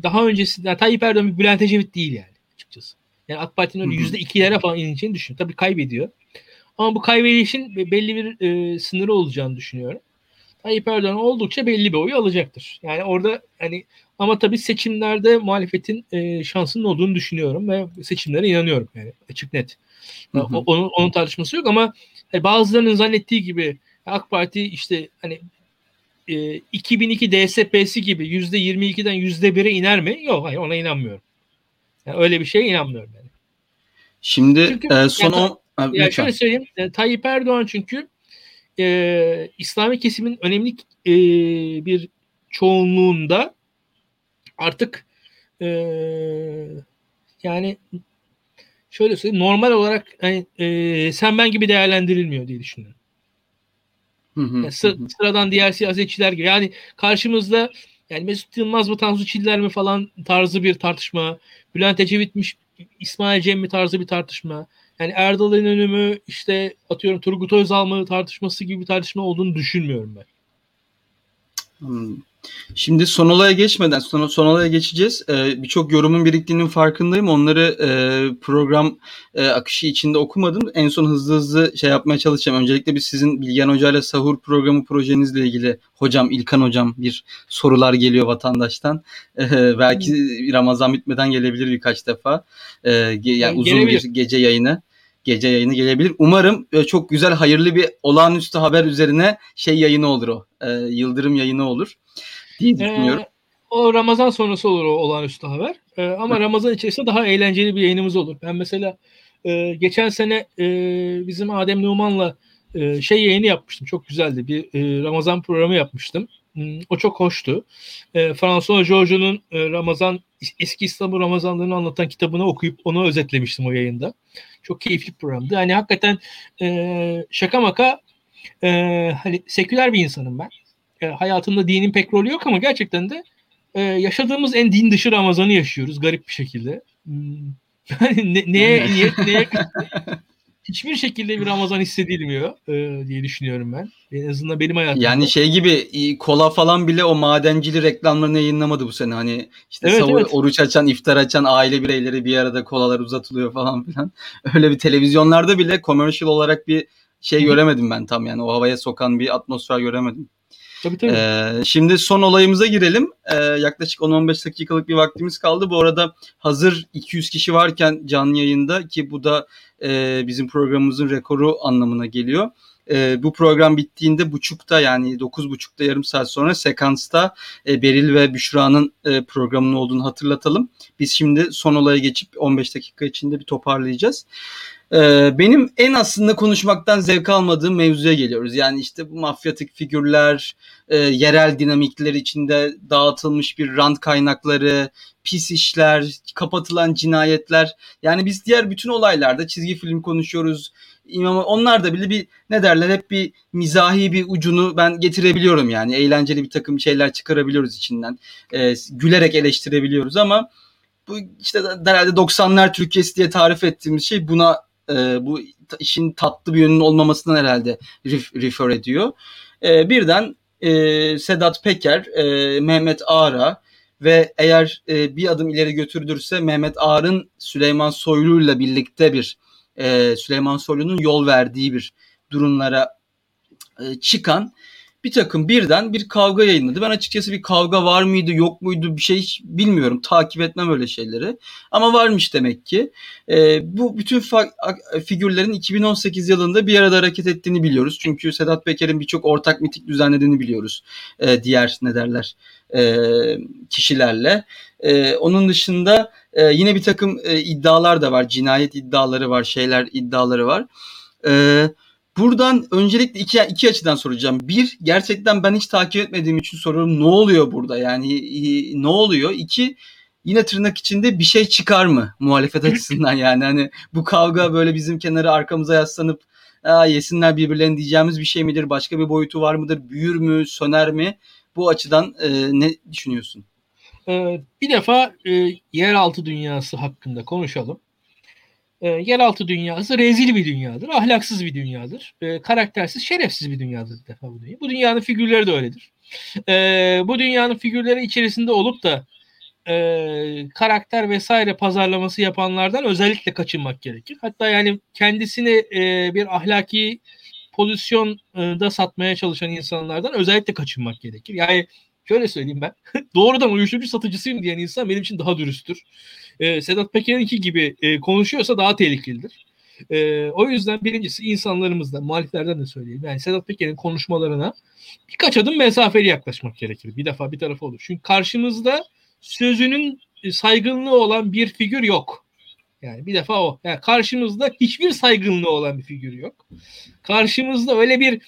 daha 0.04 0.26
öncesinden 0.26 0.78
Tayyip 0.78 1.04
Erdoğan 1.04 1.28
bir 1.28 1.38
Bülent 1.38 1.62
Ecevit 1.62 1.96
değil 1.96 2.14
yani 2.14 2.34
açıkçası. 2.54 2.98
Yani 3.28 3.40
AK 3.40 3.56
Parti'nin 3.56 3.84
öyle 3.84 3.96
yüzde 3.96 4.20
ikilere 4.20 4.60
falan 4.60 4.78
ineceğini 4.78 5.16
düşünüyorum. 5.16 5.46
Tabii 5.46 5.56
kaybediyor. 5.56 6.10
Ama 6.80 6.96
bu 6.96 7.02
kaybedişin 7.02 7.76
belli 7.76 8.16
bir 8.16 8.46
e, 8.46 8.80
sınırı 8.80 9.14
olacağını 9.14 9.58
düşünüyorum. 9.58 10.00
Tayyip 10.64 10.88
Erdoğan 10.88 11.16
oldukça 11.16 11.66
belli 11.66 11.94
bir 11.94 11.98
oyu 11.98 12.16
alacaktır. 12.16 12.80
Yani 12.84 13.04
orada 13.04 13.42
hani 13.60 13.84
ama 14.20 14.40
tabii 14.40 14.58
seçimlerde 14.58 15.38
muhalefetin 15.38 16.06
e, 16.12 16.44
şansının 16.44 16.84
olduğunu 16.84 17.16
düşünüyorum 17.16 17.70
ve 17.70 17.88
seçimlere 18.04 18.48
inanıyorum 18.48 18.90
yani 18.96 19.14
açık 19.30 19.54
net. 19.54 19.78
Hı 20.32 20.40
hı. 20.40 20.58
O, 20.58 20.64
onun, 20.66 20.90
onun 20.98 21.12
tartışması 21.12 21.56
yok 21.56 21.68
ama 21.68 21.94
yani 22.34 22.44
bazılarının 22.44 22.96
zannettiği 22.96 23.44
gibi 23.44 23.78
AK 24.06 24.30
Parti 24.30 24.62
işte 24.62 25.10
hani 25.22 25.40
e, 26.28 26.62
2002 26.72 27.32
DSP'si 27.32 28.02
gibi 28.02 28.28
%22'den 28.28 29.16
%1'e 29.16 29.72
iner 29.72 30.02
mi? 30.02 30.20
Yok 30.24 30.46
hayır 30.46 30.58
ona 30.58 30.76
inanmıyorum. 30.76 31.22
Yani 32.06 32.18
öyle 32.18 32.40
bir 32.40 32.46
şeye 32.46 32.68
inanmıyorum 32.68 33.12
yani. 33.16 33.30
Şimdi 34.22 34.68
çünkü, 34.70 34.88
e, 34.94 35.10
son 35.10 35.34
yani, 35.34 35.52
o... 35.88 35.92
yani 35.94 36.14
şöyle 36.14 36.32
söyleyeyim. 36.32 36.66
E, 36.78 36.92
Tayyip 36.92 37.26
Erdoğan 37.26 37.66
çünkü 37.66 38.08
e, 38.80 39.50
İslami 39.58 40.00
kesimin 40.00 40.40
önemli 40.42 40.76
e, 41.06 41.12
bir 41.86 42.10
çoğunluğunda 42.50 43.56
artık 44.58 45.06
e, 45.62 45.68
yani 47.44 47.78
şöyle 48.90 49.16
söyleyeyim 49.16 49.46
normal 49.46 49.72
olarak 49.72 50.08
hani, 50.22 50.46
e, 50.60 51.12
sen 51.12 51.38
ben 51.38 51.52
gibi 51.52 51.68
değerlendirilmiyor 51.68 52.48
diye 52.48 52.60
düşünüyorum. 52.60 53.00
yani 54.64 54.72
sı- 54.72 54.98
sıradan 55.18 55.52
diğer 55.52 55.72
siyasetçiler 55.72 56.32
gibi. 56.32 56.48
Yani 56.48 56.72
karşımızda 56.96 57.72
yani 58.10 58.24
Mesut 58.24 58.58
Yılmaz 58.58 58.90
mı 58.90 58.98
Tansu 58.98 59.26
Çiller 59.26 59.60
mi 59.60 59.70
falan 59.70 60.12
tarzı 60.26 60.64
bir 60.64 60.74
tartışma. 60.74 61.40
Bülent 61.76 62.00
Ecevit'miş 62.00 62.58
İsmail 63.00 63.42
Cem 63.42 63.60
mi 63.60 63.70
tarzı 63.70 64.00
bir 64.00 64.08
tartışma 64.08 64.68
yani 65.00 65.14
Erdal 65.16 65.54
İnönü 65.54 66.20
işte 66.28 66.74
atıyorum 66.90 67.22
Turgut 67.22 67.54
Özal 67.54 67.86
mı 67.86 68.06
tartışması 68.06 68.64
gibi 68.64 68.82
bir 68.82 68.86
tartışma 68.86 69.24
olduğunu 69.24 69.56
düşünmüyorum 69.56 70.16
ben. 70.16 70.26
Hmm. 71.88 72.16
Şimdi 72.76 73.08
son 73.08 73.30
olaya 73.30 73.52
geçmeden 73.52 74.00
son, 74.00 74.28
son 74.28 74.46
olaya 74.46 74.68
geçeceğiz. 74.68 75.24
Ee, 75.30 75.64
Birçok 75.64 75.92
yorumun 75.92 76.26
biriktiğinin 76.26 76.68
farkındayım. 76.68 77.30
Onları 77.30 77.78
e, 77.82 77.90
program 78.42 78.98
e, 79.36 79.48
akışı 79.48 79.88
içinde 79.88 80.18
okumadım. 80.18 80.72
En 80.74 80.90
son 80.90 81.06
hızlı 81.06 81.36
hızlı 81.36 81.78
şey 81.78 81.90
yapmaya 81.90 82.18
çalışacağım. 82.20 82.62
Öncelikle 82.62 82.96
bir 82.96 83.00
sizin 83.00 83.42
Bilgen 83.42 83.70
Hoca 83.70 83.90
ile 83.90 84.02
Sahur 84.02 84.40
programı 84.40 84.86
projenizle 84.86 85.48
ilgili 85.48 85.80
hocam 85.96 86.32
İlkan 86.32 86.62
hocam 86.62 86.96
bir 86.98 87.24
sorular 87.48 87.94
geliyor 87.94 88.26
vatandaştan. 88.26 89.04
Ee, 89.40 89.80
belki 89.80 90.14
Ramazan 90.54 90.94
bitmeden 90.94 91.32
gelebilir 91.32 91.68
birkaç 91.68 92.08
defa. 92.08 92.46
Ee, 92.84 92.92
yani 93.24 93.60
uzun 93.60 93.74
Gelebilir. 93.74 94.04
bir 94.04 94.10
gece 94.10 94.38
yayını 94.38 94.82
gece 95.30 95.48
yayını 95.48 95.74
gelebilir. 95.74 96.14
Umarım 96.18 96.68
e, 96.74 96.84
çok 96.84 97.10
güzel 97.10 97.34
hayırlı 97.34 97.76
bir 97.76 97.86
olağanüstü 98.04 98.58
haber 98.58 98.86
üzerine 98.86 99.38
şey 99.56 99.78
yayını 99.80 100.08
olur 100.08 100.28
o. 100.28 100.46
E, 100.62 100.70
Yıldırım 100.72 101.36
yayını 101.36 101.70
olur 101.70 101.94
diye 102.60 102.72
ee, 102.72 102.78
düşünüyorum. 102.78 103.22
Ee, 103.22 103.30
o 103.70 103.94
Ramazan 103.94 104.30
sonrası 104.30 104.70
olur 104.70 104.86
o 104.86 104.90
olağanüstü 104.90 105.48
haber. 105.48 105.76
Ee, 105.98 106.08
ama 106.08 106.40
Ramazan 106.40 106.74
içerisinde 106.74 107.08
daha 107.08 107.26
eğlenceli 107.26 107.76
bir 107.76 107.82
yayınımız 107.82 108.16
olur. 108.16 108.36
Ben 108.42 108.56
mesela 108.56 108.98
e, 109.46 109.76
geçen 109.76 110.10
sene 110.10 110.46
e, 110.60 110.66
bizim 111.28 111.50
Adem 111.50 111.84
Numan'la 111.84 112.36
e, 112.76 113.02
şey 113.02 113.24
yayını 113.24 113.46
yapmıştım. 113.46 113.86
Çok 113.86 114.08
güzeldi. 114.08 114.48
Bir 114.48 114.64
e, 114.64 115.04
Ramazan 115.04 115.42
programı 115.42 115.76
yapmıştım. 115.76 116.28
Hmm, 116.54 116.80
o 116.90 116.98
çok 116.98 117.20
hoştu. 117.20 117.66
E, 118.14 118.34
François 118.34 118.88
Georges'un 118.88 119.42
e, 119.52 119.70
Ramazan 119.70 120.20
eski 120.60 120.86
İstanbul 120.86 121.20
Ramazanlarını 121.20 121.76
anlatan 121.76 122.10
kitabını 122.10 122.48
okuyup 122.48 122.80
onu 122.84 123.08
özetlemiştim 123.08 123.66
o 123.66 123.72
yayında. 123.72 124.14
Çok 124.64 124.82
keyifli 124.82 125.14
programdı. 125.14 125.56
Hani 125.56 125.74
hakikaten 125.74 126.20
e, 126.62 127.26
şaka 127.32 127.62
maka 127.62 128.00
e, 128.64 128.70
hani 129.24 129.44
seküler 129.48 129.94
bir 129.94 130.00
insanım 130.00 130.40
ben. 130.40 130.50
E, 131.02 131.08
hayatımda 131.08 131.68
dinin 131.68 131.92
pek 131.92 132.14
rolü 132.14 132.30
yok 132.30 132.48
ama 132.48 132.58
gerçekten 132.58 133.10
de 133.10 133.24
e, 133.74 133.82
yaşadığımız 133.82 134.56
en 134.56 134.72
din 134.72 134.92
dışı 134.92 135.12
Ramazan'ı 135.12 135.54
yaşıyoruz 135.54 136.00
garip 136.00 136.28
bir 136.28 136.34
şekilde. 136.34 136.82
Hmm. 137.06 137.54
Yani 137.90 138.34
ne, 138.34 138.44
neye, 138.48 138.88
neye, 138.88 139.12
neye 139.26 139.50
hiçbir 140.70 140.96
şekilde 140.96 141.42
bir 141.42 141.46
Ramazan 141.46 141.80
hissedilmiyor 141.80 142.54
e, 142.68 143.08
diye 143.08 143.24
düşünüyorum 143.24 143.74
ben. 143.74 143.92
En 144.12 144.30
azından 144.30 144.60
benim 144.60 144.76
hayatımda. 144.76 145.06
Yani 145.06 145.28
şey 145.28 145.52
gibi 145.52 146.18
kola 146.18 146.50
falan 146.50 146.88
bile 146.88 147.04
o 147.04 147.16
madencili 147.16 147.82
reklamlarını 147.82 148.40
yayınlamadı 148.40 148.86
bu 148.86 148.92
sene. 148.92 149.14
Hani 149.14 149.50
işte 149.72 149.90
evet, 149.90 150.00
savur, 150.00 150.18
evet. 150.18 150.28
oruç 150.32 150.60
açan, 150.60 150.88
iftar 150.88 151.18
açan 151.18 151.44
aile 151.48 151.84
bireyleri 151.84 152.26
bir 152.26 152.38
arada 152.38 152.64
kolalar 152.64 153.00
uzatılıyor 153.00 153.54
falan 153.54 153.84
filan. 153.84 154.12
Öyle 154.56 154.72
bir 154.72 154.80
televizyonlarda 154.80 155.60
bile 155.60 155.82
commercial 155.82 156.30
olarak 156.30 156.68
bir 156.68 156.88
şey 157.22 157.44
göremedim 157.44 157.90
ben 157.90 158.06
tam 158.06 158.26
yani. 158.26 158.44
O 158.44 158.54
havaya 158.54 158.78
sokan 158.78 159.20
bir 159.20 159.36
atmosfer 159.36 159.80
göremedim. 159.80 160.30
Tabii 160.84 160.98
tabii. 160.98 161.12
Ee, 161.12 161.62
şimdi 161.66 161.98
son 161.98 162.22
olayımıza 162.22 162.66
girelim. 162.66 163.12
Ee, 163.32 163.36
yaklaşık 163.36 164.02
10-15 164.02 164.46
dakikalık 164.46 164.88
bir 164.88 164.94
vaktimiz 164.94 165.38
kaldı. 165.38 165.70
Bu 165.70 165.82
arada 165.82 166.16
hazır 166.38 166.88
200 166.94 167.30
kişi 167.30 167.54
varken 167.54 168.02
canlı 168.06 168.38
yayında 168.38 168.88
ki 168.88 169.12
bu 169.12 169.24
da 169.24 169.48
e, 169.82 170.22
bizim 170.28 170.48
programımızın 170.48 171.10
rekoru 171.10 171.58
anlamına 171.62 172.06
geliyor. 172.06 172.50
E, 172.92 173.24
bu 173.24 173.34
program 173.34 173.78
bittiğinde 173.78 174.32
buçukta 174.32 174.80
yani 174.80 175.20
dokuz 175.20 175.50
buçukta 175.50 175.84
yarım 175.84 176.04
saat 176.04 176.32
sonra 176.32 176.56
sekansta 176.56 177.34
e, 177.68 177.82
Beril 177.82 178.14
ve 178.14 178.34
Büşra'nın 178.34 178.94
e, 179.06 179.24
programının 179.24 179.74
olduğunu 179.74 180.06
hatırlatalım. 180.06 180.70
Biz 181.00 181.12
şimdi 181.12 181.48
son 181.52 181.76
olaya 181.76 181.98
geçip 181.98 182.30
15 182.38 182.76
dakika 182.76 183.06
içinde 183.06 183.40
bir 183.40 183.46
toparlayacağız. 183.46 184.26
Ee, 184.94 185.38
benim 185.38 185.74
en 185.78 185.94
aslında 185.94 186.36
konuşmaktan 186.36 187.00
zevk 187.00 187.30
almadığım 187.30 187.76
mevzuya 187.76 188.14
geliyoruz. 188.14 188.56
Yani 188.56 188.80
işte 188.80 189.12
bu 189.12 189.16
mafyatik 189.20 189.76
figürler, 189.76 190.56
e, 190.88 190.98
yerel 190.98 191.60
dinamikler 191.60 192.14
içinde 192.14 192.76
dağıtılmış 192.90 193.58
bir 193.58 193.78
rant 193.78 194.00
kaynakları, 194.00 194.90
pis 195.24 195.52
işler, 195.52 196.20
kapatılan 196.36 196.94
cinayetler. 196.94 197.76
Yani 198.04 198.26
biz 198.26 198.46
diğer 198.46 198.72
bütün 198.72 198.90
olaylarda 198.90 199.48
çizgi 199.48 199.76
film 199.76 200.02
konuşuyoruz. 200.02 200.74
İmam 201.06 201.38
onlar 201.38 201.84
da 201.84 201.94
bile 201.94 202.10
bir 202.10 202.28
ne 202.50 202.64
derler 202.64 202.90
hep 202.90 203.12
bir 203.12 203.32
mizahi 203.54 204.12
bir 204.12 204.26
ucunu 204.28 204.78
ben 204.78 205.00
getirebiliyorum 205.00 205.70
yani. 205.70 205.96
Eğlenceli 205.96 206.44
bir 206.44 206.50
takım 206.50 206.80
şeyler 206.80 207.14
çıkarabiliyoruz 207.14 207.76
içinden. 207.76 208.20
E, 208.54 208.74
gülerek 208.92 209.36
eleştirebiliyoruz 209.36 210.18
ama 210.18 210.50
bu 211.08 211.18
işte 211.40 211.62
herhalde 211.86 212.10
90'lar 212.10 212.74
Türkiye'si 212.74 213.16
diye 213.16 213.30
tarif 213.30 213.64
ettiğimiz 213.64 214.04
şey 214.04 214.28
buna 214.28 214.69
e, 214.90 215.26
bu 215.26 215.40
işin 215.80 216.12
tatlı 216.12 216.54
bir 216.54 216.60
yönünün 216.60 216.80
olmamasından 216.80 217.36
herhalde 217.36 217.78
refer 218.06 218.70
ediyor. 218.70 219.12
E, 219.64 219.90
birden 219.90 220.36
e, 220.62 220.72
Sedat 221.20 221.64
Peker, 221.64 222.06
e, 222.06 222.60
Mehmet 222.60 223.02
Ağar'a 223.08 223.62
ve 224.02 224.34
eğer 224.38 224.84
e, 224.90 225.16
bir 225.16 225.32
adım 225.32 225.50
ileri 225.50 225.74
götürülürse 225.74 226.40
Mehmet 226.40 226.76
Ağar'ın 226.78 227.30
Süleyman 227.38 227.90
Soylu'yla 227.90 228.60
birlikte 228.60 229.14
bir 229.14 229.38
e, 229.78 230.16
Süleyman 230.16 230.58
Soylu'nun 230.58 230.98
yol 230.98 231.28
verdiği 231.28 231.74
bir 231.74 231.94
durumlara 232.32 232.90
e, 233.80 234.00
çıkan 234.00 234.54
bir 235.04 235.12
takım 235.12 235.48
birden 235.48 235.94
bir 235.94 236.08
kavga 236.08 236.44
yayınladı. 236.44 236.82
Ben 236.82 236.90
açıkçası 236.90 237.32
bir 237.32 237.42
kavga 237.42 237.86
var 237.86 238.04
mıydı 238.04 238.32
yok 238.32 238.62
muydu 238.62 238.96
bir 238.96 239.02
şey 239.02 239.38
bilmiyorum. 239.44 240.02
Takip 240.02 240.42
etmem 240.42 240.72
öyle 240.72 240.88
şeyleri. 240.88 241.38
Ama 241.72 241.94
varmış 241.94 242.34
demek 242.34 242.66
ki. 242.66 242.92
E, 243.30 243.60
bu 243.78 243.98
bütün 243.98 244.24
figürlerin 245.06 245.54
2018 245.54 246.30
yılında 246.30 246.68
bir 246.68 246.80
arada 246.80 246.98
hareket 246.98 247.28
ettiğini 247.28 247.64
biliyoruz. 247.64 247.98
Çünkü 248.02 248.34
Sedat 248.34 248.66
Peker'in 248.66 249.00
birçok 249.00 249.26
ortak 249.26 249.62
mitik 249.62 249.88
düzenlediğini 249.88 250.40
biliyoruz. 250.40 250.84
E, 251.20 251.44
diğer 251.44 251.78
ne 251.82 251.96
derler 251.96 252.36
e, 252.76 252.96
kişilerle. 253.70 254.44
E, 254.80 255.16
onun 255.16 255.50
dışında 255.50 256.12
e, 256.34 256.44
yine 256.44 256.76
bir 256.76 256.84
takım 256.84 257.20
e, 257.24 257.40
iddialar 257.40 258.02
da 258.02 258.12
var. 258.12 258.30
Cinayet 258.30 258.76
iddiaları 258.76 259.30
var, 259.30 259.44
şeyler 259.44 259.88
iddiaları 259.92 260.48
var. 260.48 260.66
Evet 261.24 261.76
Buradan 262.20 262.66
öncelikle 262.72 263.20
iki, 263.20 263.40
iki 263.50 263.70
açıdan 263.70 263.96
soracağım. 263.96 264.40
Bir, 264.44 264.78
gerçekten 264.84 265.44
ben 265.44 265.56
hiç 265.56 265.68
takip 265.68 266.02
etmediğim 266.02 266.38
için 266.38 266.58
soruyorum. 266.58 267.00
Ne 267.00 267.06
oluyor 267.06 267.52
burada? 267.52 267.78
Yani 267.78 268.22
ne 268.84 268.88
oluyor? 268.88 269.32
İki, 269.32 269.76
yine 270.26 270.46
tırnak 270.46 270.78
içinde 270.78 271.20
bir 271.20 271.24
şey 271.24 271.46
çıkar 271.46 271.86
mı 271.86 272.16
muhalefet 272.20 272.66
açısından 272.66 273.14
yani? 273.26 273.44
Hani 273.44 273.70
bu 273.94 274.04
kavga 274.04 274.54
böyle 274.54 274.76
bizim 274.76 275.00
kenara 275.00 275.32
arkamıza 275.32 275.74
yaslanıp 275.74 276.22
Aa, 276.64 276.86
yesinler 276.86 277.38
birbirlerini 277.38 277.78
diyeceğimiz 277.78 278.20
bir 278.20 278.26
şey 278.26 278.44
midir? 278.44 278.70
Başka 278.70 279.00
bir 279.00 279.10
boyutu 279.10 279.42
var 279.42 279.56
mıdır? 279.56 279.90
Büyür 279.90 280.16
mü? 280.16 280.46
Söner 280.46 280.92
mi? 280.92 281.18
Bu 281.56 281.70
açıdan 281.70 282.16
e, 282.22 282.30
ne 282.52 282.70
düşünüyorsun? 282.92 283.46
Ee, 284.08 284.42
bir 284.62 284.70
defa 284.70 285.14
e, 285.26 285.50
yeraltı 285.74 286.26
dünyası 286.26 286.78
hakkında 286.78 287.26
konuşalım. 287.26 287.80
E, 288.82 288.90
yeraltı 288.90 289.48
dünyası 289.48 289.98
rezil 289.98 290.36
bir 290.36 290.46
dünyadır, 290.46 290.90
ahlaksız 290.90 291.46
bir 291.46 291.54
dünyadır, 291.54 292.14
e, 292.22 292.42
karaktersiz, 292.42 293.04
şerefsiz 293.04 293.52
bir 293.52 293.60
dünyadır 293.60 294.00
bir 294.04 294.08
defa 294.08 294.28
bu 294.28 294.42
dünya. 294.42 294.60
Bu 294.60 294.70
dünyanın 294.70 295.00
figürleri 295.00 295.48
de 295.48 295.52
öyledir. 295.52 295.92
E, 296.50 296.54
bu 297.06 297.20
dünyanın 297.20 297.56
figürleri 297.56 298.04
içerisinde 298.04 298.52
olup 298.52 298.84
da 298.84 299.06
e, 299.68 300.50
karakter 300.56 301.10
vesaire 301.10 301.54
pazarlaması 301.54 302.22
yapanlardan 302.22 302.86
özellikle 302.86 303.34
kaçınmak 303.34 303.82
gerekir. 303.82 304.18
Hatta 304.22 304.50
yani 304.50 304.80
kendisini 304.94 305.64
e, 305.76 306.14
bir 306.14 306.36
ahlaki 306.36 307.00
pozisyonda 307.54 308.72
satmaya 308.72 309.16
çalışan 309.16 309.50
insanlardan 309.50 310.14
özellikle 310.14 310.54
kaçınmak 310.54 311.02
gerekir. 311.02 311.34
Yani 311.34 311.68
şöyle 312.10 312.28
söyleyeyim 312.28 312.62
ben 312.62 312.74
doğrudan 313.16 313.52
uyuşturucu 313.52 313.88
satıcısıyım 313.88 314.44
diyen 314.44 314.58
insan 314.58 314.90
benim 314.90 315.02
için 315.02 315.20
daha 315.20 315.38
dürüsttür 315.38 315.84
e, 316.40 316.62
Sedat 316.62 316.94
Peker'inki 316.94 317.42
gibi 317.42 317.76
e, 317.82 318.00
konuşuyorsa 318.00 318.58
daha 318.58 318.76
tehlikelidir. 318.76 319.46
E, 319.90 320.30
o 320.30 320.50
yüzden 320.50 320.84
birincisi 320.84 321.24
insanlarımızdan, 321.24 322.04
muhaliflerden 322.04 322.60
de 322.60 322.66
söyleyeyim. 322.66 323.02
Yani 323.06 323.20
Sedat 323.20 323.48
Peker'in 323.48 323.76
konuşmalarına 323.76 324.54
birkaç 325.10 325.38
adım 325.38 325.58
mesafeli 325.58 326.08
yaklaşmak 326.08 326.58
gerekir. 326.58 326.98
Bir 326.98 327.06
defa 327.06 327.32
bir 327.32 327.40
tarafı 327.40 327.66
olur. 327.66 327.82
Çünkü 327.82 328.02
karşımızda 328.02 328.84
sözünün 329.22 330.00
saygınlığı 330.32 330.96
olan 331.02 331.34
bir 331.34 331.48
figür 331.48 331.84
yok. 331.84 332.26
Yani 332.82 333.06
bir 333.06 333.14
defa 333.14 333.44
o. 333.44 333.60
Yani 333.64 333.80
karşımızda 333.82 334.52
hiçbir 334.62 334.92
saygınlığı 334.92 335.50
olan 335.50 335.78
bir 335.78 335.84
figür 335.84 336.14
yok. 336.14 336.48
Karşımızda 337.02 337.78
öyle 337.78 338.00
bir 338.00 338.22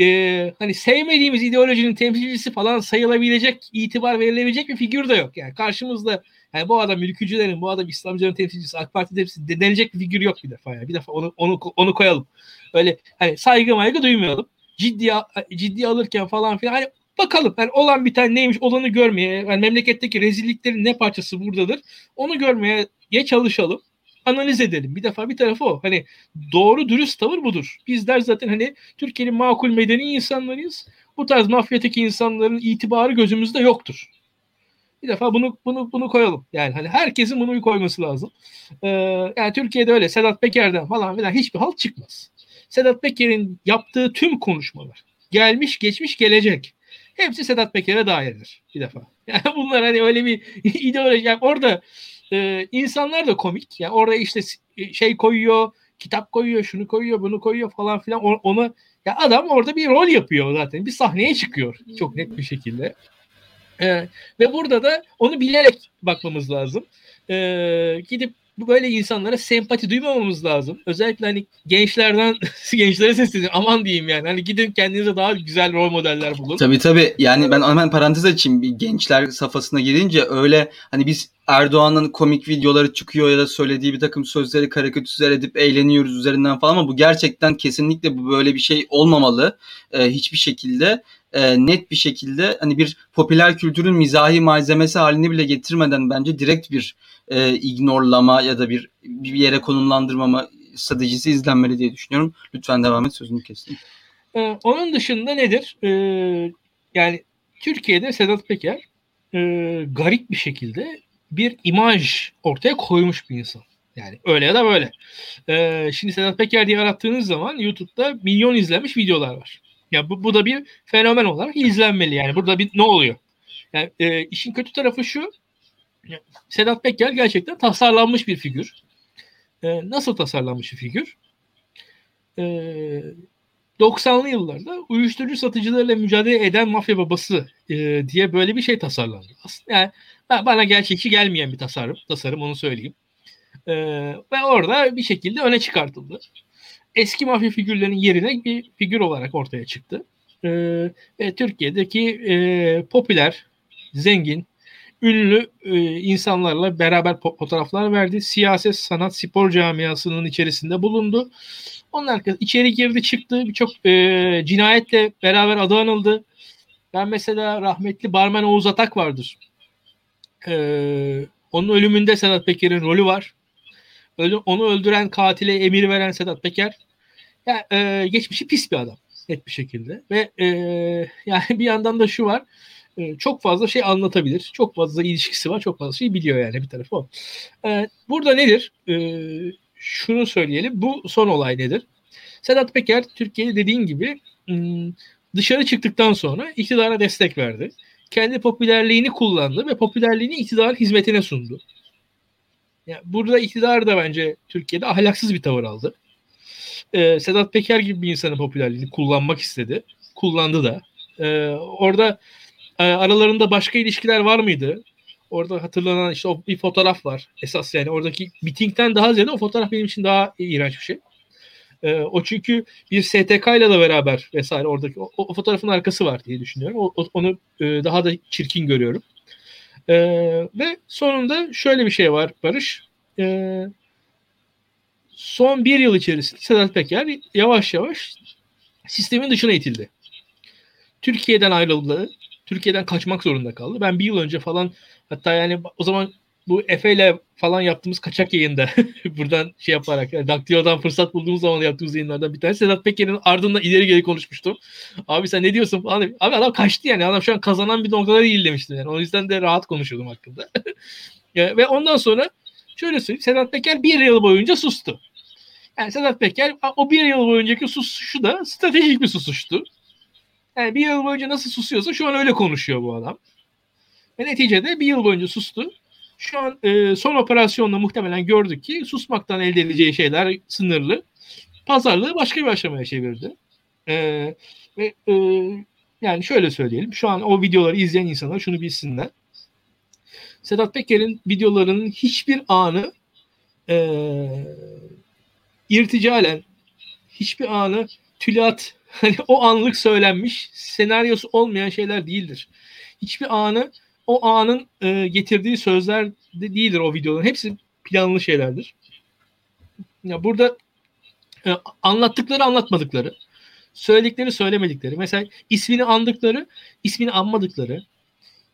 e, 0.00 0.54
hani 0.58 0.74
sevmediğimiz 0.74 1.42
ideolojinin 1.42 1.94
temsilcisi 1.94 2.52
falan 2.52 2.80
sayılabilecek, 2.80 3.68
itibar 3.72 4.20
verilebilecek 4.20 4.68
bir 4.68 4.76
figür 4.76 5.08
de 5.08 5.14
yok. 5.14 5.36
Yani 5.36 5.54
karşımızda 5.54 6.22
yani 6.54 6.68
bu 6.68 6.80
adam 6.80 7.02
ülkücülerin, 7.02 7.60
bu 7.60 7.70
adam 7.70 7.88
İslamcıların 7.88 8.34
temsilcisi, 8.34 8.78
AK 8.78 8.92
Parti 8.92 9.14
temsilcisi 9.14 9.60
denilecek 9.60 9.94
bir 9.94 9.98
figür 9.98 10.20
yok 10.20 10.36
bir 10.44 10.50
defa. 10.50 10.74
Yani. 10.74 10.88
Bir 10.88 10.94
defa 10.94 11.12
onu 11.12 11.34
onu 11.36 11.60
onu 11.76 11.94
koyalım. 11.94 12.26
Öyle 12.74 12.98
hani 13.18 13.38
saygı 13.38 13.76
maygı 13.76 14.02
duymayalım. 14.02 14.48
Ciddi 14.78 15.10
ciddi 15.56 15.86
alırken 15.86 16.26
falan 16.26 16.58
filan 16.58 16.72
hani 16.72 16.86
bakalım 17.18 17.54
yani 17.58 17.70
olan 17.70 18.04
bir 18.04 18.14
tane 18.14 18.34
neymiş 18.34 18.58
olanı 18.60 18.88
görmeye 18.88 19.34
yani 19.34 19.60
memleketteki 19.60 20.20
rezilliklerin 20.20 20.84
ne 20.84 20.96
parçası 20.96 21.40
buradadır 21.40 21.80
onu 22.16 22.38
görmeye 22.38 22.86
çalışalım 23.26 23.80
analiz 24.26 24.60
edelim. 24.60 24.96
Bir 24.96 25.02
defa 25.02 25.28
bir 25.28 25.36
tarafı 25.36 25.64
o. 25.64 25.80
Hani 25.82 26.04
doğru 26.52 26.88
dürüst 26.88 27.20
tavır 27.20 27.44
budur. 27.44 27.76
Bizler 27.86 28.20
zaten 28.20 28.48
hani 28.48 28.74
Türkiye'nin 28.98 29.34
makul 29.34 29.70
medeni 29.70 30.02
insanlarıyız. 30.02 30.88
Bu 31.16 31.26
tarz 31.26 31.48
mafyateki 31.48 32.00
insanların 32.00 32.58
itibarı 32.62 33.12
gözümüzde 33.12 33.58
yoktur. 33.58 34.10
Bir 35.02 35.08
defa 35.08 35.34
bunu 35.34 35.58
bunu 35.64 35.92
bunu 35.92 36.08
koyalım. 36.08 36.46
Yani 36.52 36.74
hani 36.74 36.88
herkesin 36.88 37.40
bunu 37.40 37.60
koyması 37.60 38.02
lazım. 38.02 38.30
Ee, 38.82 38.88
yani 39.36 39.52
Türkiye'de 39.54 39.92
öyle 39.92 40.08
Sedat 40.08 40.40
Peker'den 40.42 40.86
falan 40.86 41.16
filan 41.16 41.32
hiçbir 41.32 41.58
halt 41.58 41.78
çıkmaz. 41.78 42.30
Sedat 42.68 43.02
Peker'in 43.02 43.60
yaptığı 43.64 44.12
tüm 44.12 44.38
konuşmalar 44.38 45.04
gelmiş, 45.30 45.78
geçmiş, 45.78 46.16
gelecek. 46.16 46.74
Hepsi 47.14 47.44
Sedat 47.44 47.72
Peker'e 47.72 48.06
dairdir 48.06 48.62
bir 48.74 48.80
defa. 48.80 49.00
Yani 49.26 49.56
bunlar 49.56 49.84
hani 49.84 50.02
öyle 50.02 50.24
bir 50.24 50.42
ideoloji. 50.64 51.24
Yani 51.24 51.38
orada 51.40 51.80
e, 52.32 52.68
insanlar 52.72 53.26
da 53.26 53.36
komik. 53.36 53.80
Yani 53.80 53.92
orada 53.92 54.14
işte 54.14 54.40
şey 54.92 55.16
koyuyor, 55.16 55.72
kitap 55.98 56.32
koyuyor, 56.32 56.64
şunu 56.64 56.86
koyuyor, 56.86 57.20
bunu 57.20 57.40
koyuyor 57.40 57.70
falan 57.70 58.00
filan. 58.00 58.20
Ona 58.20 58.72
ya 59.06 59.16
adam 59.16 59.48
orada 59.48 59.76
bir 59.76 59.88
rol 59.88 60.08
yapıyor 60.08 60.56
zaten. 60.56 60.86
Bir 60.86 60.90
sahneye 60.90 61.34
çıkıyor 61.34 61.76
çok 61.98 62.16
net 62.16 62.36
bir 62.36 62.42
şekilde. 62.42 62.94
E, 63.80 64.08
ve 64.40 64.52
burada 64.52 64.82
da 64.82 65.02
onu 65.18 65.40
bilerek 65.40 65.90
bakmamız 66.02 66.50
lazım. 66.50 66.84
E, 67.30 68.02
gidip 68.08 68.34
böyle 68.58 68.88
insanlara 68.88 69.38
sempati 69.38 69.90
duymamamız 69.90 70.44
lazım. 70.44 70.78
Özellikle 70.86 71.26
hani 71.26 71.46
gençlerden 71.66 72.36
gençlere 72.72 73.14
sesleniyorum. 73.14 73.58
Aman 73.58 73.84
diyeyim 73.84 74.08
yani. 74.08 74.28
Hani 74.28 74.44
gidin 74.44 74.72
kendinize 74.72 75.16
daha 75.16 75.32
güzel 75.32 75.72
rol 75.72 75.90
modeller 75.90 76.38
bulun. 76.38 76.56
Tabii 76.56 76.78
tabii. 76.78 77.14
Yani 77.18 77.50
ben 77.50 77.62
hemen 77.62 77.90
parantez 77.90 78.24
açayım. 78.24 78.62
Bir 78.62 78.70
gençler 78.70 79.26
safhasına 79.26 79.80
girince 79.80 80.24
öyle 80.28 80.70
hani 80.90 81.06
biz 81.06 81.30
Erdoğan'ın 81.46 82.08
komik 82.08 82.48
videoları 82.48 82.92
çıkıyor 82.92 83.30
ya 83.30 83.38
da 83.38 83.46
söylediği 83.46 83.92
bir 83.92 84.00
takım 84.00 84.24
sözleri 84.24 84.68
karikatürize 84.68 85.34
edip 85.34 85.56
eğleniyoruz 85.56 86.16
üzerinden 86.16 86.58
falan 86.58 86.72
ama 86.72 86.88
bu 86.88 86.96
gerçekten 86.96 87.56
kesinlikle 87.56 88.18
bu 88.18 88.30
böyle 88.30 88.54
bir 88.54 88.58
şey 88.58 88.86
olmamalı. 88.88 89.58
Ee, 89.92 90.10
hiçbir 90.10 90.38
şekilde 90.38 91.02
e, 91.32 91.66
net 91.66 91.90
bir 91.90 91.96
şekilde 91.96 92.56
hani 92.60 92.78
bir 92.78 92.96
popüler 93.12 93.58
kültürün 93.58 93.94
mizahi 93.94 94.40
malzemesi 94.40 94.98
halini 94.98 95.30
bile 95.30 95.44
getirmeden 95.44 96.10
bence 96.10 96.38
direkt 96.38 96.70
bir 96.70 96.96
e, 97.28 97.54
ignorlama 97.54 98.42
ya 98.42 98.58
da 98.58 98.68
bir 98.68 98.90
bir 99.02 99.34
yere 99.34 99.60
konumlandırmama 99.60 100.48
stratejisi 100.74 101.30
izlenmeli 101.30 101.78
diye 101.78 101.92
düşünüyorum. 101.92 102.34
Lütfen 102.54 102.84
devam 102.84 103.06
et 103.06 103.14
sözünü 103.14 103.42
kestim. 103.42 103.76
Ee, 104.34 104.58
onun 104.64 104.92
dışında 104.92 105.34
nedir? 105.34 105.76
Ee, 105.82 106.52
yani 106.94 107.24
Türkiye'de 107.60 108.12
Sedat 108.12 108.48
Peker 108.48 108.80
e, 109.34 109.38
garip 109.92 110.30
bir 110.30 110.36
şekilde 110.36 111.00
bir 111.30 111.56
imaj 111.64 112.32
ortaya 112.42 112.76
koymuş 112.76 113.30
bir 113.30 113.38
insan. 113.38 113.62
Yani 113.96 114.18
öyle 114.24 114.44
ya 114.44 114.54
da 114.54 114.64
böyle. 114.64 114.90
Ee, 115.48 115.90
şimdi 115.92 116.12
Sedat 116.12 116.38
Peker 116.38 116.66
diye 116.66 116.80
arattığınız 116.80 117.26
zaman 117.26 117.58
YouTube'da 117.58 118.18
milyon 118.22 118.54
izlenmiş 118.54 118.96
videolar 118.96 119.34
var. 119.34 119.62
Ya 119.92 120.08
bu, 120.08 120.24
bu 120.24 120.34
da 120.34 120.44
bir 120.44 120.66
fenomen 120.84 121.24
olarak 121.24 121.56
izlenmeli 121.56 122.14
yani. 122.14 122.34
Burada 122.34 122.58
bir 122.58 122.70
ne 122.74 122.82
oluyor? 122.82 123.16
Yani 123.72 123.90
e, 123.98 124.24
işin 124.24 124.52
kötü 124.52 124.72
tarafı 124.72 125.04
şu. 125.04 125.32
Sedat 126.48 126.82
Peker 126.82 127.10
gerçekten 127.10 127.58
tasarlanmış 127.58 128.28
bir 128.28 128.36
figür. 128.36 128.74
E, 129.62 129.90
nasıl 129.90 130.16
tasarlanmış 130.16 130.72
bir 130.72 130.76
figür? 130.76 131.16
E, 132.38 132.42
90'lı 133.80 134.28
yıllarda 134.28 134.78
uyuşturucu 134.88 135.36
satıcılarıyla 135.36 135.96
mücadele 135.96 136.46
eden 136.46 136.68
mafya 136.68 136.98
babası 136.98 137.48
e, 137.70 138.02
diye 138.08 138.32
böyle 138.32 138.56
bir 138.56 138.62
şey 138.62 138.78
tasarlandı. 138.78 139.26
Aslında 139.44 139.78
yani 139.78 139.90
bana 140.30 140.64
gerçekçi 140.64 141.10
gelmeyen 141.10 141.52
bir 141.52 141.58
tasarım, 141.58 141.96
tasarım 142.08 142.42
onu 142.42 142.56
söyleyeyim. 142.56 142.94
E, 143.66 143.74
ve 144.32 144.44
orada 144.44 144.96
bir 144.96 145.02
şekilde 145.02 145.40
öne 145.40 145.58
çıkartıldı. 145.58 146.18
Eski 146.94 147.26
mafya 147.26 147.50
figürlerinin 147.50 147.96
yerine 147.96 148.44
bir 148.44 148.70
figür 148.76 149.00
olarak 149.00 149.34
ortaya 149.34 149.64
çıktı. 149.64 150.04
E, 150.44 150.48
ve 151.20 151.34
Türkiye'deki 151.36 152.10
e, 152.10 152.82
popüler, 152.90 153.46
zengin, 153.94 154.46
ünlü 155.02 155.50
e, 155.62 155.80
insanlarla 156.00 156.78
beraber 156.78 157.16
fotoğraflar 157.20 157.92
verdi. 157.92 158.20
Siyaset, 158.20 158.76
sanat, 158.76 159.16
spor 159.16 159.50
camiasının 159.50 160.24
içerisinde 160.24 160.82
bulundu. 160.82 161.30
Onlar 161.92 162.22
içeri 162.40 162.74
girdi 162.74 163.02
çıktı. 163.02 163.44
Birçok 163.46 163.86
e, 163.86 164.42
cinayetle 164.46 165.12
beraber 165.22 165.56
adı 165.56 165.78
anıldı. 165.78 166.24
Ben 166.94 167.08
mesela 167.08 167.62
rahmetli 167.62 168.12
barmen 168.12 168.42
Oğuz 168.42 168.66
Atak 168.66 168.96
vardır. 168.96 169.38
Ee, 170.48 171.26
onun 171.52 171.68
ölümünde 171.68 172.16
Sedat 172.16 172.46
Peker'in 172.46 172.80
rolü 172.80 173.04
var. 173.04 173.34
Ölü, 174.18 174.36
onu 174.36 174.70
öldüren 174.70 175.10
katile 175.10 175.54
emir 175.54 175.88
veren 175.88 176.10
Sedat 176.10 176.42
Peker. 176.42 176.78
Ya, 177.46 177.66
e, 177.72 178.08
geçmişi 178.08 178.46
pis 178.46 178.72
bir 178.72 178.76
adam 178.76 178.96
net 179.28 179.46
bir 179.46 179.52
şekilde. 179.52 180.02
Ve 180.10 180.30
e, 180.38 180.46
yani 181.26 181.44
bir 181.50 181.64
yandan 181.64 182.00
da 182.00 182.06
şu 182.06 182.24
var. 182.24 182.44
E, 182.98 183.16
çok 183.16 183.42
fazla 183.42 183.66
şey 183.66 183.82
anlatabilir. 183.84 184.50
Çok 184.54 184.74
fazla 184.74 185.02
ilişkisi 185.02 185.50
var. 185.50 185.60
Çok 185.60 185.78
fazla 185.78 185.92
şey 185.92 186.14
biliyor 186.14 186.38
yani 186.38 186.62
bir 186.62 186.68
tarafı 186.68 186.96
o. 186.96 187.08
E, 187.66 187.88
burada 188.08 188.34
nedir? 188.34 188.72
E, 188.88 188.94
şunu 189.74 190.26
söyleyelim. 190.26 190.82
Bu 190.82 191.08
son 191.08 191.28
olay 191.28 191.58
nedir? 191.58 191.86
Sedat 192.42 192.74
Peker 192.74 193.04
Türkiye'de 193.14 193.56
dediğin 193.56 193.86
gibi 193.86 194.20
dışarı 195.36 195.64
çıktıktan 195.64 196.12
sonra 196.12 196.50
iktidara 196.56 197.00
destek 197.00 197.38
verdi. 197.38 197.70
Kendi 198.10 198.40
popülerliğini 198.40 199.08
kullandı 199.08 199.66
ve 199.66 199.76
popülerliğini 199.76 200.34
iktidar 200.34 200.76
hizmetine 200.76 201.22
sundu. 201.22 201.60
Yani 202.86 203.00
burada 203.04 203.38
iktidar 203.38 203.86
da 203.86 203.96
bence 203.96 204.36
Türkiye'de 204.48 204.86
ahlaksız 204.86 205.34
bir 205.34 205.42
tavır 205.42 205.64
aldı. 205.64 205.94
Ee, 206.92 207.20
Sedat 207.20 207.52
Peker 207.52 207.80
gibi 207.80 208.02
bir 208.02 208.10
insanın 208.10 208.36
popülerliğini 208.36 208.90
kullanmak 208.90 209.38
istedi. 209.38 209.84
Kullandı 210.14 210.64
da. 210.64 210.80
Ee, 211.18 211.48
orada 211.78 212.18
e, 212.78 212.84
aralarında 212.84 213.50
başka 213.50 213.78
ilişkiler 213.78 214.20
var 214.20 214.38
mıydı? 214.38 214.84
Orada 215.30 215.62
hatırlanan 215.62 216.12
işte 216.12 216.28
o 216.28 216.42
bir 216.48 216.56
fotoğraf 216.56 217.06
var. 217.06 217.28
Esas 217.42 217.74
yani 217.74 217.90
oradaki 217.90 218.30
mitingden 218.42 218.94
daha 218.94 219.14
ziyade 219.14 219.30
o 219.30 219.38
fotoğraf 219.38 219.72
benim 219.72 219.86
için 219.86 220.04
daha 220.04 220.34
iğrenç 220.38 220.72
bir 220.72 220.84
şey. 220.84 220.98
E, 221.82 221.94
o 221.94 222.22
çünkü 222.22 222.64
bir 222.90 223.02
STK 223.02 223.46
ile 223.56 223.70
de 223.70 223.78
beraber 223.80 224.30
vesaire 224.34 224.66
oradaki 224.68 225.00
o, 225.00 225.10
o 225.16 225.34
fotoğrafın 225.34 225.68
arkası 225.68 226.04
var 226.04 226.24
diye 226.24 226.40
düşünüyorum. 226.40 226.78
O, 226.78 226.92
o, 226.96 227.08
onu 227.14 227.38
e, 227.60 227.64
daha 227.64 228.04
da 228.04 228.10
çirkin 228.30 228.66
görüyorum. 228.66 229.02
E, 229.88 229.94
ve 230.54 230.76
sonunda 230.88 231.52
şöyle 231.52 231.86
bir 231.86 231.90
şey 231.90 232.12
var 232.12 232.30
Barış. 232.42 232.82
E, 233.18 233.66
son 235.10 235.64
bir 235.64 235.78
yıl 235.78 235.94
içerisinde 235.96 236.40
Sedat 236.40 236.74
Peker 236.74 237.06
yavaş 237.34 237.74
yavaş 237.74 238.14
sistemin 238.88 239.30
dışına 239.30 239.52
itildi. 239.52 239.90
Türkiye'den 241.02 241.50
ayrıldı. 241.50 242.10
Türkiye'den 242.46 242.86
kaçmak 242.86 243.22
zorunda 243.22 243.54
kaldı. 243.54 243.80
Ben 243.80 243.98
bir 243.98 244.04
yıl 244.04 244.18
önce 244.18 244.40
falan 244.40 244.70
hatta 245.08 245.32
yani 245.32 245.60
o 245.78 245.84
zaman 245.84 246.12
bu 246.48 246.62
Efe 246.68 246.92
ile 246.92 247.18
falan 247.36 247.60
yaptığımız 247.60 247.98
kaçak 247.98 248.32
yayında 248.32 248.70
buradan 249.04 249.52
şey 249.58 249.72
yaparak 249.72 250.12
yani 250.12 250.28
Daktilo'dan 250.28 250.80
fırsat 250.80 251.14
bulduğumuz 251.14 251.40
zaman 251.40 251.62
yaptığımız 251.62 251.94
yayınlardan 251.94 252.34
bir 252.34 252.40
tanesi 252.40 252.58
Sedat 252.58 252.84
Peker'in 252.84 253.18
ardından 253.24 253.62
ileri 253.62 253.86
geri 253.86 254.02
konuşmuştum. 254.02 254.58
Abi 255.08 255.28
sen 255.28 255.42
ne 255.42 255.54
diyorsun 255.54 255.82
falan. 255.82 256.14
Abi 256.20 256.36
adam 256.36 256.52
kaçtı 256.52 256.88
yani. 256.88 257.04
Adam 257.04 257.22
şu 257.22 257.34
an 257.34 257.40
kazanan 257.40 257.84
bir 257.84 257.90
noktada 257.90 258.20
değil 258.20 258.44
demiştim 258.44 258.76
yani. 258.76 258.88
O 258.88 259.00
yüzden 259.00 259.28
de 259.28 259.42
rahat 259.42 259.66
konuşuyordum 259.66 260.08
hakkında. 260.08 260.48
Ve 261.36 261.66
ondan 261.66 261.96
sonra 261.96 262.30
şöyle 262.76 263.00
söyleyeyim. 263.00 263.22
Sedat 263.22 263.52
Peker 263.52 263.82
bir 263.82 264.00
yıl 264.00 264.22
boyunca 264.22 264.56
sustu. 264.56 265.00
Yani 265.78 265.92
Sedat 265.92 266.20
Peker 266.20 266.54
o 266.76 266.90
bir 266.90 267.04
yıl 267.04 267.18
boyuncaki 267.18 267.68
susuşu 267.68 268.22
da 268.22 268.44
stratejik 268.44 269.00
bir 269.00 269.08
susuştu. 269.08 269.64
Yani 270.56 270.74
bir 270.74 270.80
yıl 270.80 271.04
boyunca 271.04 271.28
nasıl 271.28 271.50
susuyorsa 271.50 271.92
şu 271.92 272.06
an 272.08 272.14
öyle 272.14 272.32
konuşuyor 272.32 272.82
bu 272.82 272.94
adam. 272.94 273.18
Ve 274.18 274.24
neticede 274.24 274.80
bir 274.80 274.86
yıl 274.86 275.04
boyunca 275.04 275.28
sustu. 275.28 275.70
Şu 276.18 276.38
an 276.38 276.58
e, 276.62 276.96
son 276.96 277.14
operasyonla 277.14 277.78
muhtemelen 277.78 278.26
gördük 278.26 278.64
ki 278.64 278.84
susmaktan 278.84 279.40
elde 279.40 279.60
edeceği 279.60 279.94
şeyler 279.94 280.38
sınırlı. 280.48 281.02
Pazarlığı 281.66 282.14
başka 282.14 282.40
bir 282.40 282.46
aşamaya 282.46 282.84
çevirdi. 282.84 283.36
E, 283.88 283.94
ve 284.78 284.94
e, 285.08 285.14
yani 286.02 286.24
şöyle 286.24 286.50
söyleyelim. 286.50 286.94
Şu 286.94 287.08
an 287.08 287.22
o 287.22 287.42
videoları 287.42 287.76
izleyen 287.76 288.06
insanlar 288.06 288.40
şunu 288.40 288.60
bilsinler. 288.60 289.08
Sedat 290.42 290.74
Peker'in 290.74 291.20
videolarının 291.26 291.90
hiçbir 291.90 292.42
anı 292.48 292.92
e, 293.68 293.76
irticalen 295.68 296.44
hiçbir 297.10 297.62
anı 297.62 297.88
tülat 298.20 298.74
hani 298.88 299.16
o 299.28 299.42
anlık 299.42 299.76
söylenmiş 299.76 300.50
senaryosu 300.52 301.28
olmayan 301.32 301.68
şeyler 301.68 302.06
değildir. 302.06 302.48
Hiçbir 303.02 303.36
anı 303.36 303.72
o 304.06 304.26
anın 304.26 304.66
e, 304.80 305.08
getirdiği 305.08 305.56
sözler 305.56 306.06
de 306.34 306.54
değildir 306.54 306.78
o 306.78 306.94
videoların. 306.94 307.26
Hepsi 307.26 307.56
planlı 307.84 308.20
şeylerdir. 308.20 308.74
Ya 310.04 310.24
burada 310.24 310.56
e, 311.46 311.50
anlattıkları 311.82 312.44
anlatmadıkları, 312.44 313.14
söyledikleri 313.74 314.32
söylemedikleri, 314.32 314.96
mesela 314.96 315.24
ismini 315.50 315.84
andıkları, 315.84 316.46
ismini 316.84 317.10
anmadıkları, 317.10 317.82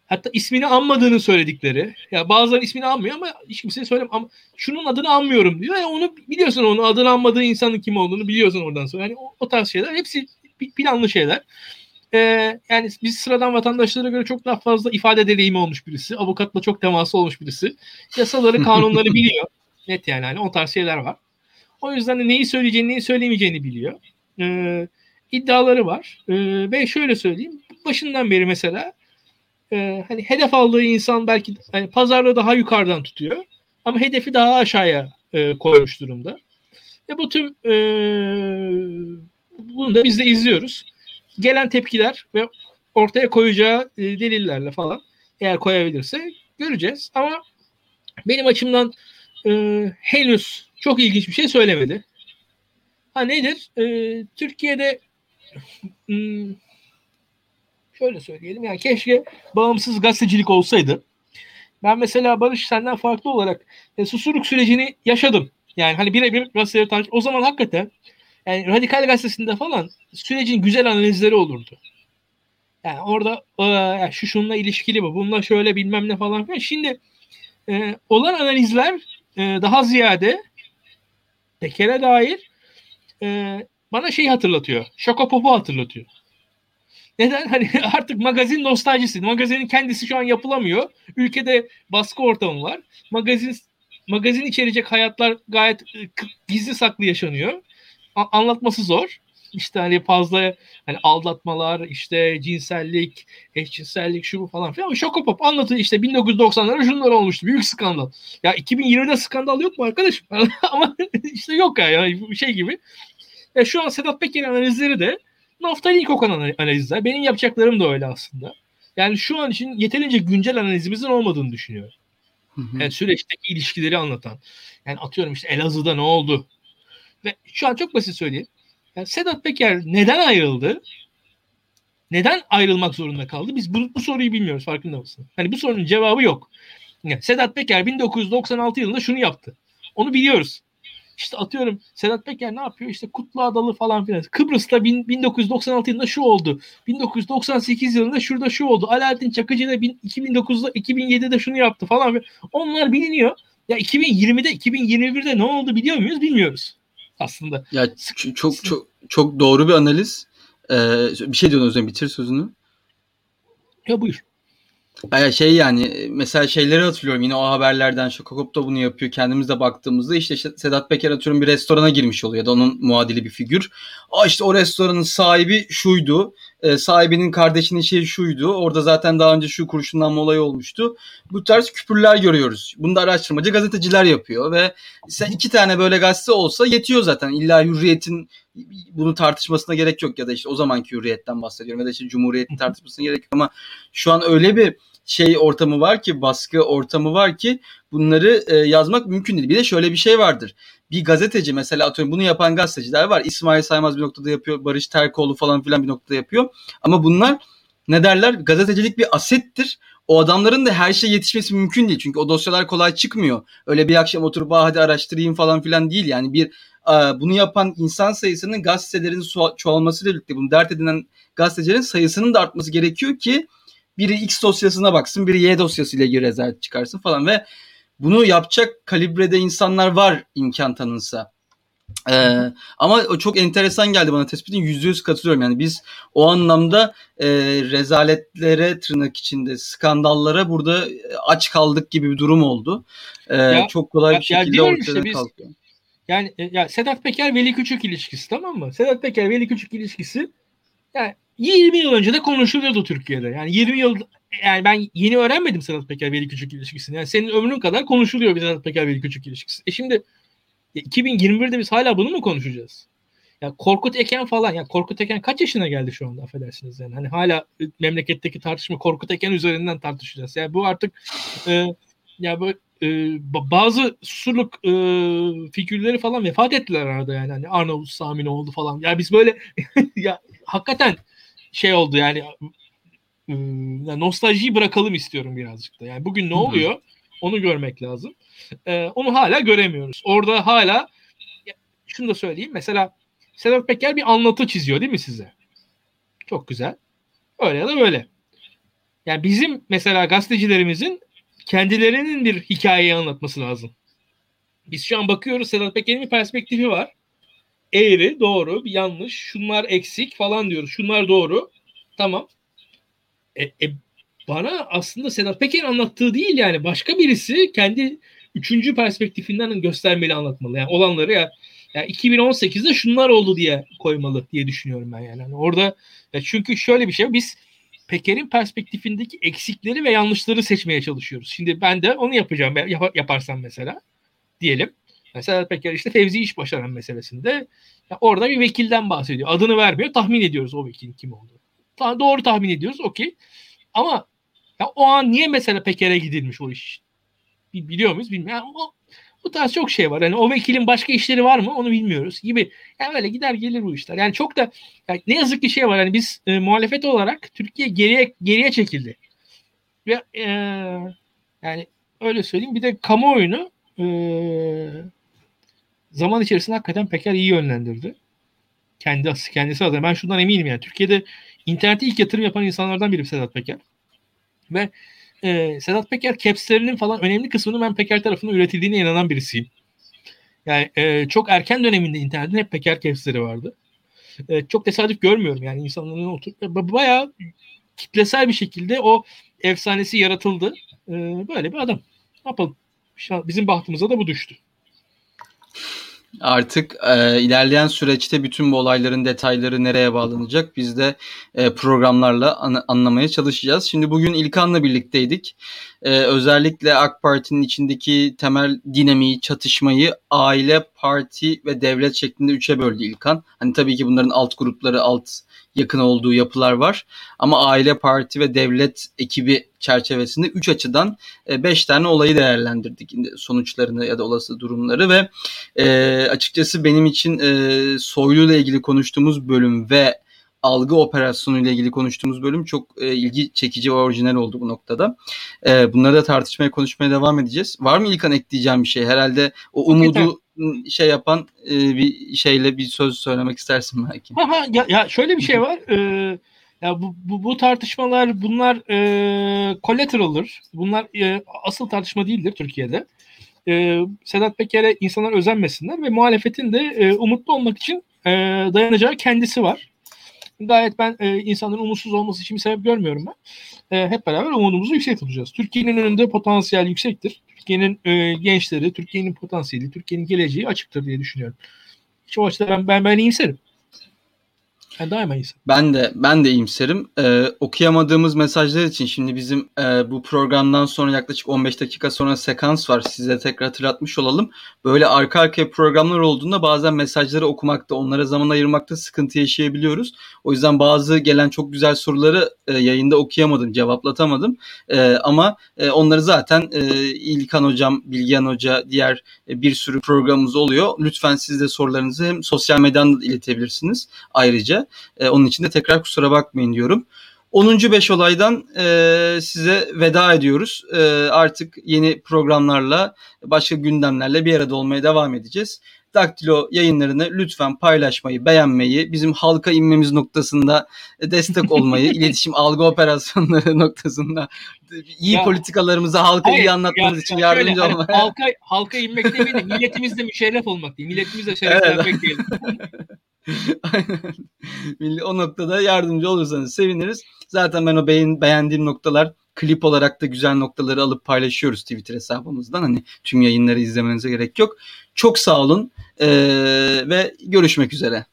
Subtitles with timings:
[0.07, 1.95] hatta ismini anmadığını söyledikleri.
[2.11, 5.77] Ya bazıları ismini anmıyor ama hiç kimseye söylem ama şunun adını anmıyorum diyor.
[5.77, 9.03] Yani onu biliyorsun onu adını anmadığı insanın kim olduğunu biliyorsun oradan sonra.
[9.03, 10.27] Yani o, o tarz şeyler hepsi
[10.77, 11.41] planlı şeyler
[12.15, 12.19] e,
[12.69, 16.17] yani biz sıradan vatandaşlara göre çok daha fazla ifade deneyimi olmuş birisi.
[16.17, 17.77] Avukatla çok teması olmuş birisi.
[18.17, 19.47] Yasaları, kanunları biliyor.
[19.89, 21.17] Net yani hani o tarz şeyler var.
[21.81, 24.01] O yüzden de neyi söyleyeceğini, neyi söylemeyeceğini biliyor.
[24.41, 24.89] E,
[25.33, 26.21] iddiaları var.
[26.29, 26.35] E,
[26.71, 27.63] ve şöyle söyleyeyim.
[27.85, 28.93] Başından beri mesela
[29.73, 33.45] e, hani hedef aldığı insan belki hani pazarlığı daha yukarıdan tutuyor.
[33.85, 36.39] Ama hedefi daha aşağıya e, koymuş durumda.
[37.11, 37.73] Ve bu tüm e,
[39.59, 40.92] bunu da biz de izliyoruz
[41.41, 42.49] gelen tepkiler ve
[42.95, 45.03] ortaya koyacağı e, delillerle falan
[45.41, 47.11] eğer koyabilirse göreceğiz.
[47.15, 47.43] Ama
[48.27, 48.93] benim açımdan
[49.47, 49.53] e,
[50.01, 52.05] henüz çok ilginç bir şey söylemedi.
[53.15, 53.71] Ha nedir?
[53.79, 53.85] E,
[54.37, 55.01] Türkiye'de
[56.07, 56.55] hmm,
[57.93, 59.25] şöyle söyleyelim yani keşke
[59.57, 61.03] bağımsız gazetecilik olsaydı.
[61.83, 63.67] Ben mesela Barış senden farklı olarak
[63.99, 65.51] e, susurluk sürecini yaşadım.
[65.77, 67.15] Yani hani birebir gazeteleri takip.
[67.15, 67.91] O zaman hakikaten
[68.47, 71.79] yani Radikal Gazetesi'nde falan sürecin güzel analizleri olurdu.
[72.85, 73.45] Yani orada
[74.07, 76.59] e, şu şununla ilişkili bu, bununla şöyle bilmem ne falan filan.
[76.59, 77.01] Şimdi
[77.69, 79.01] e, olan analizler
[79.37, 80.43] e, daha ziyade
[81.61, 82.51] Peker'e dair
[83.23, 83.59] e,
[83.93, 84.87] bana şey hatırlatıyor.
[84.97, 86.07] Şokopop'u hatırlatıyor.
[87.19, 87.49] Neden?
[87.49, 89.21] Hani artık magazin nostaljisi.
[89.21, 90.91] Magazinin kendisi şu an yapılamıyor.
[91.17, 92.81] Ülkede baskı ortamı var.
[93.11, 93.57] Magazin
[94.09, 96.09] magazin içerecek hayatlar gayet e,
[96.49, 97.63] gizli saklı yaşanıyor
[98.15, 99.19] anlatması zor.
[99.53, 100.55] İşte hani fazla
[100.87, 104.95] hani aldatmalar, işte cinsellik, eşcinsellik şu bu falan filan.
[104.95, 107.47] Şokopop anlatıyor işte 1990'larda şunlar olmuştu.
[107.47, 108.11] Büyük skandal.
[108.43, 110.27] Ya 2020'de skandal yok mu arkadaşım?
[110.73, 110.97] Ama
[111.33, 112.79] işte yok ya yani şey gibi.
[113.55, 115.19] Ya şu an Sedat Peker analizleri de
[115.61, 117.05] naftalin kokan analizler.
[117.05, 118.55] Benim yapacaklarım da öyle aslında.
[118.97, 121.95] Yani şu an için yeterince güncel analizimizin olmadığını düşünüyorum.
[122.79, 124.39] Yani süreçteki ilişkileri anlatan.
[124.87, 126.47] Yani atıyorum işte Elazığ'da ne oldu?
[127.25, 128.47] Ve şu an çok basit söyleyeyim.
[128.97, 130.83] Yani Sedat Peker neden ayrıldı?
[132.11, 133.57] Neden ayrılmak zorunda kaldı?
[133.57, 135.27] Biz bu, bu soruyu bilmiyoruz farkında mısın?
[135.37, 136.51] Hani bu sorunun cevabı yok.
[137.05, 139.57] Yani Sedat Peker 1996 yılında şunu yaptı.
[139.95, 140.61] Onu biliyoruz.
[141.17, 142.91] İşte atıyorum Sedat Peker ne yapıyor?
[142.91, 144.23] İşte Kutlu Adalı falan filan.
[144.31, 146.61] Kıbrıs'ta bin, 1996 yılında şu oldu.
[146.87, 148.87] 1998 yılında şurada şu oldu.
[148.91, 152.23] Alaaddin Çakıcı da 2009'da 2007'de şunu yaptı falan.
[152.53, 153.37] Onlar biliniyor.
[153.69, 156.21] Ya 2020'de 2021'de ne oldu biliyor muyuz?
[156.21, 156.77] Bilmiyoruz
[157.19, 157.65] aslında.
[157.73, 160.27] Ya çok çok çok doğru bir analiz.
[160.71, 162.49] Ee, bir şey diyordun Özlem bitir sözünü.
[163.89, 164.25] Ya buyur.
[165.13, 169.11] Yani şey yani mesela şeyleri hatırlıyorum yine o haberlerden Şokokop da bunu yapıyor.
[169.11, 172.79] Kendimiz de baktığımızda işte, işte Sedat Peker atıyorum bir restorana girmiş oluyor ya da onun
[172.81, 173.71] muadili bir figür.
[174.11, 176.35] Aa işte o restoranın sahibi şuydu.
[176.63, 178.55] E, sahibinin kardeşinin şeyi şuydu.
[178.55, 180.97] Orada zaten daha önce şu kurşunlanma olayı olmuştu.
[181.31, 182.75] Bu tarz küpürler görüyoruz.
[182.79, 184.75] Bunu da araştırmacı gazeteciler yapıyor ve
[185.09, 187.33] sen iki tane böyle gazete olsa yetiyor zaten.
[187.33, 188.29] İlla hürriyetin
[188.91, 192.57] bunu tartışmasına gerek yok ya da işte o zamanki hürriyetten bahsediyorum ya da işte cumhuriyetin
[192.57, 193.51] tartışmasına gerek yok ama
[193.93, 197.61] şu an öyle bir şey ortamı var ki baskı ortamı var ki
[197.93, 199.49] bunları e, yazmak mümkün değil.
[199.49, 200.55] Bir de şöyle bir şey vardır.
[200.93, 203.23] Bir gazeteci mesela atıyorum bunu yapan gazeteciler var.
[203.25, 204.65] İsmail Saymaz bir noktada yapıyor.
[204.65, 206.49] Barış Terkoğlu falan filan bir noktada yapıyor.
[206.83, 207.39] Ama bunlar
[207.89, 208.35] ne derler?
[208.35, 209.79] Gazetecilik bir asettir.
[210.09, 211.99] O adamların da her şey yetişmesi mümkün değil.
[211.99, 213.43] Çünkü o dosyalar kolay çıkmıyor.
[213.67, 216.07] Öyle bir akşam oturup hadi araştırayım falan filan değil.
[216.07, 216.51] Yani bir
[217.21, 219.25] bunu yapan insan sayısının gazetelerin
[219.57, 221.07] çoğalmasıyla birlikte bunu dert edinen
[221.37, 223.47] gazetecilerin sayısının da artması gerekiyor ki
[223.99, 227.45] biri X dosyasına baksın, biri Y dosyasıyla ilgili rezalet çıkarsın falan ve
[228.03, 231.33] bunu yapacak kalibrede insanlar var imkan tanınsa.
[232.11, 232.39] Ee,
[232.79, 235.83] ama o çok enteresan geldi bana tespitin yüzde yüz katılıyorum yani biz
[236.15, 237.29] o anlamda e,
[237.71, 240.85] rezaletlere tırnak içinde skandallara burada
[241.27, 242.85] aç kaldık gibi bir durum oldu.
[243.29, 245.51] Ee, ya, çok kolay bir şekilde ya ortadan işte biz, kalkıyor.
[246.09, 248.73] Yani e, ya Sedat Peker Veli Küçük ilişkisi tamam mı?
[248.73, 250.31] Sedat Peker Veli Küçük ilişkisi
[250.95, 251.15] yani
[251.47, 253.29] 20 yıl önce de konuşuluyordu Türkiye'de.
[253.29, 253.97] Yani 20 yıl
[254.45, 256.97] yani ben yeni öğrenmedim Sedat Peker Veli Küçük ilişkisini.
[256.97, 259.63] Yani senin ömrün kadar konuşuluyor bir Sedat Peker Veli Küçük ilişkisi.
[259.67, 260.03] E şimdi
[260.77, 262.89] 2021'de biz hala bunu mu konuşacağız?
[263.41, 266.95] Ya Korkut Eken falan ya Korkut Eken kaç yaşına geldi şu anda affedersiniz yani.
[266.95, 267.45] Hani hala
[267.81, 270.37] memleketteki tartışma Korkut Eken üzerinden tartışacağız.
[270.37, 271.03] Yani bu artık
[271.47, 271.67] e,
[272.19, 272.51] ya bu
[272.83, 273.19] e,
[273.51, 274.71] bazı susurluk e,
[275.51, 277.33] figürleri falan vefat ettiler arada yani.
[277.33, 278.81] Hani Arnavut Sami oldu falan.
[278.81, 279.39] Ya biz böyle
[279.97, 280.97] ya hakikaten
[281.53, 282.23] şey oldu yani
[283.31, 285.87] ıı, nostaljiyi bırakalım istiyorum birazcık da.
[285.87, 286.81] Yani bugün ne oluyor?
[287.21, 288.15] Onu görmek lazım.
[288.67, 290.03] Ee, onu hala göremiyoruz.
[290.05, 290.89] Orada hala
[291.87, 292.51] şunu da söyleyeyim.
[292.55, 292.97] Mesela
[293.37, 295.33] Sedat Peker bir anlatı çiziyor değil mi size?
[296.27, 296.77] Çok güzel.
[297.39, 298.07] Öyle ya da böyle.
[299.07, 301.01] Yani bizim mesela gazetecilerimizin
[301.47, 303.71] kendilerinin bir hikayeyi anlatması lazım.
[304.67, 306.93] Biz şu an bakıyoruz Sedat Peker'in bir perspektifi var
[307.73, 310.71] eğri, doğru, bir yanlış, şunlar eksik falan diyoruz.
[310.71, 311.51] Şunlar doğru.
[311.99, 312.29] Tamam.
[313.37, 313.73] E, e,
[314.29, 317.99] bana aslında Sedat Peker'in anlattığı değil yani başka birisi kendi
[318.35, 320.59] üçüncü perspektifinden göstermeli anlatmalı.
[320.59, 321.31] Yani olanları ya
[321.75, 325.21] yani 2018'de şunlar oldu diye koymalı diye düşünüyorum ben yani.
[325.21, 325.77] yani orada
[326.13, 327.37] ya çünkü şöyle bir şey biz
[327.89, 331.29] Peker'in perspektifindeki eksikleri ve yanlışları seçmeye çalışıyoruz.
[331.29, 332.57] Şimdi ben de onu yapacağım.
[332.57, 333.81] Yap, yaparsam mesela
[334.41, 334.73] diyelim.
[335.15, 337.47] Mesela Peker işte Fevzi iş başaran meselesinde
[337.91, 339.29] ya orada bir vekilden bahsediyor.
[339.33, 339.93] Adını vermiyor.
[339.93, 341.39] Tahmin ediyoruz o vekilin kim olduğunu.
[341.77, 342.81] Ta, doğru tahmin ediyoruz.
[342.81, 343.15] Okey.
[343.75, 344.07] Ama
[344.61, 346.83] ya o an niye mesela Peker'e gidilmiş o iş?
[347.55, 348.11] Biliyor muyuz?
[348.11, 348.45] Bilmiyorum.
[348.45, 348.73] Yani o,
[349.25, 350.03] bu tarz çok şey var.
[350.03, 352.53] Yani o vekilin başka işleri var mı onu bilmiyoruz gibi.
[352.81, 353.97] Yani böyle gider gelir bu işler.
[353.97, 354.51] Yani çok da
[354.89, 355.79] yani ne yazık ki şey var.
[355.79, 358.97] Yani biz e, muhalefet olarak Türkiye geriye geriye çekildi.
[359.87, 360.23] Ve e,
[361.43, 361.67] yani
[362.01, 362.55] öyle söyleyeyim.
[362.55, 363.85] Bir de kamuoyunu e,
[365.93, 367.95] zaman içerisinde hakikaten Peker iyi yönlendirdi.
[368.79, 369.83] Kendi kendisi adına.
[369.83, 370.61] Ben şundan eminim yani.
[370.61, 371.05] Türkiye'de
[371.47, 373.57] internete ilk yatırım yapan insanlardan biri Sedat Peker.
[374.51, 374.71] Ve
[375.23, 379.47] e, Sedat Peker caps'lerinin falan önemli kısmını ben Peker tarafından üretildiğine inanan birisiyim.
[380.47, 383.55] Yani e, çok erken döneminde internetin hep Peker caps'leri vardı.
[384.29, 386.43] E, çok tesadüf görmüyorum yani insanların oturup
[386.73, 387.13] bayağı
[387.77, 389.05] kitlesel bir şekilde o
[389.41, 390.55] efsanesi yaratıldı.
[390.89, 390.93] E,
[391.29, 391.81] böyle bir adam.
[392.27, 392.57] Yapalım?
[393.11, 394.35] Bizim bahtımıza da bu düştü.
[396.21, 400.97] Artık e, ilerleyen süreçte bütün bu olayların detayları nereye bağlanacak biz de
[401.35, 403.65] e, programlarla an- anlamaya çalışacağız.
[403.65, 405.37] Şimdi bugün İlkan'la birlikteydik.
[405.83, 412.85] E, özellikle AK Parti'nin içindeki temel dinamiği, çatışmayı aile, parti ve devlet şeklinde üçe böldü
[412.85, 413.25] İlkan.
[413.39, 415.11] Hani tabii ki bunların alt grupları, alt
[415.55, 416.87] yakın olduğu yapılar var.
[417.19, 420.97] Ama aile, parti ve devlet ekibi çerçevesinde üç açıdan
[421.31, 425.09] e, beş tane olayı değerlendirdik sonuçlarını ya da olası durumları ve
[425.57, 430.02] e, açıkçası benim için e, Soylu ile ilgili konuştuğumuz bölüm ve
[430.43, 434.97] algı operasyonu ile ilgili konuştuğumuz bölüm çok e, ilgi çekici ve orijinal oldu bu noktada.
[435.47, 437.57] E, bunları da tartışmaya, konuşmaya devam edeceğiz.
[437.61, 438.87] Var mı İlkan ekleyeceğim bir şey?
[438.87, 440.23] Herhalde o umudu
[440.69, 444.15] şey yapan e, bir şeyle bir söz söylemek istersin belki.
[444.15, 445.59] Ha, ha, ya, ya şöyle bir şey var.
[445.69, 446.19] Ee,
[446.63, 450.41] ya bu, bu, bu tartışmalar bunlar e, collateral'dır.
[450.55, 452.87] Bunlar e, asıl tartışma değildir Türkiye'de.
[453.49, 458.11] E, Sedat Peker'e insanlar özenmesinler ve muhalefetin de e, umutlu olmak için e,
[458.55, 459.72] dayanacağı kendisi var.
[460.47, 463.15] Gayet ben e, insanların umutsuz olması için bir sebep görmüyorum ben.
[463.79, 465.33] E, hep beraber umudumuzu yüksek tutacağız.
[465.33, 467.23] Türkiye'nin önünde potansiyel yüksektir.
[467.37, 471.37] Türkiye'nin e, gençleri, Türkiye'nin potansiyeli, Türkiye'nin geleceği açıktır diye düşünüyorum.
[472.07, 473.39] Hiç o açıdan ben, ben, ben iyimserim.
[474.81, 475.27] Ben daima iyiyim.
[475.49, 476.91] Ben de ben de iyimserim.
[476.99, 482.71] Ee, okuyamadığımız mesajlar için şimdi bizim e, bu programdan sonra yaklaşık 15 dakika sonra sekans
[482.71, 482.81] var.
[482.81, 484.31] Size tekrar hatırlatmış olalım.
[484.65, 489.95] Böyle arka arkaya programlar olduğunda bazen mesajları okumakta, onlara zaman ayırmakta sıkıntı yaşayabiliyoruz.
[490.25, 494.37] O yüzden bazı gelen çok güzel soruları e, yayında okuyamadım, cevaplatamadım.
[494.69, 500.37] E, ama e, onları zaten e, İlkan Hocam, Bilgehan Hoca, diğer e, bir sürü programımız
[500.37, 500.75] oluyor.
[500.81, 504.67] Lütfen siz de sorularınızı hem sosyal medyadan da iletebilirsiniz ayrıca.
[504.97, 506.87] E, onun için de tekrar kusura bakmayın diyorum.
[507.33, 507.73] 10.
[507.73, 510.65] 5 olaydan e, size veda ediyoruz.
[510.73, 510.79] E,
[511.11, 512.95] artık yeni programlarla,
[513.25, 515.61] başka gündemlerle bir arada olmaya devam edeceğiz.
[515.95, 520.67] Daktilo yayınlarını lütfen paylaşmayı, beğenmeyi, bizim halka inmemiz noktasında
[521.03, 524.29] destek olmayı, iletişim algı operasyonları noktasında
[524.99, 527.87] iyi ya, politikalarımızı halka hayır, iyi anlatmanız ya, için yardımcı şöyle, olmaya.
[527.89, 530.89] Hani halka, halka inmek değil de milletimizle müşerref olmak değil.
[530.89, 532.03] Milletimizle şereflenmek evet.
[532.03, 532.19] değil.
[533.73, 534.99] Aynen.
[534.99, 537.03] o noktada yardımcı olursanız seviniriz.
[537.29, 542.63] Zaten ben o beğen, beğendiğim noktalar klip olarak da güzel noktaları alıp paylaşıyoruz Twitter hesabımızdan.
[542.63, 544.57] Hani tüm yayınları izlemenize gerek yok.
[544.95, 545.71] Çok sağ olun
[546.01, 546.09] ee,
[546.87, 548.07] ve görüşmek üzere.